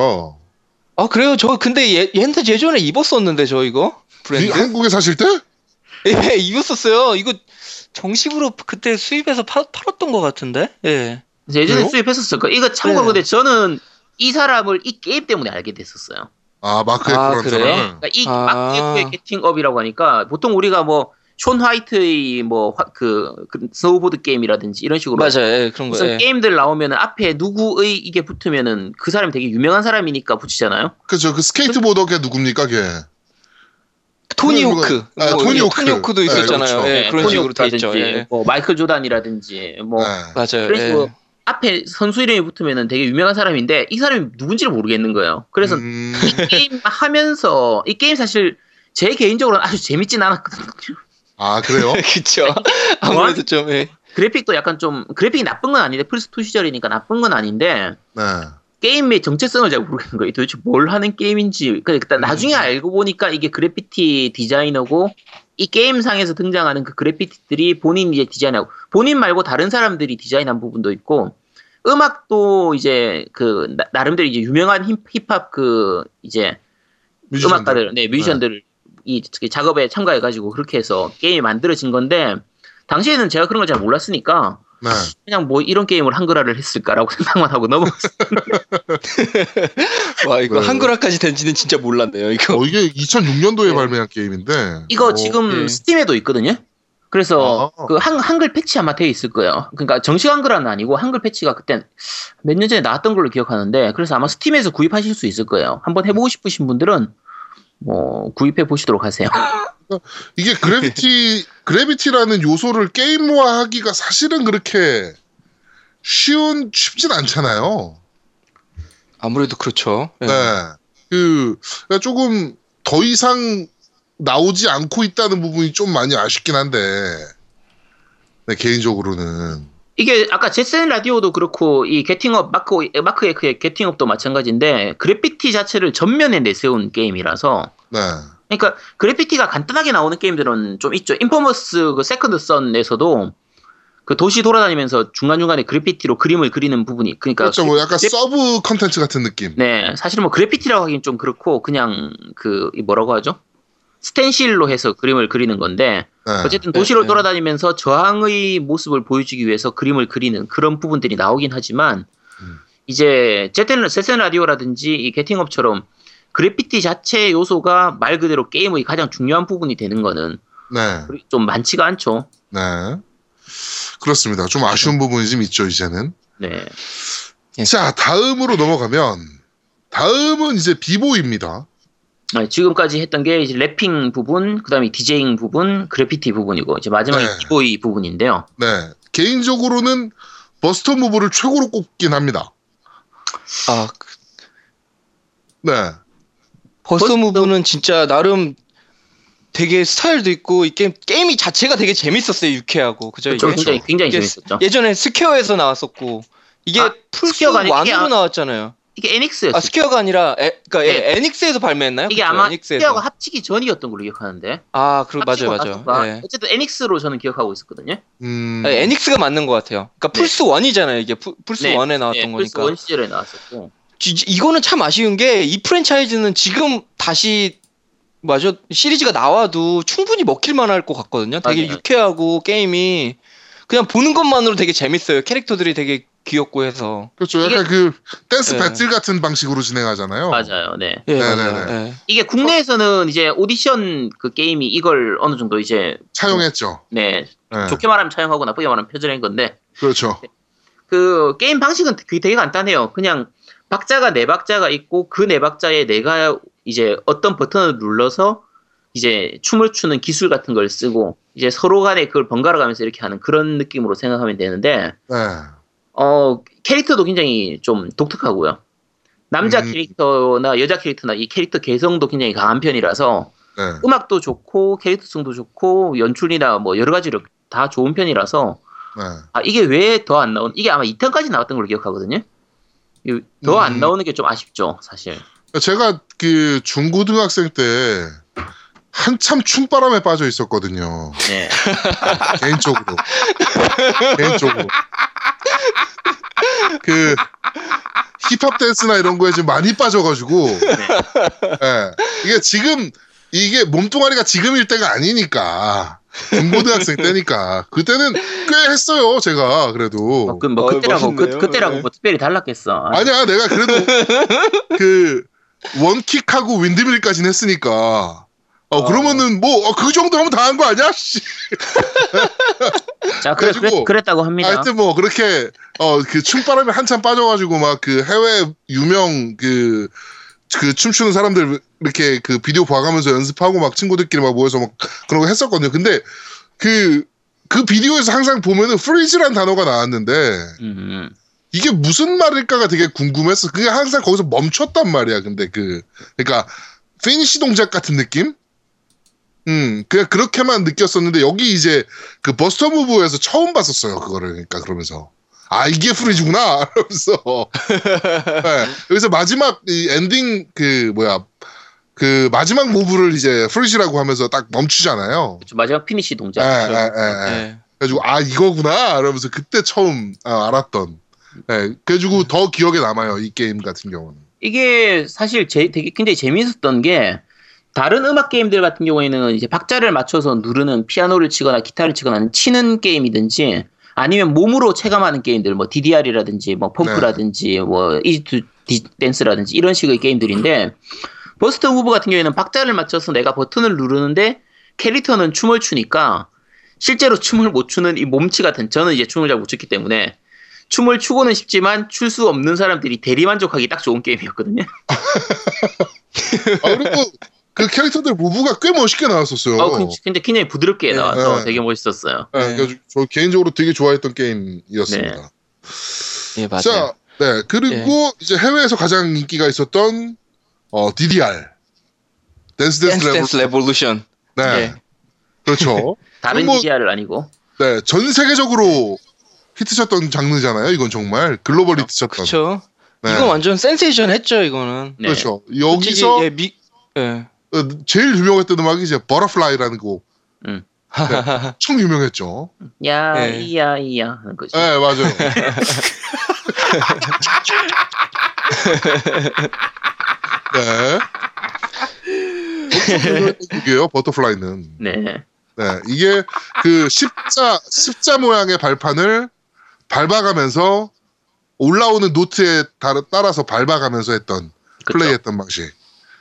[0.95, 1.35] 아, 그래요?
[1.37, 4.51] 저 근데 얘, 얘한테 예전에 입었었는데 저 이거 이 브랜드.
[4.51, 5.25] 한국에 사실 때
[6.07, 7.15] 예, 입었었어요.
[7.15, 7.33] 이거
[7.93, 10.69] 정식으로 그때 수입해서 파, 팔았던 것 같은데.
[10.85, 11.23] 예.
[11.53, 11.89] 예전에?
[11.89, 12.47] 수입했었을 거.
[12.49, 13.13] 이거 참고로 네.
[13.13, 13.79] 근데 저는
[14.19, 16.29] 이 사람을 이 게임 때문에 알게 됐었어요.
[16.61, 17.59] 아 마크의 아, 그런 그래요?
[17.63, 18.45] 사람을 그러니까 이 아.
[18.45, 25.45] 마크의 Getting Up이라고 하니까 보통 우리가 뭐숀 화이트의 뭐그 그 스노우보드 게임이라든지 이런 식으로 맞아요.
[25.45, 25.93] 예, 그런 거.
[25.93, 26.17] 무슨 예.
[26.17, 30.91] 게임들 나오면은 앞에 누구의 이게 붙으면은 그 사람이 되게 유명한 사람이니까 붙이잖아요.
[31.07, 32.75] 그죠 그 skateboarder 걔 누굽니까 걔
[34.35, 35.03] 토니 그거- 호크.
[35.17, 35.75] 아, 뭐, 토니 예, 호크.
[35.81, 36.59] 토니 호크도 네, 있었잖아요.
[36.81, 36.87] 그렇죠.
[36.87, 37.97] 예, 네, 그런 식으로 돼 있죠.
[37.99, 38.25] 예.
[38.29, 40.01] 뭐 마이클 조단이라든지 뭐
[40.35, 40.67] 맞아요.
[40.67, 40.91] 그런 예.
[41.49, 45.45] 앞에 선수 이름이 붙으면은 되게 유명한 사람인데 이 사람이 누군지를 모르겠는 거예요.
[45.51, 48.57] 그래서 음, 이 게임 하면서 이 게임 사실
[48.93, 50.67] 제 개인적으로는 아주 재밌진 않았거든요.
[51.37, 52.53] 아 그래요 그쵸.
[53.01, 53.89] 아무래도 좀, 예.
[54.13, 58.23] 그래픽도 약간 좀 그래픽이 나쁜 건 아닌데 플스2 시절이니까 나쁜 건 아닌데 네
[58.81, 60.31] 게임의 정체성을 잘 모르겠는 거예요.
[60.31, 61.65] 도대체 뭘 하는 게임인지.
[61.67, 65.09] 그러니까 일단 나중에 알고 보니까 이게 그래피티 디자이너고
[65.57, 71.35] 이 게임상에서 등장하는 그 그래피티들이 본인 이제 디자인하고 본인 말고 다른 사람들이 디자인한 부분도 있고
[71.87, 76.57] 음악도 이제 그 나, 름대로 이제 유명한 힙, 힙합 그 이제
[77.29, 77.55] 뮤지션들.
[77.55, 78.63] 음악가들, 네, 뮤지션들
[79.05, 82.35] 이 작업에 참가해가지고 그렇게 해서 게임이 만들어진 건데
[82.87, 84.89] 당시에는 제가 그런 걸 잘 몰랐으니까 네
[85.25, 88.11] 그냥 뭐 이런 게임을 한글화를 했을까라고 생각만 하고 넘어갔어요.
[90.27, 90.67] 와, 이거 네.
[90.67, 92.57] 한글화까지 된지는 진짜 몰랐네요, 이거.
[92.57, 93.73] 어, 이게 2006년도에 네.
[93.73, 95.67] 발매한 게임인데 이거 어, 지금 예.
[95.67, 96.55] 스팀에도 있거든요.
[97.09, 97.85] 그래서 아.
[97.87, 99.69] 그 한, 한글 패치 아마 돼 있을 거예요.
[99.75, 101.83] 그러니까 정식 한글화는 아니고 한글 패치가 그때
[102.43, 105.81] 몇 년 전에 나왔던 걸로 기억하는데 그래서 아마 스팀에서 구입하실 수 있을 거예요.
[105.83, 107.11] 한번 해보고 싶으신 분들은
[107.79, 109.27] 뭐 구입해 보시도록 하세요.
[110.37, 115.13] 이게 그래비티 그래비티라는 요소를 게임화하기가 사실은 그렇게
[116.03, 117.97] 쉬운 쉽진 않잖아요.
[119.17, 120.11] 아무래도 그렇죠.
[120.21, 120.27] 예.
[120.27, 120.33] 네.
[121.09, 121.55] 그
[121.87, 123.67] 그러니까 조금 더 이상
[124.23, 126.77] 나오지 않고 있다는 부분이 좀 많이 아쉽긴 한데
[128.45, 129.65] 네, 개인적으로는
[129.95, 135.51] 이게 아까 제센 라디오도 그렇고 이 Getting Up 마크 마크 에코의 Getting Up도 마찬가지인데 그래피티
[135.51, 137.99] 자체를 전면에 내세운 게임이라서 네.
[138.47, 141.15] 그러니까 그래피티가 간단하게 나오는 게임들은 좀 있죠.
[141.19, 143.33] inFAMOUS 그 Second Son에서도
[144.05, 147.65] 그 도시 돌아다니면서 중간중간에 그래피티로 그림을 그리는 부분이 그러니까 그렇죠.
[147.65, 149.53] 뭐 약간 그래- 서브 컨텐츠 같은 느낌.
[149.55, 153.39] 네, 사실은 뭐 그래피티라고 하긴 좀 그렇고 그냥 그이 뭐라고 하죠?
[154.01, 156.33] 스텐실로 해서 그림을 그리는 건데 네.
[156.45, 157.07] 어쨌든 도시를 네.
[157.07, 162.05] 돌아다니면서 저항의 모습을 보여주기 위해서 그림을 그리는 그런 부분들이 나오긴 하지만
[162.41, 162.59] 음.
[162.87, 165.83] 이제 Jet Set Radio라든지 이 Getting Up처럼
[166.31, 170.37] 그래피티 자체 요소가 말 그대로 게임의 가장 중요한 부분이 되는 거는
[170.71, 171.05] 네.
[171.29, 172.29] 좀 많지가 않죠.
[172.51, 172.59] 네.
[174.01, 174.45] 그렇습니다.
[174.45, 176.13] 좀 아쉬운 부분이 좀 있죠, 이제는.
[176.37, 176.65] 네.
[177.57, 177.63] 예.
[177.63, 179.19] 자, 다음으로 넘어가면
[179.89, 181.65] 다음은 이제 비보입니다.
[182.35, 187.37] 아, 지금까지 했던 게 이제 랩핑 부분, 그다음에 디제잉 부분, 그래피티 부분이고 이제 마지막에 네.
[187.39, 188.45] 비보이 부분인데요.
[188.57, 188.67] 네.
[189.11, 190.11] 개인적으로는
[190.61, 192.51] 버스터 무브를 최고로 꼽긴 합니다.
[193.67, 194.07] 아, 그
[195.61, 195.73] 네.
[196.83, 198.55] Bust, Bust a Move는 진짜 나름
[199.51, 203.47] 되게 스타일도 있고 이 게임 게임이 자체가 되게 재밌었어요 유쾌하고 그죠 그렇죠.
[203.47, 204.59] 이게 굉장히 굉장히 재밌었죠.
[204.61, 206.23] 예전에 스퀘어에서 나왔었고
[206.65, 208.73] 이게 아, 플스 one으로 아- 나왔잖아요.
[208.99, 209.55] 이게 에닉스였죠.
[209.55, 211.11] 아 스퀘어가 아니라 에, 그러니까 예, 네.
[211.17, 212.07] 에닉스에서 발매했나요?
[212.11, 212.29] 이게 그쵸?
[212.31, 212.79] 아마 에닉스에서.
[212.81, 214.59] 스퀘어가 합치기 전이었던 걸로 기억하는데.
[214.73, 216.05] 아 그리고 맞아요 맞아요.
[216.07, 216.21] 예.
[216.23, 217.95] 어쨌든 에닉스로 저는 기억하고 있었거든요.
[218.23, 218.61] 음.
[218.65, 219.89] 아, 에닉스가 맞는 것 같아요.
[219.97, 220.19] 그러니까 네.
[220.21, 222.37] 플스 1이잖아요 이게 푸- 플스 네, 1에 나왔던 네, 거니까.
[222.37, 223.71] 플스 one 시절에 나왔었고.
[223.99, 227.59] 지- 지- 이거는 참 아쉬운 게 이 프랜차이즈는 지금 다시
[228.21, 231.39] 맞아 시리즈가 나와도 충분히 먹힐만 할 것 같거든요.
[231.39, 231.73] 되게 맞아요.
[231.77, 233.15] 유쾌하고 게임이
[233.67, 235.21] 그냥 보는 것만으로 되게 재밌어요.
[235.21, 237.09] 캐릭터들이 되게 귀엽고 해서.
[237.15, 237.41] 그렇죠.
[237.43, 237.91] 약간 그
[238.29, 238.59] 댄스 네.
[238.59, 240.29] 배틀 같은 방식으로 진행하잖아요.
[240.29, 240.75] 맞아요.
[240.77, 241.03] 네.
[241.07, 241.65] 예, 네, 맞아요.
[241.65, 241.93] 네, 예.
[242.07, 246.81] 이게 국내에서는 이제 오디션 그 게임이 이걸 어느 정도 이제 차용했죠.
[246.91, 247.67] 네 네.
[247.67, 250.21] 좋게 말하면 차용하고 나쁘게 말하면 표절한 건데 그렇죠.
[250.87, 252.93] 그 게임 방식은 되게, 되게 간단해요.
[252.93, 253.27] 그냥
[253.69, 258.43] 박자가 네 박자가 있고 그 네 박자에 내가 이제 어떤 버튼을 눌러서
[258.93, 263.19] 이제 춤을 추는 기술 같은 걸 쓰고 이제 서로 간에 그걸 번갈아 가면서 이렇게 하는
[263.19, 265.15] 그런 느낌으로 생각하면 되는데 네.
[265.93, 268.57] 어 캐릭터도 굉장히 좀 독특하고요.
[269.29, 269.65] 남자 음.
[269.71, 273.63] 캐릭터나 여자 캐릭터나 이 캐릭터 개성도 굉장히 강한 편이라서 네.
[273.85, 278.57] 음악도 좋고 캐릭터성도 좋고 연출이나 뭐 여러 가지로 다 좋은 편이라서
[278.97, 279.03] 네.
[279.33, 282.21] 아 이게 왜 더 안 나온 이게 아마 2탄까지 나왔던 걸로 기억하거든요.
[283.43, 283.79] 더안 음.
[283.79, 285.19] 나오는 게 좀 아쉽죠 사실.
[285.59, 288.07] 제가 그 중고등학생 때
[288.91, 291.11] 한참 춤바람에 빠져 있었거든요.
[291.27, 291.49] 네.
[292.41, 292.83] 개인적으로.
[294.17, 294.67] 개인적으로.
[296.83, 297.15] 그
[298.29, 300.59] 힙합 댄스나 이런 거에 좀 많이 빠져가지고
[301.63, 301.91] 예.
[302.25, 302.91] 이게 지금
[303.31, 305.99] 이게 몸뚱아리가 지금일 때가 아니니까
[306.29, 311.39] 중고등학생 때니까 그때는 꽤 했어요 제가 그래도 뭐, 그, 뭐 어, 그때라고 그, 멋있네요.
[311.39, 311.81] 그때라고 네.
[311.81, 312.89] 뭐 특별히 달랐겠어.
[312.93, 313.73] 아니야 내가 그래도
[314.77, 315.23] 그
[315.79, 318.25] 원킥하고 윈드밀까지는 했으니까
[318.71, 320.91] 어 그러면은 뭐 그 정도 하면 다 한 거 아니야?
[320.91, 321.19] 씨.
[323.23, 324.49] 자 그래, 그래가지고 그랬, 다고 합니다.
[324.49, 325.49] 하여튼 뭐 그렇게
[325.79, 332.65] 어 그 춤바람에 한참 빠져가지고 막 그 해외 유명 그그 춤추는 사람들 이렇게 그 비디오
[332.65, 334.71] 봐가면서 연습하고 막 친구들끼리 막 모여서 막
[335.07, 335.71] 그런 거 했었거든요.
[335.71, 336.01] 근데
[336.57, 337.03] 그
[337.51, 340.11] 그 비디오에서 항상 보면은 freeze란 단어가 나왔는데
[340.61, 341.09] 음,
[341.51, 343.49] 이게 무슨 말일까가 되게 궁금했어.
[343.49, 345.21] 그게 항상 거기서 멈췄단 말이야.
[345.21, 345.81] 근데 그
[346.15, 346.47] 그러니까
[347.03, 348.35] finish 동작 같은 느낌?
[349.49, 351.83] 음, 그냥 그렇게만 느꼈었는데 여기 이제
[352.21, 353.99] 그 Bust a Move에서 처음 봤었어요.
[353.99, 355.09] 그거를 그러니까 그러면서
[355.49, 357.49] 아 이게 freeze구나 이러면서
[358.43, 361.25] 네, 여기서 마지막 이 엔딩 그 뭐야
[361.95, 365.39] 그 마지막 move를 이제 freeze라고 하면서 딱 멈추잖아요.
[365.39, 366.43] 그쵸, 마지막 finish 동작.
[366.43, 367.31] 예, 예, 예, 예.
[367.31, 367.57] 네.
[367.79, 370.99] 그래가지고 아 이거구나 이러면서 그때 처음 아, 알았던.
[371.49, 374.19] 예, 그래가지고 더 기억에 남아요 이 게임 같은 경우는.
[374.41, 377.19] 이게 사실 제, 되게 굉장히 재미있었던 게
[377.79, 383.63] 다른 음악 게임들 같은 경우에는 이제 박자를 맞춰서 누르는 피아노를 치거나 기타를 치거나 치는 게임이든지
[383.95, 388.41] 아니면 몸으로 체감하는 게임들 뭐 DDR이라든지 뭐 펌프라든지 뭐 이지투
[388.99, 390.75] 댄스라든지 이런 식의 게임들인데
[391.39, 394.41] 버스터 무브 같은 경우에는 박자를 맞춰서 내가 버튼을 누르는데
[394.75, 396.27] 캐릭터는 춤을 추니까
[396.79, 400.17] 실제로 춤을 못 추는 이 몸치 같은 저는 이제 춤을 잘못 췄기 때문에
[400.67, 404.65] 춤을 추고는 싶지만 출 수 없는 사람들이 대리만족하기 딱 좋은 게임이었거든요.
[406.61, 407.11] 아 그리고
[407.53, 409.57] 그 캐릭터들 무브가 꽤 멋있게 나왔었어요.
[409.57, 410.97] 어, 그- 근데 굉장히 부드럽게 네.
[410.97, 411.45] 나와서 네.
[411.45, 412.27] 되게 멋있었어요.
[412.35, 412.45] 예, 네.
[412.55, 415.31] 그래가지고 저 개인적으로 되게 좋아했던 게임이었습니다.
[416.37, 416.61] 예, 맞아요.
[416.61, 420.15] 자, 네 그리고 이제 해외에서 가장 인기가 있었던
[420.71, 421.47] 어, DDR
[422.55, 423.13] Dance Dance Dance Revol.
[423.13, 424.05] Dance Revolution.
[424.35, 424.73] 네, 예.
[425.43, 425.97] 그렇죠.
[426.21, 427.29] 다른 뭐- DDR을 아니고.
[427.59, 428.97] 네, 전 세계적으로
[429.57, 430.71] 히트쳤던 장르잖아요.
[430.71, 432.25] 이건 정말 글로벌 히트쳤던.
[432.25, 432.61] 그렇죠.
[433.01, 433.13] 네.
[433.13, 434.95] 이건 완전 센세이션 했죠, 이거는.
[434.99, 435.09] 네.
[435.09, 435.41] 그렇죠.
[435.47, 436.53] 솔직히, 여기서 예, 미
[436.97, 437.27] 예.
[437.51, 440.05] 어, 제일 유명했던 음악이 이제 Butterfly라는 곡.
[440.47, 440.63] 음.
[440.93, 442.49] 엄청 유명했죠.
[442.85, 443.41] 야, 네.
[443.41, 444.55] 이야, 이야 하는 거지.
[444.55, 445.05] 네, 맞아요.
[450.53, 450.99] 네.
[453.59, 454.75] 곡이에요, Butterfly는.
[454.79, 455.23] 네.
[455.55, 456.23] 네, 이게
[456.63, 459.29] 그 십자 십자 모양의 발판을
[459.89, 460.89] 밟아가면서
[461.57, 464.51] 올라오는 노트에 따라- 따라서 밟아가면서 했던
[464.85, 464.97] 그쵸.
[464.97, 465.73] 플레이했던 방식.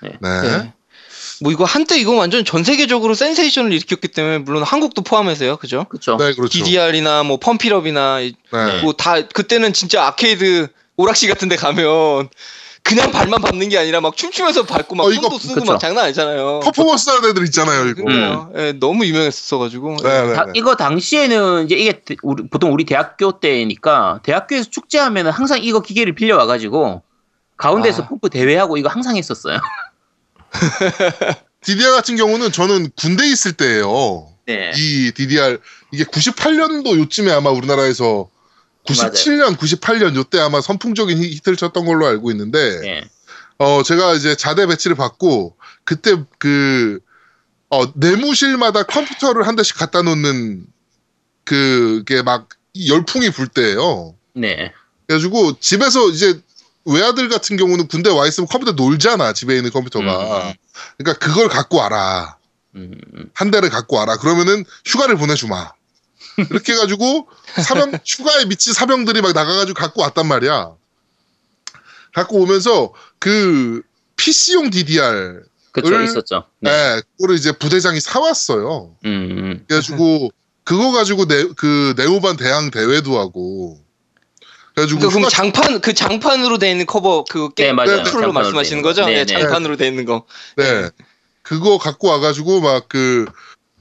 [0.02, 0.18] 네.
[0.20, 0.40] 네.
[0.42, 0.74] 네.
[1.40, 5.84] 뭐 이거 한때 이거 완전 전 세계적으로 센세이션을 일으켰기 때문에 물론 한국도 포함해서요, 그죠?
[5.88, 6.16] 그쵸.
[6.16, 6.48] 네, 그렇죠.
[6.48, 8.32] DDR이나 뭐 펌필업이나 네.
[8.82, 12.28] 뭐다 그때는 진짜 아케이드 오락실 같은데 가면
[12.82, 15.72] 그냥 발만 밟는 게 아니라 막 춤추면서 밟고 막 어, 이거- 손도 쓰고 그쵸.
[15.72, 16.60] 막 장난 아니잖아요.
[16.64, 18.02] 퍼포먼스 하는 애들 있잖아요, 이거.
[18.02, 18.52] 그러니까요.
[18.56, 19.96] 예, 너무 유명했었어가지고.
[20.02, 20.52] 네, 네, 다- 네.
[20.54, 26.14] 이거 당시에는 이제 이게 대- 우리- 보통 우리 대학교 때니까 대학교에서 축제하면은 항상 이거 기계를
[26.14, 27.02] 빌려와가지고
[27.58, 28.08] 가운데서 아.
[28.08, 29.58] 펌프 대회하고 이거 항상 했었어요.
[31.62, 34.32] DDR 같은 경우는 저는 군대 에 있을 때예요.
[34.46, 34.72] 네.
[34.76, 35.58] 이 DDR
[35.92, 38.30] 이게 98년도 요쯤에 아마 우리나라에서
[38.86, 43.04] 97년, 98년 요때 아마 선풍적인 히- 히트를 쳤던 걸로 알고 있는데 네.
[43.58, 47.00] 어 제가 이제 자대 배치를 받고 그때 그
[47.70, 50.66] 어, 내무실마다 컴퓨터를 한 대씩 갖다 놓는
[51.44, 52.48] 그게 막
[52.86, 54.14] 열풍이 불 때예요.
[54.34, 54.72] 네.
[55.06, 56.40] 그래가지고 집에서 이제
[56.88, 60.48] 외아들 같은 경우는 군대 와 있으면 컴퓨터 놀잖아 집에 있는 컴퓨터가.
[60.48, 60.54] 음.
[60.96, 62.36] 그러니까 그걸 갖고 와라.
[62.76, 63.30] 음, 음.
[63.34, 64.16] 한 대를 갖고 와라.
[64.16, 65.72] 그러면은 휴가를 보내주마.
[66.50, 67.28] 이렇게 해가지고
[67.62, 70.72] 사병 휴가에 미친 사병들이 막 나가가지고 갖고 왔단 말이야.
[72.14, 73.82] 갖고 오면서 그
[74.16, 76.44] PC용 DDR, 그쵸 을- 있었죠.
[76.60, 76.70] 네.
[76.70, 77.02] 네.
[77.16, 78.96] 그거를 이제 부대장이 사왔어요.
[79.04, 79.64] 음, 음.
[79.68, 80.30] 그래가지고
[80.64, 83.80] 그거 가지고 네, 그 내무반 대항 대회도 하고.
[84.78, 87.90] 그래가지고 그러니까 그럼 장판 그 장판으로 돼 있는 커버 그 네, 게임 맞아요.
[87.90, 89.02] 네, 컨트롤러 장판으로 말씀하시는 거죠?
[89.02, 89.08] 거.
[89.08, 89.40] 네, 네, 네.
[89.40, 90.24] 장판으로 돼 있는 거.
[90.56, 90.90] 네.
[91.42, 93.26] 그거 갖고 와가지고 막 그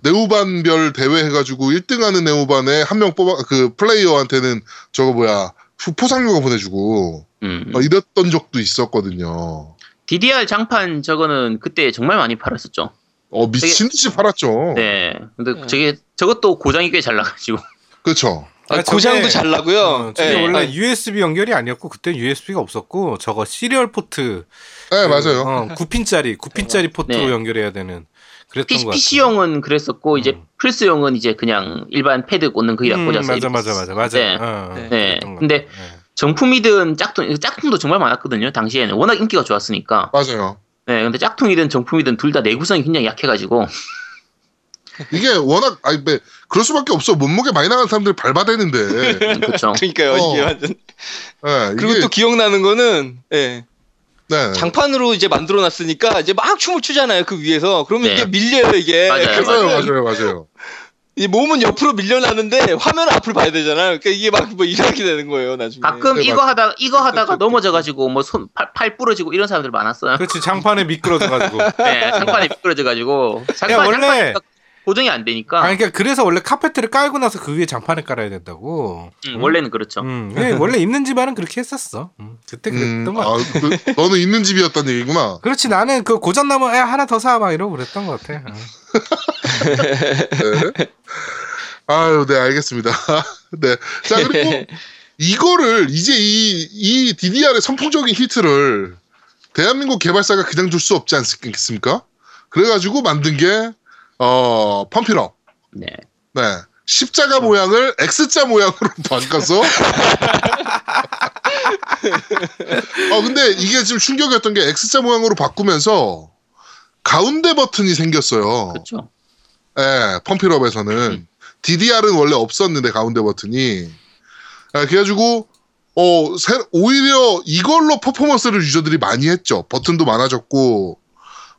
[0.02, 7.26] 내무반별 대회 해가지고 1등하는 내무반에 한 명 뽑아 그 플레이어한테는 저거 뭐야 휴- 포상휴가 보내주고
[7.44, 7.72] 음, 음.
[7.72, 9.76] 막 이랬던 적도 있었거든요.
[10.06, 12.92] DDR 장판 저거는 그때 정말 많이 팔았었죠.
[13.30, 14.74] 어 미친 듯이 팔았죠.
[14.76, 15.14] 네.
[15.36, 15.68] 근데 네.
[15.68, 17.58] 저게 저것도 고장이 꽤 잘 나가지고.
[18.04, 18.48] 그렇죠.
[18.70, 19.80] 아, 아, 고장도 저게- 잘 나고요.
[19.80, 20.42] 어, 저게 예.
[20.44, 24.46] 원래 아, USB 연결이 아니었고 그때 USB가 없었고 저거 serial port
[24.92, 25.42] 네 그, 맞아요.
[25.42, 27.32] 어, 9핀짜리 9핀짜리 포트로 네.
[27.32, 28.06] 연결해야 되는
[28.50, 28.92] 그랬던 것 같아요.
[28.92, 30.44] PC용은 그랬었고 이제 음.
[30.60, 34.18] 플스용은 이제 그냥 일반 패드 꽂는 거기다 음, 꽂아서 맞아 맞아 맞아 맞아.
[34.18, 34.36] 네.
[34.40, 35.20] 어, 네.
[35.22, 35.58] 것 근데.
[35.66, 35.68] 네.
[36.16, 38.52] 정품이든 짝퉁, 짝퉁도 정말 많았거든요.
[38.52, 40.10] 당시에는 워낙 인기가 좋았으니까.
[40.12, 40.58] 맞아요.
[40.88, 43.68] 네, 근데 짝퉁이든 정품이든 둘 다 내구성이 굉장히 약해가지고
[45.12, 46.18] 이게 워낙 아니 뭐,
[46.48, 47.16] 그럴 수밖에 없어.
[47.16, 49.38] 몸무게 많이 나가는 사람들이 밟아대는데.
[49.46, 49.74] 그렇죠.
[49.74, 50.34] 그러니까요 어.
[50.34, 50.70] 이게 완전.
[51.48, 53.66] 예, 그리고 이게- 또 기억나는 거는 예.
[54.30, 54.54] 네.
[54.54, 58.14] 장판으로 이제 만들어 놨으니까 이제 막 춤을 추잖아요 그 위에서 그러면 네.
[58.16, 60.48] 이게 밀려요 이게 맞아요, 맞아요, 맞아요, 맞아요.
[61.16, 65.56] 이 몸은 옆으로 밀려나는데 화면 앞을 봐야 되잖아요 그러니까 이게 막 뭐 이렇게 되는 거예요
[65.56, 69.72] 나중에 가끔 네, 이거 맞- 하다가 이거 하다가 넘어져가지고 뭐 손 팔 부러지고 이런 사람들
[69.72, 70.18] 많았어요.
[70.18, 71.58] 그렇지 장판에 미끄러져가지고.
[71.86, 74.02] 네, 상판이 미끄러져가지고 장판, 원래-
[74.34, 74.42] 장판
[74.88, 78.30] 이 고정이 안 되니까 아니 그러니까 그래서 원래 카페트를 깔고 나서 그 위에 장판을 깔아야
[78.30, 79.12] 된다고.
[79.28, 80.00] 음, 원래는 그렇죠.
[80.00, 82.12] 음, 예, 원래 있는 집안은 그렇게 했었어.
[82.22, 83.30] 음, 그때 음, 그랬던 거 같아.
[83.32, 85.40] 아, 그, 너는 있는 집이었단 얘기구나.
[85.44, 88.42] 그렇지 나는 그 고장 나면 야 하나 더 사 막 이러고 그랬던 것 같아.
[88.46, 88.54] 어.
[89.66, 90.86] 네.
[91.88, 92.90] 아유, 네, 알겠습니다.
[93.60, 93.76] 네.
[94.04, 94.66] 자, 그리고
[95.18, 98.96] 이거를 이제 이, 이 DDR의 선풍적인 히트를
[99.54, 102.04] 대한민국 개발사가 그냥 줄 수 없지 않겠습니까?
[102.50, 103.72] 그래가지고 만든 게,
[104.20, 105.36] 어, 펌필업.
[105.74, 105.88] 네.
[106.34, 106.42] 네.
[106.86, 109.60] 십자가 모양을 X자 모양으로 바꿔서.
[113.12, 116.32] 어, 근데 이게 지금 충격이었던 게 X자 모양으로 바꾸면서
[117.04, 118.70] 가운데 버튼이 생겼어요.
[118.74, 119.10] 그렇죠.
[119.80, 121.28] 예, 펌필업에서는
[121.62, 123.90] DDR은 원래 없었는데 가운데 버튼이
[124.76, 125.48] 예, 그래가지고
[125.96, 129.64] 어 새- 오히려 이걸로 퍼포먼스를 유저들이 많이 했죠.
[129.64, 131.00] 버튼도 많아졌고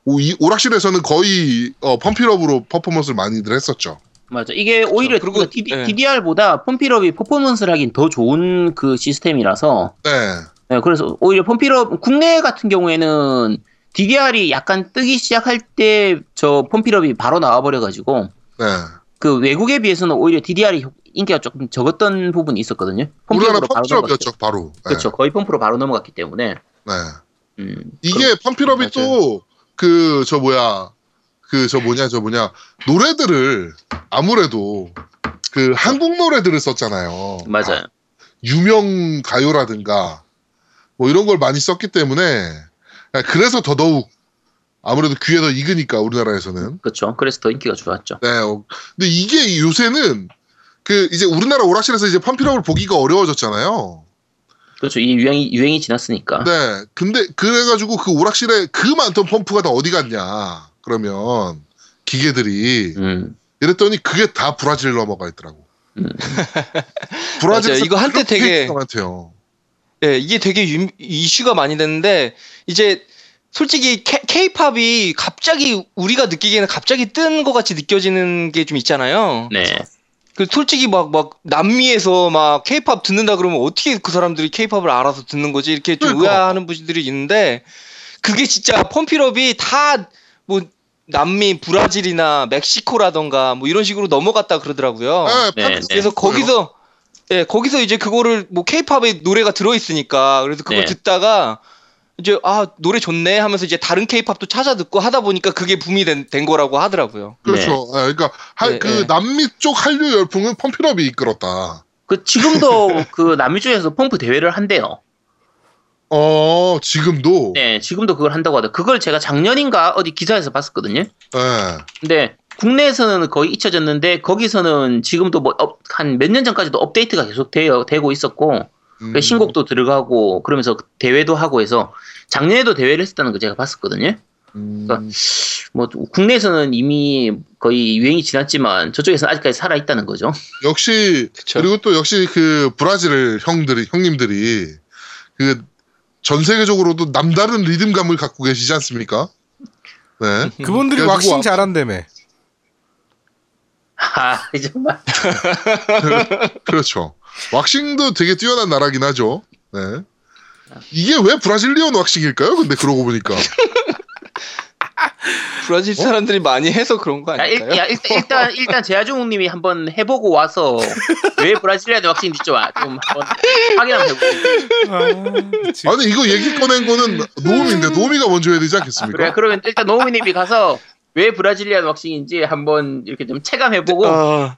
[0.04, 3.98] 오, 오락실에서는 거의 어, 펌필업으로 퍼포먼스를 많이들 했었죠.
[4.30, 4.52] 맞아.
[4.54, 5.84] 이게 오히려 그리고- 그 DD, 네.
[5.84, 10.10] DDR보다 펌필업이 퍼포먼스를 하긴 더 좋은 그 시스템이라서 네,
[10.68, 13.56] 네, 그래서 오히려 펌필업 국내 같은 경우에는
[13.94, 18.28] DDR이 약간 뜨기 시작할 때 저 펌필업이 바로 나와버려가지고
[18.58, 18.66] 네.
[19.18, 20.84] 그 외국에 비해서는 오히려 DDR이
[21.14, 23.06] 인기가 조금 적었던 부분이 있었거든요.
[23.28, 24.32] 우리나라 바로 펌필업이었죠, 넘어갔죠.
[24.38, 24.72] 바로.
[24.74, 25.10] 네, 그렇죠.
[25.10, 26.54] 거의 펌프로 바로 넘어갔기 때문에.
[26.54, 26.92] 네.
[27.60, 29.40] 음, 이게 펌필업이 또
[29.78, 30.90] 그 저 뭐야
[31.48, 32.52] 그 저 뭐냐 저 뭐냐
[32.86, 33.72] 노래들을
[34.10, 34.90] 아무래도
[35.50, 37.38] 그 한국 노래들을 썼잖아요.
[37.46, 37.82] 맞아요.
[38.44, 40.22] 유명 가요라든가
[40.96, 42.52] 뭐 이런 걸 많이 썼기 때문에
[43.26, 44.10] 그래서 더더욱
[44.82, 47.16] 아무래도 귀에 더 익으니까 우리나라에서는 그렇죠.
[47.16, 48.18] 그래서 더 인기가 좋았죠.
[48.22, 48.64] 네 어,
[48.96, 50.28] 근데 이게 요새는
[50.84, 54.04] 그 이제 우리나라 오락실에서 이제 펌필업을 보기가 어려워졌잖아요.
[54.78, 55.00] 그렇죠.
[55.00, 56.44] 이 유행이 유행이 지났으니까.
[56.44, 61.60] 네 근데 그래가지고 그 오락실에 그 많던 펌프가 다 어디 갔냐 그러면
[62.04, 63.36] 기계들이 음.
[63.60, 65.66] 이랬더니 그게 다 브라질 넘어가 있더라고.
[65.98, 66.08] 음.
[67.42, 67.84] 맞아요.
[67.84, 68.66] 이거 한때 되게-.
[70.04, 73.04] 예, 이게 되게 유- 이슈가 많이 됐는데 이제
[73.50, 79.48] 솔직히 K, 팝이 갑자기 우리가 느끼기에는 갑자기 뜬 것 같이 느껴지는 게 좀 있잖아요.
[79.50, 79.64] 네.
[80.38, 85.50] 그 솔직히 막 막 남미에서 막 K-팝 듣는다 그러면 어떻게 그 사람들이 K-팝을 알아서 듣는
[85.52, 86.32] 거지 이렇게 좀 그러니까.
[86.32, 87.64] 의아하는 분들이 있는데
[88.22, 89.96] 그게 진짜 펌필업이 다
[90.46, 90.60] 뭐
[91.06, 95.24] 남미 브라질이나 멕시코라던가 뭐 이런 식으로 넘어갔다 그러더라고요.
[95.26, 95.86] 네, 네, 팝- 네.
[95.90, 96.72] 그래서 거기서
[97.32, 100.84] 예 거기서 이제 그거를 뭐 K-팝의 노래가 들어 있으니까 그래서 그걸 네.
[100.86, 101.58] 듣다가
[102.20, 106.26] 이제 아 노래 좋네 하면서 이제 다른 K-팝도 찾아 듣고 하다 보니까 그게 붐이 된,
[106.28, 107.36] 된 거라고 하더라고요.
[107.42, 107.86] 그렇죠.
[107.94, 109.06] 예, 그러니까 할- 네, 그 네.
[109.06, 111.84] 남미 쪽 한류 열풍은 펌필업이 이끌었다.
[112.06, 115.00] 그 지금도 그 남미 쪽에서 펌프 대회를 한대요.
[116.10, 117.52] 어 지금도.
[117.54, 118.72] 네, 지금도 그걸 한다고 하더.
[118.72, 121.00] 그걸 제가 작년인가 어디 기사에서 봤었거든요.
[121.00, 121.08] 예.
[122.00, 125.54] 근데 국내에서는 거의 잊혀졌는데 거기서는 지금도 뭐
[125.90, 128.62] 한 몇 년 전까지도 업데이트가 계속 되어, 되고 있었고
[129.02, 129.12] 음.
[129.12, 131.92] 그 신곡도 들어가고 그러면서 대회도 하고 해서
[132.28, 134.16] 작년에도 대회를 했었다는 거 제가 봤었거든요.
[134.56, 134.88] 음.
[135.72, 140.32] 뭐 국내에서는 이미 거의 유행이 지났지만 저쪽에서는 아직까지 살아 있다는 거죠.
[140.64, 141.60] 역시 그쵸.
[141.60, 144.74] 그리고 또 역시 그 브라질 형들이 형님들이
[145.36, 145.68] 그
[146.28, 149.28] 전 세계적으로도 남다른 리듬감을 갖고 계시지 않습니까?
[150.20, 150.50] 네.
[150.62, 152.02] 그분들이 그래가지고 왁싱 아- 잘한다며.
[153.96, 154.38] 아,
[154.72, 155.00] 정말.
[156.64, 157.14] 그렇죠.
[157.52, 159.42] 왁싱도 되게 뛰어난 나라긴 하죠.
[159.72, 159.80] 네.
[160.92, 162.56] 이게 왜 브라질리언 왁싱일까요?
[162.56, 163.34] 근데 그러고 보니까
[165.66, 167.78] 브라질 사람들이 많이 해서 그런 거 야, 일, 아닐까요?
[167.78, 170.78] 야, 일 단, 일단, 일단 제아중님이 한번 해보고 와서
[171.42, 173.28] 왜 Brazilian waxing인지 좀, 아- 좀 한번
[173.76, 174.68] 확인 한번 해보세요.
[175.86, 179.32] 아, 아니 이거 얘기 꺼낸 거는 노움인데 노움이가 먼저 해야 되지 그래, 않겠습니까?
[179.34, 180.78] 그러면 일단 노우미님이 가서
[181.14, 184.56] 왜 Brazilian waxing인지 한번 이렇게 좀 체감해보고 아,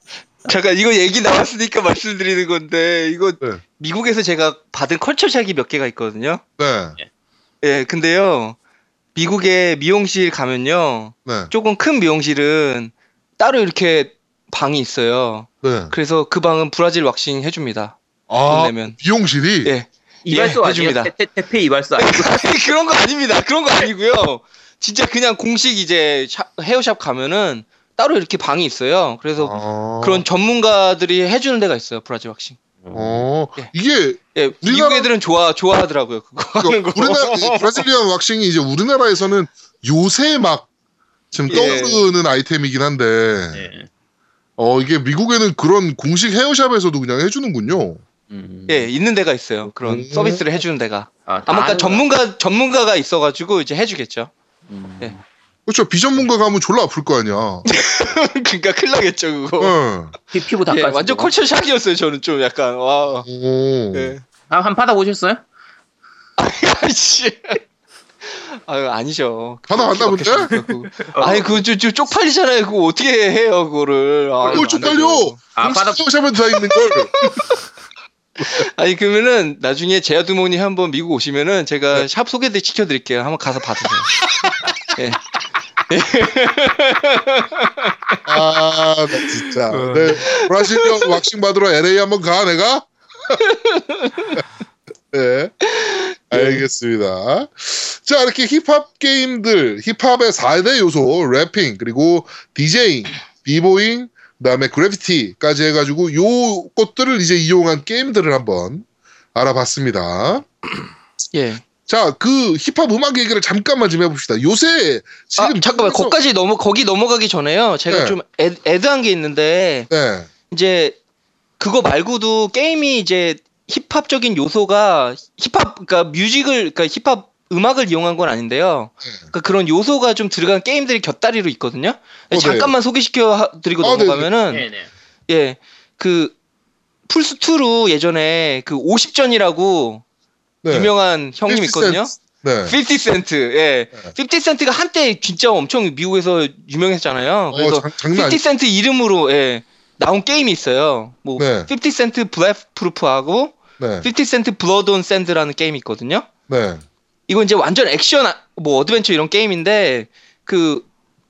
[0.48, 3.58] 잠깐 이거 얘기 나왔으니까 말씀드리는 건데 이거 네.
[3.78, 6.38] 미국에서 제가 받은 culture shock이 몇 개가 있거든요.
[6.58, 6.66] 네.
[7.62, 8.56] 예, 근데요
[9.14, 11.44] 미국에 미용실 가면요 네.
[11.50, 12.90] 조금 큰 미용실은
[13.36, 14.12] 따로 이렇게
[14.50, 15.46] 방이 있어요.
[15.62, 15.84] 네.
[15.90, 17.98] 그래서 그 방은 브라질 왁싱 해줍니다.
[18.28, 18.96] 아 내면.
[19.04, 19.88] 미용실이 예.
[20.24, 20.68] 이발소 예, 아니에요?
[20.88, 21.02] 해줍니다.
[21.16, 22.10] 태, 태 페 이발소 아니고
[22.66, 23.40] 그런 거 아닙니다.
[23.42, 24.40] 그런 거 아니고요.
[24.78, 27.64] 진짜 그냥 공식 이제 샵- 헤어샵 가면은
[28.00, 29.18] 따로 이렇게 방이 있어요.
[29.20, 30.00] 그래서 아.
[30.02, 32.00] 그런 전문가들이 해주는 데가 있어요.
[32.00, 32.56] 브라질 왁싱.
[32.82, 33.70] 어 예.
[33.74, 36.22] 이게 예, 미국 우리나라- 애들은 좋아 좋아하더라고요.
[36.22, 36.92] 그거 하는 거.
[36.94, 39.46] 그러니까 우리나라 이 브라질리안 왁싱이 이제 우리나라에서는
[39.88, 40.68] 요새 막
[41.30, 41.54] 지금 예.
[41.82, 43.70] 떠오르는 아이템이긴 한데 예.
[44.56, 47.96] 어 이게 미국에는 그런 공식 헤어샵에서도 그냥 해주는군요.
[48.30, 48.66] 음.
[48.70, 49.72] 예, 있는 데가 있어요.
[49.72, 50.08] 그런 음.
[50.10, 51.10] 서비스를 해주는 데가.
[51.26, 54.30] 아, 다 아마 그러니까 전문가 전문가가 있어가지고 이제 해주겠죠.
[54.70, 54.98] 음.
[55.02, 55.14] 예.
[55.66, 55.84] 그렇죠.
[55.88, 57.62] 비전문가 가면 졸라 아플 거 아니야.
[58.44, 59.60] 그러니까 큰일 나겠죠 그거.
[59.62, 60.10] 응.
[60.32, 60.94] 피- 피부 예, 닦아.
[60.94, 61.96] 완전 컬처 샥이었어요.
[61.96, 63.22] 저는 좀 약간 와.
[63.26, 63.92] 오.
[63.96, 64.18] 예.
[64.48, 65.34] 아, 한 받아 보셨어요?
[66.82, 67.38] 아이씨.
[68.66, 69.58] 아유 아니죠.
[69.68, 70.24] 하나 안 남은데?
[71.14, 72.64] 아니 그거 좀, 좀 쪽팔리잖아요.
[72.66, 74.30] 그거 어떻게 해요 그거를?
[74.32, 75.06] 아, 그걸 쪽팔려.
[75.54, 76.90] 아, 받아 헤어샵에 다 있는 걸.
[78.76, 82.08] 아니 그러면은 나중에 제아두모니 한번 미국 오시면은 제가 네.
[82.08, 83.20] 샵 소개도 시켜드릴게요.
[83.20, 83.90] 한번 가서 받으세요.
[84.98, 85.10] 예.
[88.26, 89.70] 아, 나 진짜.
[89.70, 89.92] 어.
[89.92, 90.14] 네.
[90.48, 92.86] 브라질리언 왁싱 받으러 LA 한번 가, 내가?
[95.12, 95.50] 네.
[96.30, 97.48] 알겠습니다.
[98.02, 103.04] 자, 이렇게 힙합 게임들, 힙합의 4대 요소, rapping, 그리고 DJing,
[103.42, 108.84] B-boying, 그 다음에 그래피티까지 해가지고 요 것들을 이제 이용한 게임들을 한번
[109.34, 110.42] 알아봤습니다.
[111.34, 111.56] 예.
[111.90, 114.40] 자, 그 힙합 음악 얘기를 잠깐만 좀 해봅시다.
[114.42, 117.76] 요새 지금 아 잠깐만 미국에서- 거기까지 넘어 거기 넘어가기 전에요.
[117.80, 118.06] 제가 네.
[118.06, 120.96] 좀 애, add한 게 있는데 네, 이제
[121.58, 123.34] 그거 말고도 게임이 이제
[123.66, 128.90] 힙합적인 요소가 힙합 그러니까 뮤직을 그러니까 힙합 음악을 이용한 건 아닌데요.
[129.02, 129.10] 네.
[129.16, 131.94] 그러니까 그런 요소가 좀 들어간 게임들이 곁다리로 있거든요.
[132.28, 132.38] 네.
[132.38, 134.76] 잠깐만 소개시켜 하- 드리고 아, 네, 넘어가면은 네네.
[135.30, 135.56] 예.
[135.96, 136.32] 그
[137.08, 140.02] 플스 2로 예전에 그 50전이라고
[140.62, 140.76] 네.
[140.76, 142.04] 유명한 형님 50 있거든요.
[142.42, 142.62] 네.
[142.62, 143.34] 50 센트.
[143.54, 143.88] 예.
[143.92, 144.22] 네.
[144.22, 147.52] 50 센트가 한때 진짜 엄청 미국에서 유명했잖아요.
[147.54, 149.62] 그래서 어, 장, 장난 50 센트 이름으로 예,
[149.96, 151.14] 나온 게임이 있어요.
[151.22, 151.64] 뭐 네.
[151.70, 154.00] 50 Cent Bulletproof하고 네.
[154.04, 156.22] 50 Cent Blood on Sand라는 게임이 있거든요.
[156.46, 156.76] 네.
[157.28, 160.08] 이건 이제 완전 액션 아- 뭐 어드벤처 이런 게임인데
[160.44, 160.84] 그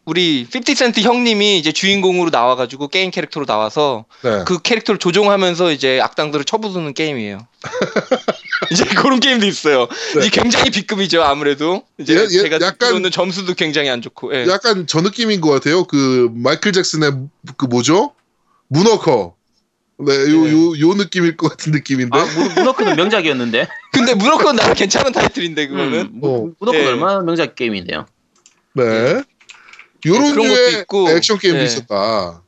[0.07, 4.45] 우리 50 Cent 형님이 이제 주인공으로 나와 가지고 게임 캐릭터로 나와서 네.
[4.47, 7.47] 그 캐릭터를 조종하면서 이제 악당들을 쳐부수는 게임이에요.
[8.73, 9.89] 이제 그런 게임도 있어요.
[10.15, 10.27] 네.
[10.27, 11.83] 이게 굉장히 B급이죠 아무래도.
[11.99, 14.35] 이제 예, 예, 제가 약간- 점수도 굉장히 안 좋고.
[14.35, 14.47] 예.
[14.47, 15.85] 약간 저 느낌인 것 같아요.
[15.85, 17.13] 그 마이클 잭슨의
[17.57, 18.15] 그 뭐죠?
[18.69, 19.35] Moonwalker.
[19.99, 20.53] 네, 요, 네.
[20.53, 22.17] 요, 요 느낌일 것 같은 느낌인데.
[22.19, 23.69] 아, 무- Moonwalker는 명작이었는데.
[23.93, 26.01] 근데 무조건 나는 괜찮은 타이틀인데 그거는.
[26.01, 26.89] 음, 무- Moonwalker는 예.
[26.89, 28.07] 얼마나 명작 게임인데요.
[28.75, 28.85] 네.
[30.07, 31.65] 요런 그런 것도 류의 있고, 액션 게임도 예.
[31.65, 32.43] 있었다.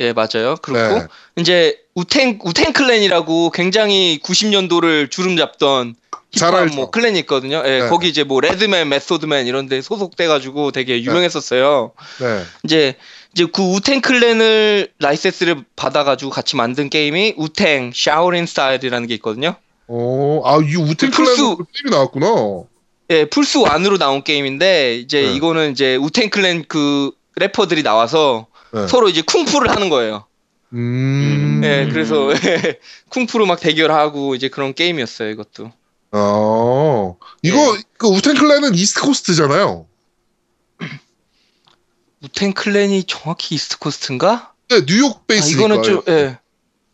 [0.00, 0.56] 예 맞아요.
[0.60, 1.06] 그렇고 네.
[1.36, 5.94] 이제 Wu-Tang Wu-Tang Clan이라고 굉장히 90년도를 주름 잡던
[6.36, 6.74] 잘 힙합.
[6.74, 7.62] 뭐 clan이 있거든요.
[7.64, 7.88] 예, 네.
[7.88, 11.92] 거기 이제 뭐 Redman, Method Man 이런 데 소속돼 가지고 되게 유명했었어요.
[12.20, 12.42] 네.
[12.64, 12.96] 이제
[13.32, 19.54] 이제 그 Wu-Tang Clan을 라이센스를 받아 가지고 같이 만든 게임이 Wu-Tang Shaolin Style이라는 게 있거든요.
[19.88, 22.26] 어, 아, 이 Wu-Tang Clan 플스- 게임이 나왔구나.
[23.10, 25.32] 예, 플스 1으로 나온 게임인데 이제 네.
[25.34, 28.46] 이거는 이제 Wu-Tang Clan 그 래퍼들이 나와서
[28.76, 28.88] 네.
[28.88, 30.26] 서로 이제 쿵푸를 하는 거예요.
[30.74, 31.62] 음.
[31.64, 31.90] 예, 음.
[31.90, 32.28] 그래서
[33.08, 35.72] 쿵푸로 막 대결하고 이제 그런 게임이었어요, 이것도.
[36.12, 37.16] 어.
[37.42, 39.86] 이거, 그 Wu-Tang Clan은 East Coast잖아요.
[42.22, 44.52] Wu-Tang Clan이 정확히 East Coast인가?
[44.68, 45.58] 네, 뉴욕 아, 베이스니까.
[45.58, 46.38] 이거는 좀 예.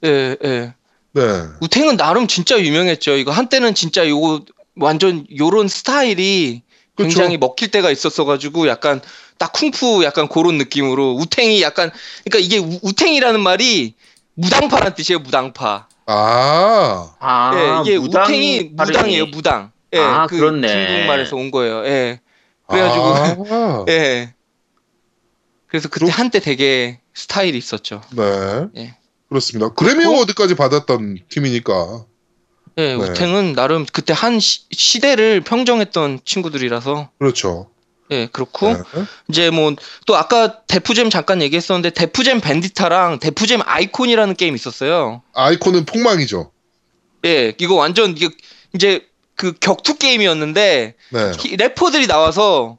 [0.04, 0.74] 예, 예.
[1.12, 1.22] 네.
[1.60, 3.16] Wu-Tang은 나름 진짜 유명했죠.
[3.16, 4.44] 이거 한때는 진짜 요거
[4.76, 6.62] 완전 요런 스타일이
[6.94, 7.08] 그쵸.
[7.08, 9.00] 굉장히 먹힐 때가 있었어 가지고 약간
[9.42, 11.90] 딱 쿵푸 약간 그런 느낌으로 Wu-Tang이 약간
[12.24, 13.94] 그러니까 이게 우, Wu-Tang이라는 말이
[14.34, 15.88] 무당파란 뜻이에요, 무당파.
[16.06, 17.14] 아.
[17.18, 19.72] 아, 예, 이게 무당 우탱이 무당이에요, 무당.
[19.94, 20.68] 예, 아, 그 그렇네.
[20.68, 21.84] 중국말에서 온 거예요.
[21.86, 22.20] 예.
[22.68, 23.04] 그래가지고
[23.50, 23.84] 아.
[23.90, 24.32] 예.
[25.66, 28.00] 그래서 그때 그렇- 한때 되게 스타일이 있었죠.
[28.12, 28.22] 네.
[28.76, 28.96] 예.
[29.28, 29.70] 그렇습니다.
[29.74, 32.04] 그래미 그렇고- 어워드까지 받았던 팀이니까.
[32.78, 32.94] 예, 네.
[32.94, 37.71] 우탱은 나름 그때 한 시, 대를 평정했던 친구들이라서 그렇죠.
[38.12, 38.78] 예, 그렇고 네.
[39.28, 39.72] 이제 뭐
[40.06, 45.22] 또 아까 데프잼 잠깐 얘기했었는데 데프잼 밴디타랑 데프잼 아이콘이라는 게임 있었어요.
[45.34, 46.50] Icon은 폭망이죠.
[47.24, 48.28] 예, 이거 완전 이게
[48.74, 49.06] 이제
[49.36, 51.32] 그 격투 게임이었는데 네.
[51.38, 52.78] 히- 래퍼들이 나와서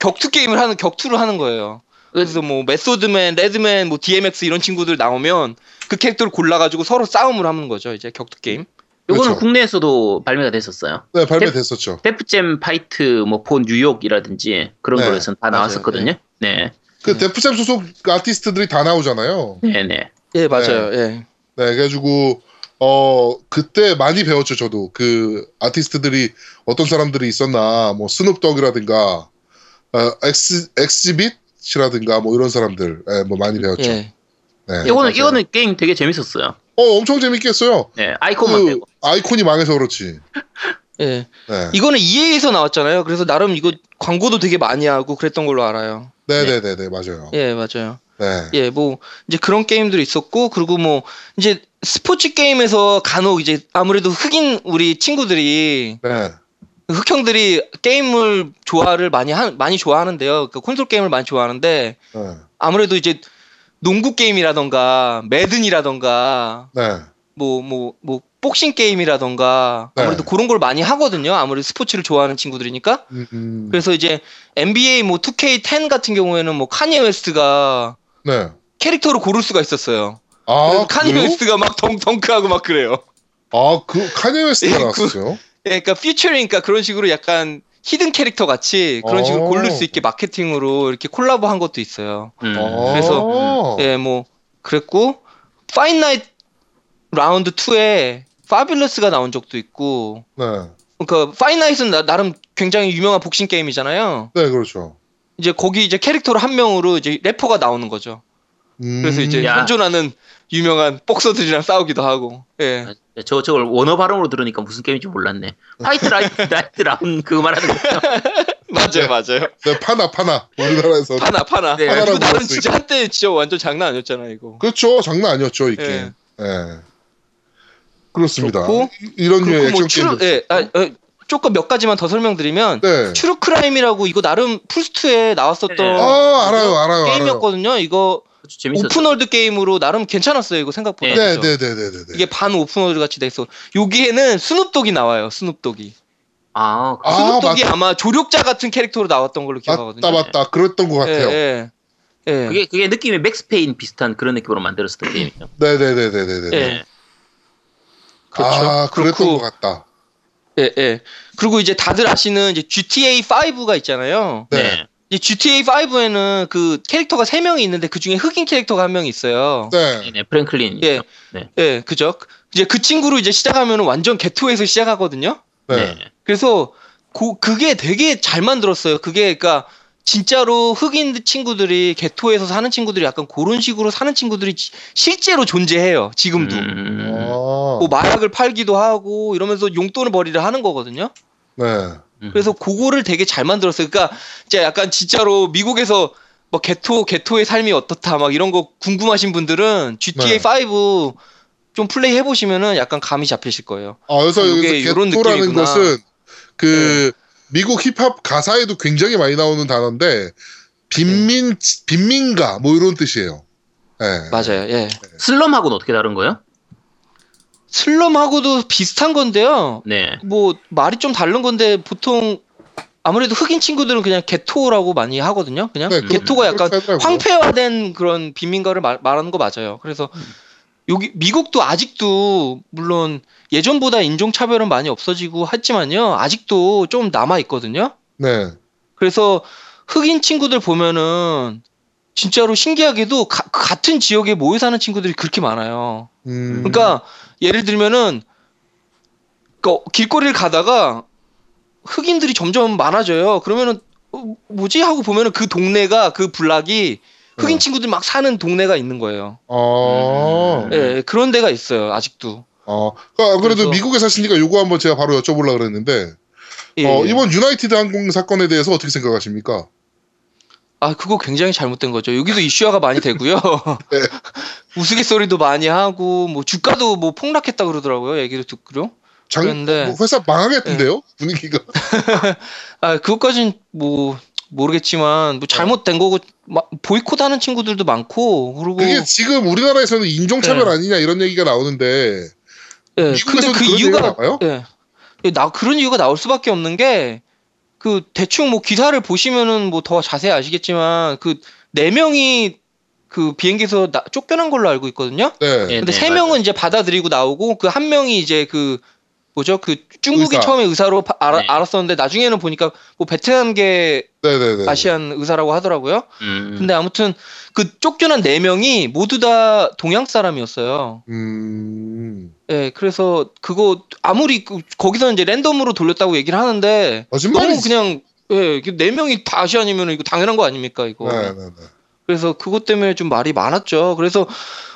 [0.00, 1.82] 격투 게임을 하는 격투를 하는 거예요.
[2.12, 5.56] 그래서 뭐 Method Man, Redman, 뭐 DMX 이런 친구들 나오면
[5.88, 7.92] 그 캐릭터를 골라가지고 서로 싸움을 하는 거죠.
[7.92, 8.64] 이제 격투 게임.
[9.08, 9.40] 요거는 그렇죠.
[9.40, 11.02] 국내에서도 발매가 됐었어요.
[11.12, 12.00] 네, 발매됐었죠.
[12.02, 15.62] Def Jam Fight for New York이라든지 그런 네, 거에서는 다 맞아요.
[15.62, 16.14] 나왔었거든요.
[16.40, 16.72] 네.
[17.02, 19.58] 그 Def Jam 소속 아티스트들이 다 나오잖아요.
[19.62, 20.10] 네, 네.
[20.34, 20.92] 예, 맞아요.
[20.92, 21.24] 예.
[21.54, 22.42] 네, 그래가지고
[22.78, 26.30] 어 그때 많이 배웠죠 저도 그 아티스트들이
[26.66, 29.30] 어떤 사람들이 있었나 뭐 Snoop Dogg이라든가
[29.92, 33.90] 어, 엑스 Xzibit이라든가 뭐 이런 사람들 예, 뭐 많이 배웠죠.
[33.90, 34.12] 예.
[34.66, 34.82] 네.
[34.84, 35.10] 이거는 맞아요.
[35.10, 36.54] 이거는 게임 되게 재밌었어요.
[36.76, 37.90] 어 엄청 재밌겠어요.
[37.96, 38.88] 네, Icon만 그 빼고.
[39.02, 40.18] Icon이 망해서 그렇지.
[41.00, 41.26] 예.
[41.48, 41.70] 네.
[41.72, 43.04] 이거는 EA에서 나왔잖아요.
[43.04, 46.10] 그래서 나름 이거 광고도 되게 많이 하고 그랬던 걸로 알아요.
[46.26, 47.30] 네네네 네 맞아요.
[47.34, 47.98] 예, 맞아요.
[48.18, 48.48] 네.
[48.54, 48.98] 예, 뭐
[49.28, 51.02] 이제 그런 게임들이 있었고 그리고 뭐
[51.36, 56.32] 이제 스포츠 게임에서 간혹 이제 아무래도 흑인 우리 친구들이 네.
[56.88, 60.48] 흑형들이 게임을 좋아를 많이 하, 많이 좋아하는데요.
[60.50, 62.34] 그 콘솔 게임을 많이 좋아하는데 네.
[62.58, 63.20] 아무래도 이제
[63.86, 66.98] 농구 게임이라던가 매든이라던가 네.
[67.36, 70.02] 뭐뭐뭐 복싱 게임이라던가 네.
[70.02, 71.34] 아무래도 그런 걸 많이 하거든요.
[71.34, 73.04] 아무래도 스포츠를 좋아하는 친구들이니까.
[73.12, 73.68] 음, 음.
[73.70, 74.18] 그래서 이제
[74.56, 78.48] NBA 뭐 2K10 같은 경우에는 뭐 Kanye West가 네.
[78.80, 80.18] 캐릭터로 고를 수가 있었어요.
[80.46, 81.22] 아, 그래요?
[81.22, 82.98] West가 막 덩, 덩크하고 막 그래요.
[83.52, 85.38] 아, 그 Kanye West가 예, 그- 나왔어요.
[85.66, 89.48] 예, 그러니까 퓨처링, 그러니까 그런 식으로 약간 hidden 캐릭터 같이 그런 식으로 어.
[89.48, 92.32] 고를 수 있게 마케팅으로 이렇게 콜라보 한 것도 있어요.
[92.42, 92.54] 음.
[92.58, 92.92] 아.
[92.92, 94.24] 그래서- 예, 뭐
[94.62, 95.22] 그랬고
[95.72, 96.26] Fight Night
[97.12, 100.44] Round 2에 Fabolous가 나온 적도 있고 네.
[100.98, 104.32] 그러니까 Fight Night는 나, 나름 굉장히 유명한 복싱 게임이잖아요.
[104.34, 104.96] 네, 그렇죠.
[105.38, 108.22] 이제 거기 이제 캐릭터로 한 명으로 이제 래퍼가 나오는 거죠.
[108.82, 109.58] 음, 그래서 이제 야.
[109.58, 110.12] 현존하는
[110.52, 112.44] 유명한 복서들이랑 싸우기도 하고.
[112.60, 112.86] 예.
[113.16, 115.54] 네, 저 저걸 원어 발음으로 들으니까 무슨 게임인지 몰랐네.
[115.82, 118.00] Fight 라이트 Night Round 그거 말하는 거죠.
[118.68, 119.48] 맞아요, 맞아요.
[119.64, 121.76] 네, 파나 파나 우리나라에서 파나, 파나.
[121.76, 121.86] 네.
[121.86, 122.46] 파나라고 나름 불렀으니까.
[122.60, 124.58] 진짜 한때 진짜 완전 장난 아니었잖아, 이거.
[124.58, 125.00] 그렇죠.
[125.00, 125.76] 장난 아니었죠, 이 예.
[125.86, 126.12] 게임.
[126.40, 126.78] 예.
[128.12, 128.60] 그렇습니다.
[128.66, 130.32] 그렇고, 이- 이런 류의 그리고 뭐 액션 True, 게임.
[130.32, 130.90] 예, 아, 어,
[131.26, 133.12] 조금 몇 가지만 더 설명드리면 네.
[133.14, 135.82] True Crime이라고 이거 나름 플스2에 나왔었던 네.
[135.90, 137.04] 아, 알아요, 알아요, 알아요.
[137.06, 137.78] 게임이었거든요.
[137.78, 138.86] 이거 재밌었어.
[138.86, 140.60] open world 게임으로 나름 괜찮았어요.
[140.60, 141.14] 이거 생각보다.
[141.14, 141.40] 네, 그죠?
[141.42, 142.04] 네, 네, 네, 네, 네.
[142.14, 143.46] 이게 반 open world 같이 돼 있어.
[143.74, 145.30] 여기에는 스눕독이 나와요.
[145.30, 145.94] 스눕독이.
[146.54, 150.00] 아, 그- 아, 스눕독이 맞- 아마 조력자 같은 캐릭터로 나왔던 걸로 기억하거든요.
[150.10, 150.50] 맞다, 맞다.
[150.50, 151.30] 그랬던 것 예, 같아요.
[151.30, 151.70] 예.
[152.28, 152.46] 예.
[152.48, 155.48] 그게 그게 느낌이 맥스페인 비슷한 그런 느낌으로 만들었었던 게임이죠.
[155.56, 156.56] 네, 네, 네, 네, 네, 네.
[156.56, 156.84] 예.
[158.30, 158.54] 그렇죠.
[158.54, 159.84] 아, 그랬던 그렇고- 것 같다.
[160.58, 161.00] 예, 예.
[161.36, 164.46] 그리고 이제 다들 아시는 이제 GTA 5가 있잖아요.
[164.50, 164.86] 네.
[165.08, 165.16] 네.
[165.16, 169.68] 이 GTA 5에는 그 캐릭터가 3명이 있는데 그 중에 흑인 캐릭터가 한 명 있어요.
[169.72, 170.10] 네.
[170.12, 170.80] 네, 프랭클린.
[170.82, 171.00] 예.
[171.32, 171.48] 네.
[171.58, 172.14] 예, 그죠?
[172.54, 175.40] 이제 그 친구로 이제 시작하면 완전 개토에서 시작하거든요.
[175.68, 175.76] 네.
[175.76, 175.96] 네.
[176.24, 176.72] 그래서
[177.12, 178.98] 고, 그게 되게 잘 만들었어요.
[178.98, 179.66] 그게 그러니까
[180.04, 186.12] 진짜로 흑인 친구들이 개토에서 사는 친구들이 약간 그런 식으로 사는 친구들이 지- 실제로 존재해요.
[186.14, 186.54] 지금도.
[186.56, 187.26] 음.
[187.28, 187.32] 아,
[187.80, 191.10] 뭐 마약을 팔기도 하고 이러면서 용돈을 벌이를 하는 거거든요.
[191.56, 191.64] 네.
[192.22, 192.30] 음.
[192.32, 193.88] 그래서 그거를 되게 잘 만들었어요.
[193.88, 194.16] 그러니까
[194.48, 196.12] 진짜 약간 진짜로 미국에서
[196.50, 200.38] 뭐 개토 개토의 삶이 어떻다 막 이런 거 궁금하신 분들은 GTA 네.
[200.38, 203.96] 5좀 플레이 해 보시면은 약간 감이 잡히실 거예요.
[204.08, 204.42] 아, 그래서.
[205.54, 205.64] 네.
[205.64, 205.98] 것은
[206.56, 207.12] 그
[207.48, 210.30] 미국 힙합 가사에도 굉장히 많이 나오는 단어인데
[210.88, 211.56] 빈민
[211.86, 213.42] 빈민가 뭐 이런 뜻이에요.
[213.98, 214.30] 네.
[214.30, 214.68] 맞아요.
[214.70, 214.88] 예.
[215.18, 216.38] 슬럼하고는 어떻게 다른 거예요?
[217.68, 219.82] 슬럼하고도 비슷한 건데요.
[219.86, 220.18] 네.
[220.24, 222.38] 뭐 말이 좀 다른 건데 보통
[223.02, 225.68] 아무래도 흑인 친구들은 그냥 개토라고 많이 하거든요.
[225.72, 226.70] 그냥 네, 개토가 약간.
[227.00, 229.78] 황폐화된 그런 빈민가를 말, 말하는 거 맞아요.
[229.82, 230.08] 그래서
[230.88, 233.20] 여기 미국도 아직도 물론
[233.52, 236.14] 예전보다 인종 차별은 많이 없어지고 했지만요.
[236.14, 237.92] 아직도 좀 남아 있거든요.
[238.16, 238.50] 네.
[238.94, 239.42] 그래서
[239.86, 241.62] 흑인 친구들 보면은
[242.14, 246.08] 진짜로 신기하게도 가- 같은 지역에 모여 사는 친구들이 그렇게 많아요.
[246.26, 246.62] 음.
[246.64, 247.02] 그러니까
[247.42, 248.22] 예를 들면은
[249.60, 251.04] 그 길거리를 가다가
[251.84, 253.40] 흑인들이 점점 많아져요.
[253.40, 253.80] 그러면은
[254.12, 257.00] 어, 뭐지 하고 보면은 그 동네가 그 블락이
[257.38, 257.58] 흑인 어.
[257.58, 259.38] 친구들 막 사는 동네가 있는 거예요.
[259.46, 260.64] 어.
[260.66, 260.72] 음.
[260.72, 261.92] 예, 그런 데가 있어요.
[261.92, 262.44] 아직도.
[262.64, 262.92] 어.
[263.14, 266.12] 그러니까 그래도 그래서- 미국에 사시니까 요거 한번 제가 바로 여쭤보려고 그랬는데
[266.78, 267.10] 예, 어, 예.
[267.10, 269.66] 이번 유나이티드 항공 사건에 대해서 어떻게 생각하십니까?
[270.80, 272.16] 아 그거 굉장히 잘못된 거죠.
[272.16, 273.40] 여기도 이슈화가 많이 되고요.
[273.90, 273.98] 네.
[274.76, 278.18] 우스갯소리도 많이 하고 뭐 주가도 뭐 폭락했다 그러더라고요.
[278.18, 278.44] 얘기를.
[279.28, 281.02] 장, 그런데- 뭐 회사 망하겠던데요?
[281.18, 281.58] 분위기가.
[282.80, 284.18] 아 그것까진 뭐
[284.48, 290.70] 모르겠지만 뭐 잘못된 거고 막 보이콧하는 친구들도 많고 그리고 그게 지금 우리나라에서는 인종차별 네.
[290.70, 292.28] 아니냐 이런 얘기가 나오는데
[292.98, 294.38] 예, 근데 미국에서도 그 이유가 나와요?
[294.42, 294.64] 예.
[295.24, 297.22] 예, 나 그런 이유가 나올 수밖에 없는 게
[297.86, 301.36] 그 대충 뭐 기사를 보시면은 뭐 더 자세히 아시겠지만 그
[301.70, 302.56] 네 명이
[303.06, 305.30] 그 비행기에서 나- 쫓겨난 걸로 알고 있거든요.
[305.40, 305.46] 네.
[305.70, 305.76] 예.
[305.78, 308.78] 근데 네, 세 명은 이제 받아들이고 나오고 그 한 명이 이제 그
[309.34, 309.58] 뭐죠?
[309.58, 310.40] 그 중국이 의사.
[310.40, 311.46] 처음에 의사로 파- 알아, 네.
[311.46, 314.64] 알았었는데 나중에는 보니까 뭐 베트남계 네네네.
[314.68, 316.04] 아시안 의사라고 하더라고요.
[316.22, 316.54] 음.
[316.58, 317.12] 근데 아무튼
[317.52, 321.02] 그 쫓겨난 네 명이 모두 다 동양 사람이었어요.
[321.10, 322.34] 음.
[322.50, 327.48] 예, 그래서 그거 아무리 그- 거기서 이제 랜덤으로 돌렸다고 얘기를 하는데 거짓말이지.
[327.48, 331.10] 너무 그냥 예, 그네 명이 다 아시안이면 이거 당연한 거 아닙니까 이거.
[331.10, 331.64] 네 네 네.
[332.06, 333.96] 그래서 그것 때문에 좀 말이 많았죠.
[333.96, 334.26] 그래서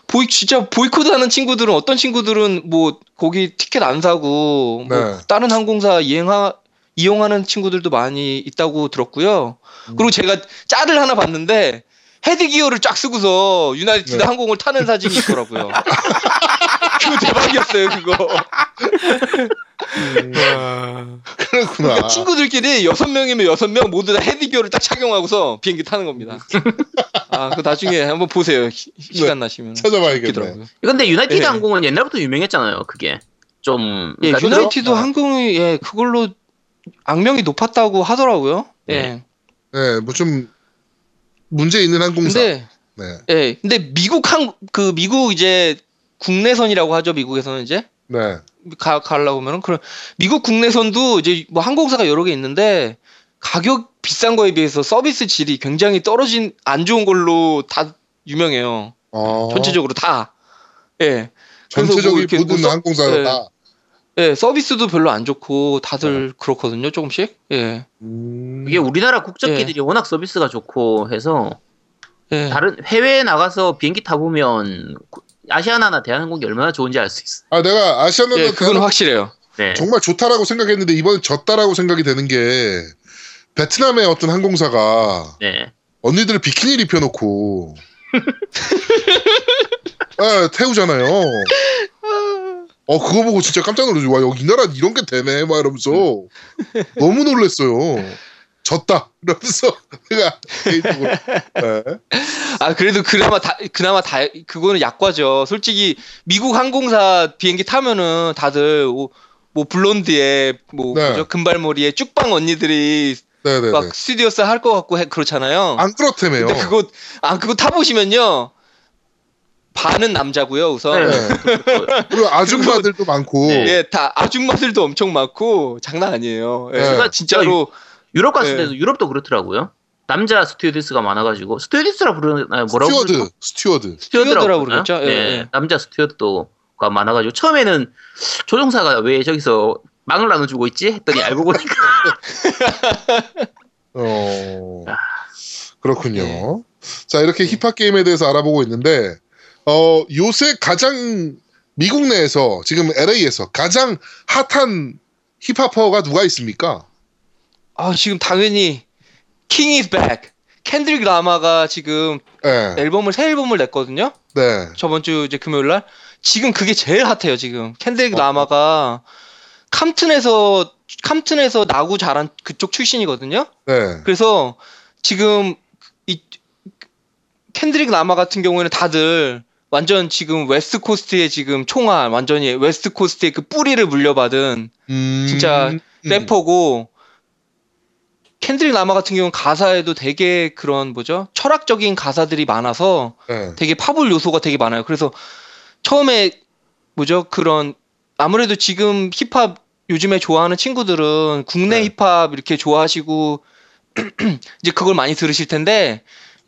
[0.09, 5.17] 보이 진짜 보이콧 하는 친구들은 어떤 친구들은 뭐 거기 티켓 안 사고 뭐 네.
[5.29, 6.55] 다른 항공사 이행하
[6.97, 9.59] 이용하는 친구들도 많이 있다고 들었고요.
[9.91, 9.97] 음.
[9.97, 11.85] 그리고 제가 짤을 하나 봤는데
[12.27, 14.25] 헤드기어를 쫙 쓰고서 유나이티드 네.
[14.25, 15.71] 항공을 타는 사진이 있더라고요.
[17.01, 18.29] 그거 대박이었어요, 그거.
[21.37, 21.67] 그렇구나.
[21.77, 26.39] 그러니까 친구들끼리 여섯 명이면 여섯 명 모두 다 헤드기어를 딱 착용하고서 비행기 타는 겁니다.
[27.31, 28.69] 아, 그 나중에 한번 보세요.
[28.71, 29.75] 시- 시간 나시면.
[29.75, 30.29] 찾아봐야겠네.
[30.29, 30.65] 웃기더라고요.
[30.83, 31.47] 근데 유나이티드 예.
[31.47, 32.83] 항공은 옛날부터 유명했잖아요.
[32.87, 33.19] 그게
[33.63, 36.29] 좀 예, 그러니까 유나이티드 항공이 예, 그걸로
[37.05, 38.67] 악명이 높았다고 하더라고요.
[38.91, 39.23] 예.
[39.73, 40.49] 네, 뭐좀
[41.49, 42.39] 문제 있는 항공사.
[42.41, 43.19] 근데 네.
[43.31, 45.77] 예, 근데 미국 항 그 미국 이제
[46.21, 47.13] 국내선이라고 하죠.
[47.13, 48.37] 미국에서는 이제 네.
[48.79, 49.79] 가 가려고 하면은 그런
[50.17, 52.97] 미국 국내선도 이제 뭐 항공사가 여러 개 있는데
[53.39, 57.95] 가격 비싼 거에 비해서 서비스 질이 굉장히 떨어진 안 좋은 걸로 다
[58.27, 58.95] 유명해요.
[59.13, 60.35] 어, 전체적으로 다.
[61.01, 61.31] 예.
[61.73, 63.25] 그래서 전체적인 뭐 이렇게 모든 뭐 서- 항공사가 예.
[63.25, 63.47] 다.
[64.19, 66.91] 예, 서비스도 별로 안 좋고 다들 그렇거든요.
[66.91, 67.39] 조금씩.
[67.53, 67.87] 예.
[68.03, 68.67] 음.
[68.69, 71.59] 이게 우리나라 국적기들이 워낙 서비스가 좋고 해서
[72.33, 72.51] 예.
[72.51, 74.97] 다른 해외에 나가서 비행기 타 보면
[75.51, 77.43] 아시아나나 대한항공이 얼마나 좋은지 알 수 있어.
[77.51, 79.33] 아 내가 아시아나나 예, 그건 확실해요.
[79.57, 79.75] 네.
[79.75, 82.83] 정말 좋다라고 생각했는데 이번에 졌다라고 생각이 되는 게
[83.55, 85.73] 베트남의 어떤 항공사가 네.
[86.03, 87.75] 언니들 비키니를 입혀놓고
[90.23, 91.07] 예, 태우잖아요.
[92.87, 94.11] 어 그거 보고 진짜 깜짝 놀랐죠.
[94.11, 95.91] 와 여기 이 나라 이런 게 되네 막 이러면서
[96.97, 98.05] 너무 놀랐어요.
[98.71, 99.77] 졌다 이러면서
[100.11, 101.83] 내가 개인적으로 네.
[102.61, 105.45] 아 그래도 그나마 다 그나마 다 그거는 약과죠.
[105.47, 109.11] 솔직히 미국 항공사 비행기 타면은 다들 오-
[109.53, 111.25] 뭐 blonde에 뭐 네.
[111.25, 113.73] 금발머리에 쭉빵 언니들이 네네네.
[113.73, 115.77] 막 스튜어디스 할 것 같고 해- 그렇잖아요.
[115.81, 116.47] 안 그렇다며요.
[116.47, 116.85] 근데 그거
[117.23, 118.51] 아 그거 타 보시면요
[119.75, 121.29] 반은 남자고요 우선 네.
[122.09, 123.67] 그리고 아줌마들도 많고 네.
[123.79, 126.71] 예다 아줌마들도 엄청 많고 장난 아니에요.
[126.75, 127.11] 예, 네.
[127.11, 127.69] 진짜로
[128.15, 128.65] 유럽 갔을 네.
[128.65, 129.71] 때도 유럽도 그렇더라고요.
[130.07, 132.67] 남자 스튜어디스가 많아가지고 스튜어디스라 부르나요?
[132.67, 133.31] 뭐라고 스튜어드 부르죠?
[133.41, 134.65] 스튜어드 스튜어드라고?
[134.65, 134.95] 그러겠죠?
[135.03, 135.49] 예, 네, 예.
[135.53, 137.93] 남자 스튜어드가 많아가지고 처음에는
[138.47, 141.75] 조종사가 왜 저기서 망을 나눠주고 있지 했더니 알고 보니까
[143.95, 144.97] 어 아.
[145.79, 146.23] 그렇군요.
[146.23, 146.63] 네.
[147.07, 149.17] 자 이렇게 힙합 게임에 대해서 알아보고 있는데
[149.67, 151.37] 어 요새 가장
[151.75, 153.97] 미국 내에서 지금 LA에서 가장
[154.27, 154.99] 핫한
[155.41, 156.85] 힙합퍼가 누가 있습니까?
[157.81, 158.83] 아 지금 당연히
[159.49, 160.31] King is back.
[160.65, 164.13] 켄드릭 라마가 지금 네, 앨범을 새 앨범을 냈거든요.
[164.35, 165.85] 네, 저번 주 이제 금요일 날
[166.21, 168.19] 지금 그게 제일 핫해요 지금 켄드릭 어.
[168.19, 169.03] 라마가
[169.71, 173.47] Compton에서 Compton에서 나고 자란 그쪽 출신이거든요.
[173.65, 174.57] 네, 그래서
[175.01, 175.55] 지금
[176.07, 176.21] 이
[177.55, 183.41] 켄드릭 라마 같은 경우에는 다들 완전 지금 West Coast의 지금 총아 완전히 West Coast의 그
[183.41, 186.90] 뿌리를 물려받은 음, 진짜 음, 래퍼고
[188.41, 194.41] 켄드릭 라마 같은 경우는 가사에도 되게 그런 뭐죠 철학적인 가사들이 많아서 네, 되게 파볼 요소가
[194.41, 194.83] 되게 많아요.
[194.85, 195.13] 그래서
[195.83, 196.31] 처음에
[196.95, 197.75] 뭐죠 그런
[198.17, 199.59] 아무래도 지금 힙합
[199.91, 201.85] 요즘에 좋아하는 친구들은 국내 네.
[201.87, 203.45] 힙합 이렇게 좋아하시고
[204.63, 206.03] 이제 그걸 많이 들으실 텐데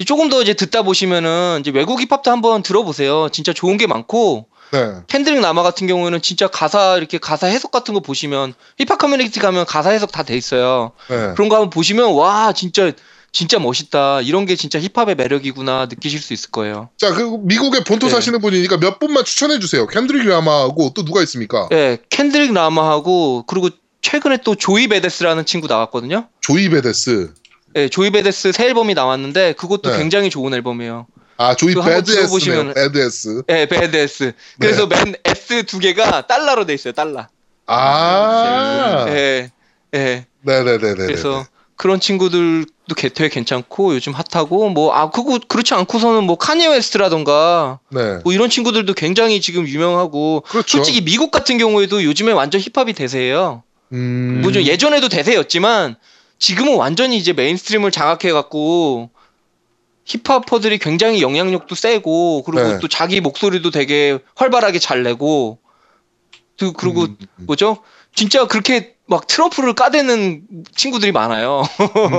[0.07, 3.29] 조금 더 이제 듣다 보시면은 이제 외국 힙합도 한번 들어보세요.
[3.31, 7.93] 진짜 좋은 게 많고 네, 켄드릭 라마 같은 경우에는 진짜 가사 이렇게 가사 해석 같은
[7.93, 10.93] 거 보시면 힙합 커뮤니티 가면 가사 해석 다 돼 있어요.
[11.09, 11.35] 네.
[11.35, 12.93] 그런 거 한번 보시면 와 진짜
[13.33, 14.21] 진짜 멋있다.
[14.23, 16.91] 이런 게 진짜 힙합의 매력이구나 느끼실 수 있을 거예요.
[16.99, 18.13] 자, 그 미국에 본토 네.
[18.13, 19.87] 사시는 분이니까 몇 분만 추천해 주세요.
[19.87, 21.69] 켄드릭 라마하고 또 누가 있습니까?
[21.73, 23.71] 예, 켄드릭 라마하고 그리고
[24.03, 26.29] 최근에 또 Joey Badass라는 친구 나왔거든요.
[26.41, 27.33] Joey Badass.
[27.77, 29.99] 예, Joey Badass 새 앨범이 나왔는데 그것도 네.
[29.99, 31.07] 굉장히 좋은 앨범이에요.
[31.43, 31.75] 아, Joey.
[31.75, 33.43] 들어보시면은- Badass.
[33.49, 34.33] 예, Badass.
[34.61, 36.93] 그래서 맨 S 두 개가 달러로 돼 있어요.
[36.93, 37.27] 달러.
[37.67, 39.51] 아, 예,
[39.95, 40.27] 예.
[40.45, 41.07] 네 네 네 네.
[41.07, 42.67] 그래서 그런 친구들도
[42.97, 48.33] 개- 되게 괜찮고 요즘 핫하고 뭐 아 그거 그렇지 않고서는 뭐 카니에 웨스트라던가 네, 뭐
[48.33, 50.69] 이런 친구들도 굉장히 지금 유명하고 그렇죠.
[50.79, 53.63] 솔직히 미국 같은 경우에도 요즘에 완전 힙합이 대세예요.
[53.93, 55.97] 음, 뭐좀 예전에도 대세였지만
[56.39, 59.11] 지금은 완전히 이제 mainstream을 장악해 갖고
[60.05, 62.79] 힙합퍼들이 굉장히 영향력도 세고 그리고 네.
[62.81, 65.59] 또 자기 목소리도 되게 활발하게 잘 내고
[66.59, 67.47] 그- 그리고 음, 음.
[67.47, 67.79] 뭐죠?
[68.15, 70.43] 진짜 그렇게 막 트럼프를 까대는
[70.75, 71.63] 친구들이 많아요.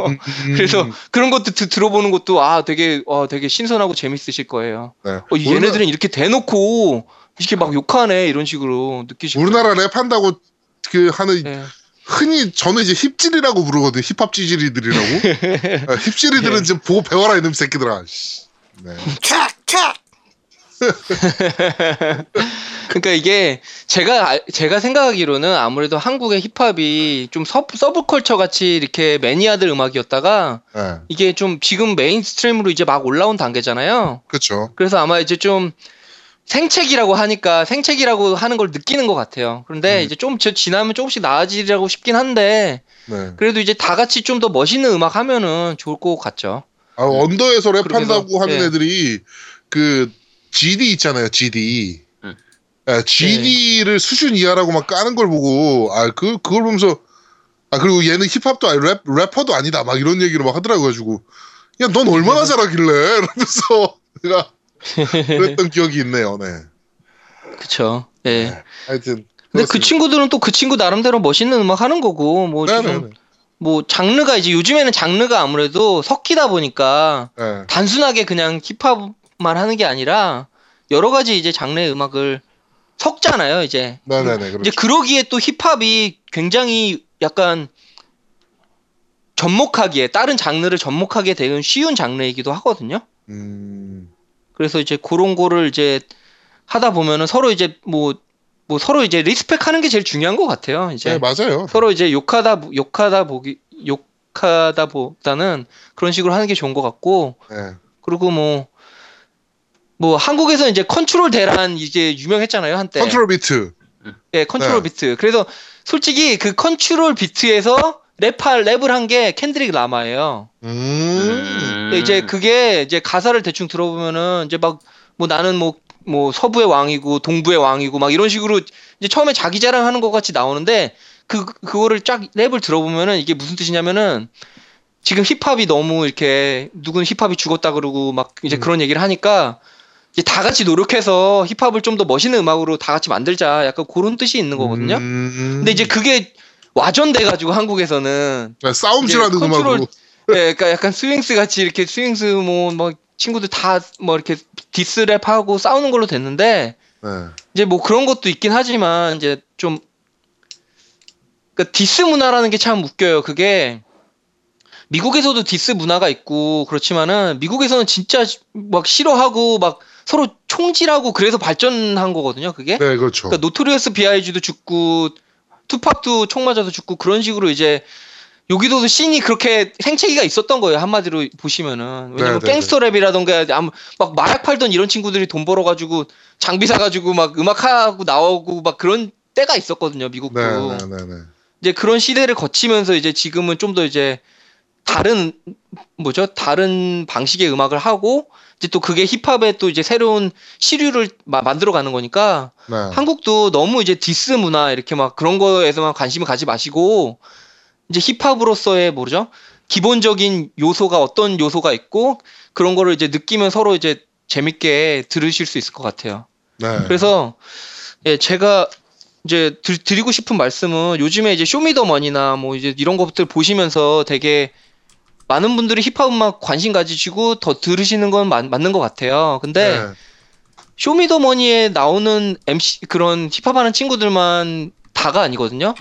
[0.08, 0.18] 음,
[0.58, 4.94] 그래서 그런 것도 드- 들어보는 것도 아 되게 어 되게 신선하고 재밌으실 거예요.
[5.04, 5.12] 네.
[5.12, 7.08] 어, 얘네들은 이렇게 대놓고
[7.40, 10.40] 이렇게 막 욕하네 이런 식으로 느끼실 우리나라 랩한다고
[10.90, 11.44] 그 하는.
[11.44, 11.64] 네.
[12.06, 15.06] 흔히 저는 이제 힙질이라고 부르거든 힙합 찌질이들이라고
[15.91, 16.64] 아, 힙질이들은 예.
[16.64, 18.41] 지금 보고 배워라 이놈 새끼들아 씨.
[18.84, 18.95] 네.
[22.89, 29.68] 그러니까 이게 제가 알- 제가 생각하기로는 아무래도 한국의 힙합이 좀 서, 서브컬처 같이 이렇게 매니아들
[29.70, 30.95] 음악이었다가 네.
[31.08, 34.24] 이게 좀 지금 mainstream으로 이제 막 올라온 단계잖아요.
[34.28, 35.72] 그렇죠 그래서 아마 이제 좀
[36.46, 39.64] 생채기라고 하니까 생채기라고 하는 걸 느끼는 것 같아요.
[39.68, 40.06] 그런데 음.
[40.06, 43.32] 이제 좀 저- 지나면 조금씩 나아지려나 싶긴 한데 네.
[43.38, 46.64] 그래도 이제 다 같이 좀 더 멋있는 음악 하면은 좋을 것 같죠.
[46.96, 48.66] 아, 언더에서 그렇게 랩한다고 하는 예.
[48.66, 49.20] 애들이
[49.70, 50.12] 그
[50.52, 52.36] GD 있잖아요 GD 응.
[52.89, 57.00] 예, GD를 수준 이하라고 막 까는 걸 보고 아그 그걸 보면서
[57.72, 61.24] 아 그리고 얘는 힙합도 아니 랩 래퍼도 아니다 막 이런 얘기를 막 하더라고 가지고
[61.82, 62.84] 야 넌 얼마나 잘하길래
[63.18, 64.52] 이러면서 내가
[65.28, 66.46] 그랬던 기억이 있네요 네
[67.60, 68.08] 그쵸.
[68.26, 68.44] 예.
[68.50, 68.64] 네.
[68.88, 73.10] 하여튼 근데 그 친구들은 또 그 친구 나름대로 멋있는 음악 하는 거고 뭐 지금 네네네
[73.60, 77.66] 뭐 장르가 이제 요즘에는 장르가 아무래도 섞이다 보니까 네.
[77.68, 80.48] 단순하게 그냥 힙합만 하는 게 아니라
[80.92, 82.42] 여러 가지 이제 장르의 음악을
[82.98, 87.68] 섞잖아요 이제 네네네 그렇죠 이제 그러기에 또 힙합이 굉장히 약간
[89.36, 94.12] 접목하기에 다른 장르를 접목하게 되는 쉬운 장르이기도 하거든요 음
[94.54, 95.99] 그래서 이제 그런 거를 이제
[96.66, 101.12] 하다 보면은 서로 이제 뭐뭐 서로 이제 리스펙하는 게 제일 중요한 것 같아요 이제.
[101.12, 101.68] 네, 맞아요.
[101.70, 107.36] 서로 이제 욕하다 욕하다 보기 욕하다 보다는 그런 식으로 하는 게 좋은 것 같고.
[107.49, 107.74] 네.
[108.01, 112.99] 그리고 뭐뭐 한국에서 이제 컨트롤 대란 이제 유명했잖아요 한때.
[112.99, 113.74] 컨트롤 비트.
[114.34, 114.89] 예 컨트롤 네.
[114.89, 115.16] 비트.
[115.18, 115.45] 그래서
[115.86, 123.41] 솔직히 그 컨트롤 비트에서 랩할 랩을 한 게 켄드릭 라마예요 음 이제 그게 이제 가사를
[123.43, 124.80] 대충 들어보면은 이제 막
[125.16, 128.59] 뭐 나는 뭐뭐 서부의 왕이고 동부의 왕이고 막 이런 식으로
[128.99, 130.95] 이제 처음에 자기 자랑하는 것 같이 나오는데
[131.28, 134.28] 그 그거를 쫙 랩을 들어보면은 이게 무슨 뜻이냐면은
[135.03, 138.59] 지금 힙합이 너무 이렇게 누군 힙합이 죽었다 그러고 막 이제 음.
[138.59, 139.59] 그런 얘기를 하니까
[140.14, 144.39] 이제 다 같이 노력해서 힙합을 좀 더 멋있는 음악으로 다 같이 만들자 약간 그런 뜻이
[144.39, 144.95] 있는 거거든요.
[144.97, 145.53] 음.
[145.59, 146.34] 근데 이제 그게
[146.74, 149.88] 와전돼 가지고 한국에서는 네, 싸움질하는 음악으로
[150.30, 154.36] 예, 그러니까 약간 스윙스 같이 이렇게 스윙스 뭐 뭐 친구들 다 뭐 이렇게
[154.72, 157.10] 디스랩 하고 싸우는 걸로 됐는데 네.
[157.54, 159.78] 이제 뭐 그런 것도 있긴 하지만 이제 좀
[161.54, 163.22] 그러니까 디스 문화라는 게 참 웃겨요.
[163.22, 163.84] 그게
[164.90, 172.52] 미국에서도 디스 문화가 있고 그렇지만은 미국에서는 진짜 막 싫어하고 막 서로 총질하고 그래서 발전한 거거든요.
[172.54, 172.78] 그게.
[172.78, 173.30] 네, 그렇죠.
[173.30, 175.10] 그러니까 Notorious B.I.G.도 죽고
[175.74, 177.84] 투팍도 총 맞아서 죽고 그런 식으로 이제
[178.50, 182.14] 여기도 scene이 그렇게 생채기가 있었던 거예요 한마디로 보시면은.
[182.16, 186.06] 왜냐면 네, 네, 갱스터 랩이라던가 아무 막 마약 팔던 이런 친구들이 돈 벌어가지고
[186.38, 190.40] 장비 사가지고 막 음악하고 나오고 막 그런 때가 있었거든요 미국도.
[190.40, 191.22] 네, 네, 네, 네.
[191.62, 194.20] 이제 그런 시대를 거치면서 이제 지금은 좀 더 이제
[194.84, 195.32] 다른
[195.96, 196.28] 뭐죠?
[196.28, 198.28] 다른 방식의 음악을 하고
[198.64, 202.76] 이제 또 그게 힙합의 또 이제 새로운 시류를 마- 만들어가는 거니까 네.
[202.93, 207.20] 한국도 너무 이제 디스 문화 이렇게 막 그런 거에서만 관심을 가지 마시고
[207.89, 209.28] 이제 힙합으로서의 뭐죠
[209.68, 212.20] 기본적인 요소가 어떤 요소가 있고
[212.53, 216.26] 그런 거를 이제 느끼면 서로 이제 재밌게 들으실 수 있을 것 같아요.
[216.59, 216.80] 네.
[216.86, 217.34] 그래서
[218.05, 218.70] 예 제가
[219.26, 224.52] 이제 드, 드리고 싶은 말씀은 요즘에 이제 쇼미더머니나 뭐 이제 이런 것들 보시면서 되게
[225.28, 229.40] 많은 분들이 힙합 음악 관심 가지시고 더 들으시는 건 맞, 맞는 것 같아요.
[229.41, 229.94] 근데 네.
[230.78, 235.76] 쇼미더머니에 나오는 MC 그런 힙합 하는 친구들만 다가 아니거든요.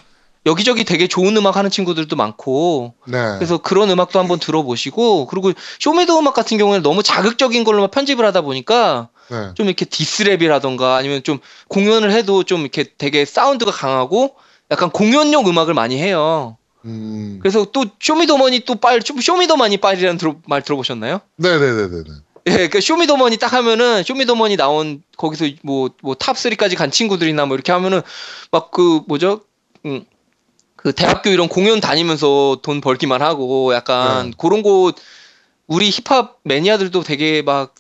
[0.45, 3.19] 여기저기 되게 좋은 음악 하는 친구들도 많고 네.
[3.37, 9.09] 그래서 그런 음악도 한번 들어보시고 그리고 쇼미더머니 같은 경우에는 너무 자극적인 걸로만 편집을 하다 보니까
[9.31, 9.51] 네.
[9.55, 11.39] 좀 이렇게 diss랩이라던가 아니면 좀
[11.69, 14.35] 공연을 해도 좀 이렇게 되게 사운드가 강하고
[14.71, 16.57] 약간 공연용 음악을 많이 해요.
[16.85, 17.39] 음.
[17.41, 21.21] 그래서 또 쇼미더머니 또 빨, 좀 쇼미더머니 빨이라는 들어- 말 들어보셨나요?
[21.37, 22.03] 네네네네.
[22.47, 27.55] 예, 그러니까 쇼미더머니 딱 하면은 쇼미더머니 나온 거기서 뭐 뭐 top 3까지 간 친구들이나 뭐
[27.55, 28.03] 이렇게 하면은
[28.51, 29.43] 막 그 뭐죠?
[29.87, 30.05] 음,
[30.77, 34.37] 그 대학교 이런 공연 다니면서 돈 벌기만 하고 약간 네.
[34.37, 34.97] 그런 곳
[35.69, 37.75] 우리 힙합 매니아들도 되게 막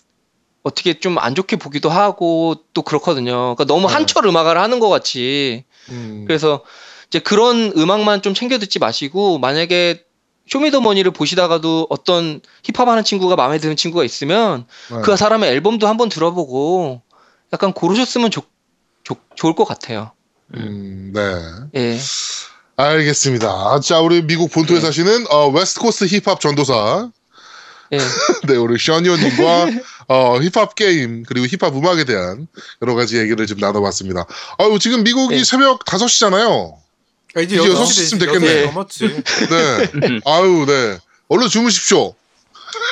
[0.62, 3.32] 어떻게 좀 안 좋게 보기도 하고 또 그렇거든요.
[3.56, 3.94] 그러니까 너무 네.
[3.94, 6.24] 한철 음악을 하는 것 같이 음.
[6.28, 6.62] 그래서
[7.12, 10.02] 이제 그런 음악만 좀 챙겨 듣지 마시고 만약에
[10.48, 15.02] 쇼미더머니를 보시다가도 어떤 힙합 하는 친구가 마음에 드는 친구가 있으면 네.
[15.04, 17.02] 그 사람의 앨범도 한번 들어보고
[17.52, 18.44] 약간 고르셨으면 좋,
[19.04, 20.12] 좋, 좋을 것 같아요.
[20.54, 21.20] 음, 네.
[21.78, 21.98] 예.
[22.76, 23.80] 알겠습니다.
[23.80, 27.10] 자, 우리 미국 본토에 사시는 어, West Coast 힙합 전도사
[27.92, 27.98] 예.
[28.48, 29.66] 네, 우리 셔니오님과
[30.08, 32.46] 어, 힙합 게임 그리고 힙합 음악에 대한
[32.80, 34.24] 여러 가지 얘기를 좀 나눠봤습니다.
[34.56, 35.44] 아유, 지금 미국이 네.
[35.44, 36.81] 새벽 5시잖아요.
[37.34, 38.64] 아, 이제 이제 여섯 여섯 시 시쯤 되지, 됐겠네.
[38.64, 39.22] 여섯 시 넘었지.
[39.50, 40.20] 네.
[40.24, 40.98] 아유, 네.
[41.28, 42.14] 얼른 주무십시오.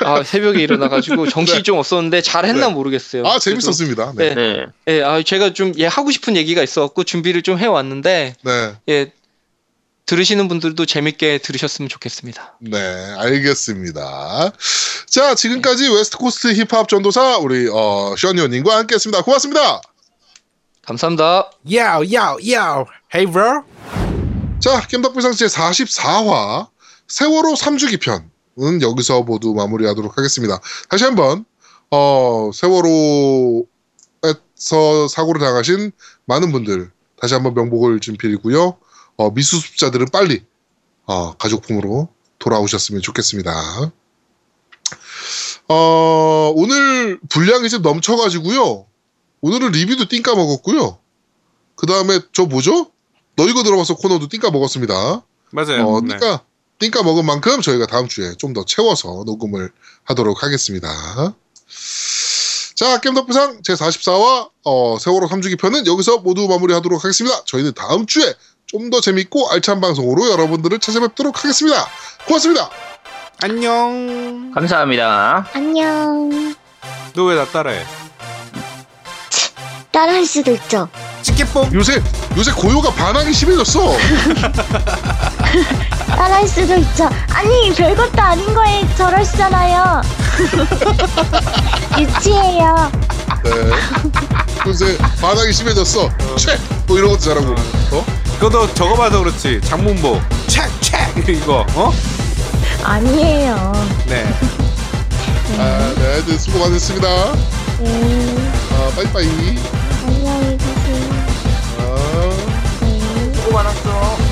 [0.04, 2.72] 아 새벽에 일어나가지고 정신이 좀 없었는데 잘 했나 네.
[2.72, 3.26] 모르겠어요.
[3.26, 4.12] 아, 재밌었습니다.
[4.16, 4.34] 네.
[4.34, 4.34] 네.
[4.34, 4.66] 네.
[4.88, 8.74] 예, 아 제가 좀 예, 하고 싶은 얘기가 있어갖고 준비를 좀 해왔는데 네.
[8.88, 9.12] 예
[10.06, 12.56] 들으시는 분들도 재밌게 들으셨으면 좋겠습니다.
[12.60, 12.78] 네,
[13.18, 14.50] 알겠습니다.
[15.06, 19.22] 자, 지금까지 West Coast 힙합 전도사 우리 어, 셔니오님과 함께했습니다.
[19.22, 19.80] 고맙습니다.
[20.82, 21.52] 감사합니다.
[21.72, 22.86] Yo yo yo.
[23.14, 24.09] Hey bro.
[24.60, 26.68] 자, 겜덕비상 제 44화
[27.08, 30.60] 세월호 3주기 편은 여기서 모두 마무리하도록 하겠습니다.
[30.90, 31.46] 다시 한번
[31.90, 33.64] 어, 세월호에서
[35.08, 35.92] 사고를 당하신
[36.26, 38.76] 많은 분들 다시 한번 명복을 좀 빌고요.
[39.16, 40.44] 어, 미수습자들은 빨리
[41.06, 43.50] 어, 가족품으로 돌아오셨으면 좋겠습니다.
[45.68, 48.86] 어, 오늘 분량이 좀 넘쳐가지고요.
[49.40, 50.98] 오늘은 리뷰도 띵까 먹었고요.
[51.76, 52.90] 그 다음에 저 뭐죠?
[53.36, 55.22] 너 이거 들어봐서 코너도 띵까 먹었습니다.
[55.50, 55.86] 맞아요.
[55.88, 56.08] 어, 네.
[56.18, 56.40] 띵까
[56.78, 59.70] 띵까 먹은 만큼 저희가 다음 주에 좀 더 채워서 녹음을
[60.04, 60.88] 하도록 하겠습니다.
[62.74, 67.44] 자, 겜덕부상 제44화 어, 세월호 3주기 편은 여기서 모두 마무리하도록 하겠습니다.
[67.44, 68.34] 저희는 다음 주에
[68.66, 71.86] 좀 더 재밌고 알찬 방송으로 여러분들을 찾아뵙도록 하겠습니다.
[72.26, 72.70] 고맙습니다.
[73.42, 74.52] 안녕.
[74.54, 75.48] 감사합니다.
[75.52, 76.54] 안녕.
[77.14, 77.84] 너 왜 나 따라해?
[79.90, 80.88] 따라할 수도 있죠.
[81.22, 81.70] 치킨뽕.
[81.74, 82.02] 요새
[82.36, 83.92] 요새 고요가 반항이 심해졌어.
[86.08, 87.08] 따라할 수도 있죠.
[87.32, 90.02] 아니, 별것도 아닌 거에 저러시잖아요.
[91.98, 92.90] 유치해요.
[93.44, 93.50] 네.
[94.66, 96.08] 요새 반항이 심해졌어.
[96.36, 96.58] 채!
[96.86, 97.54] 뭐 이런 것도 잘하고.
[97.92, 98.04] 어?
[98.38, 99.60] 그것도 저거 봐서 그렇지.
[99.64, 100.20] 장문보.
[100.46, 101.66] 책책 이거.
[101.74, 101.92] 어?
[102.84, 103.72] 아니에요.
[104.06, 104.24] 네.
[105.58, 107.08] 아, 네, 네, 수고 많으셨습니다.
[107.80, 108.50] 네.
[108.72, 109.26] 아, 빠이빠이.
[110.06, 111.09] 안녕히 계세요.
[113.50, 114.29] Buenas noches.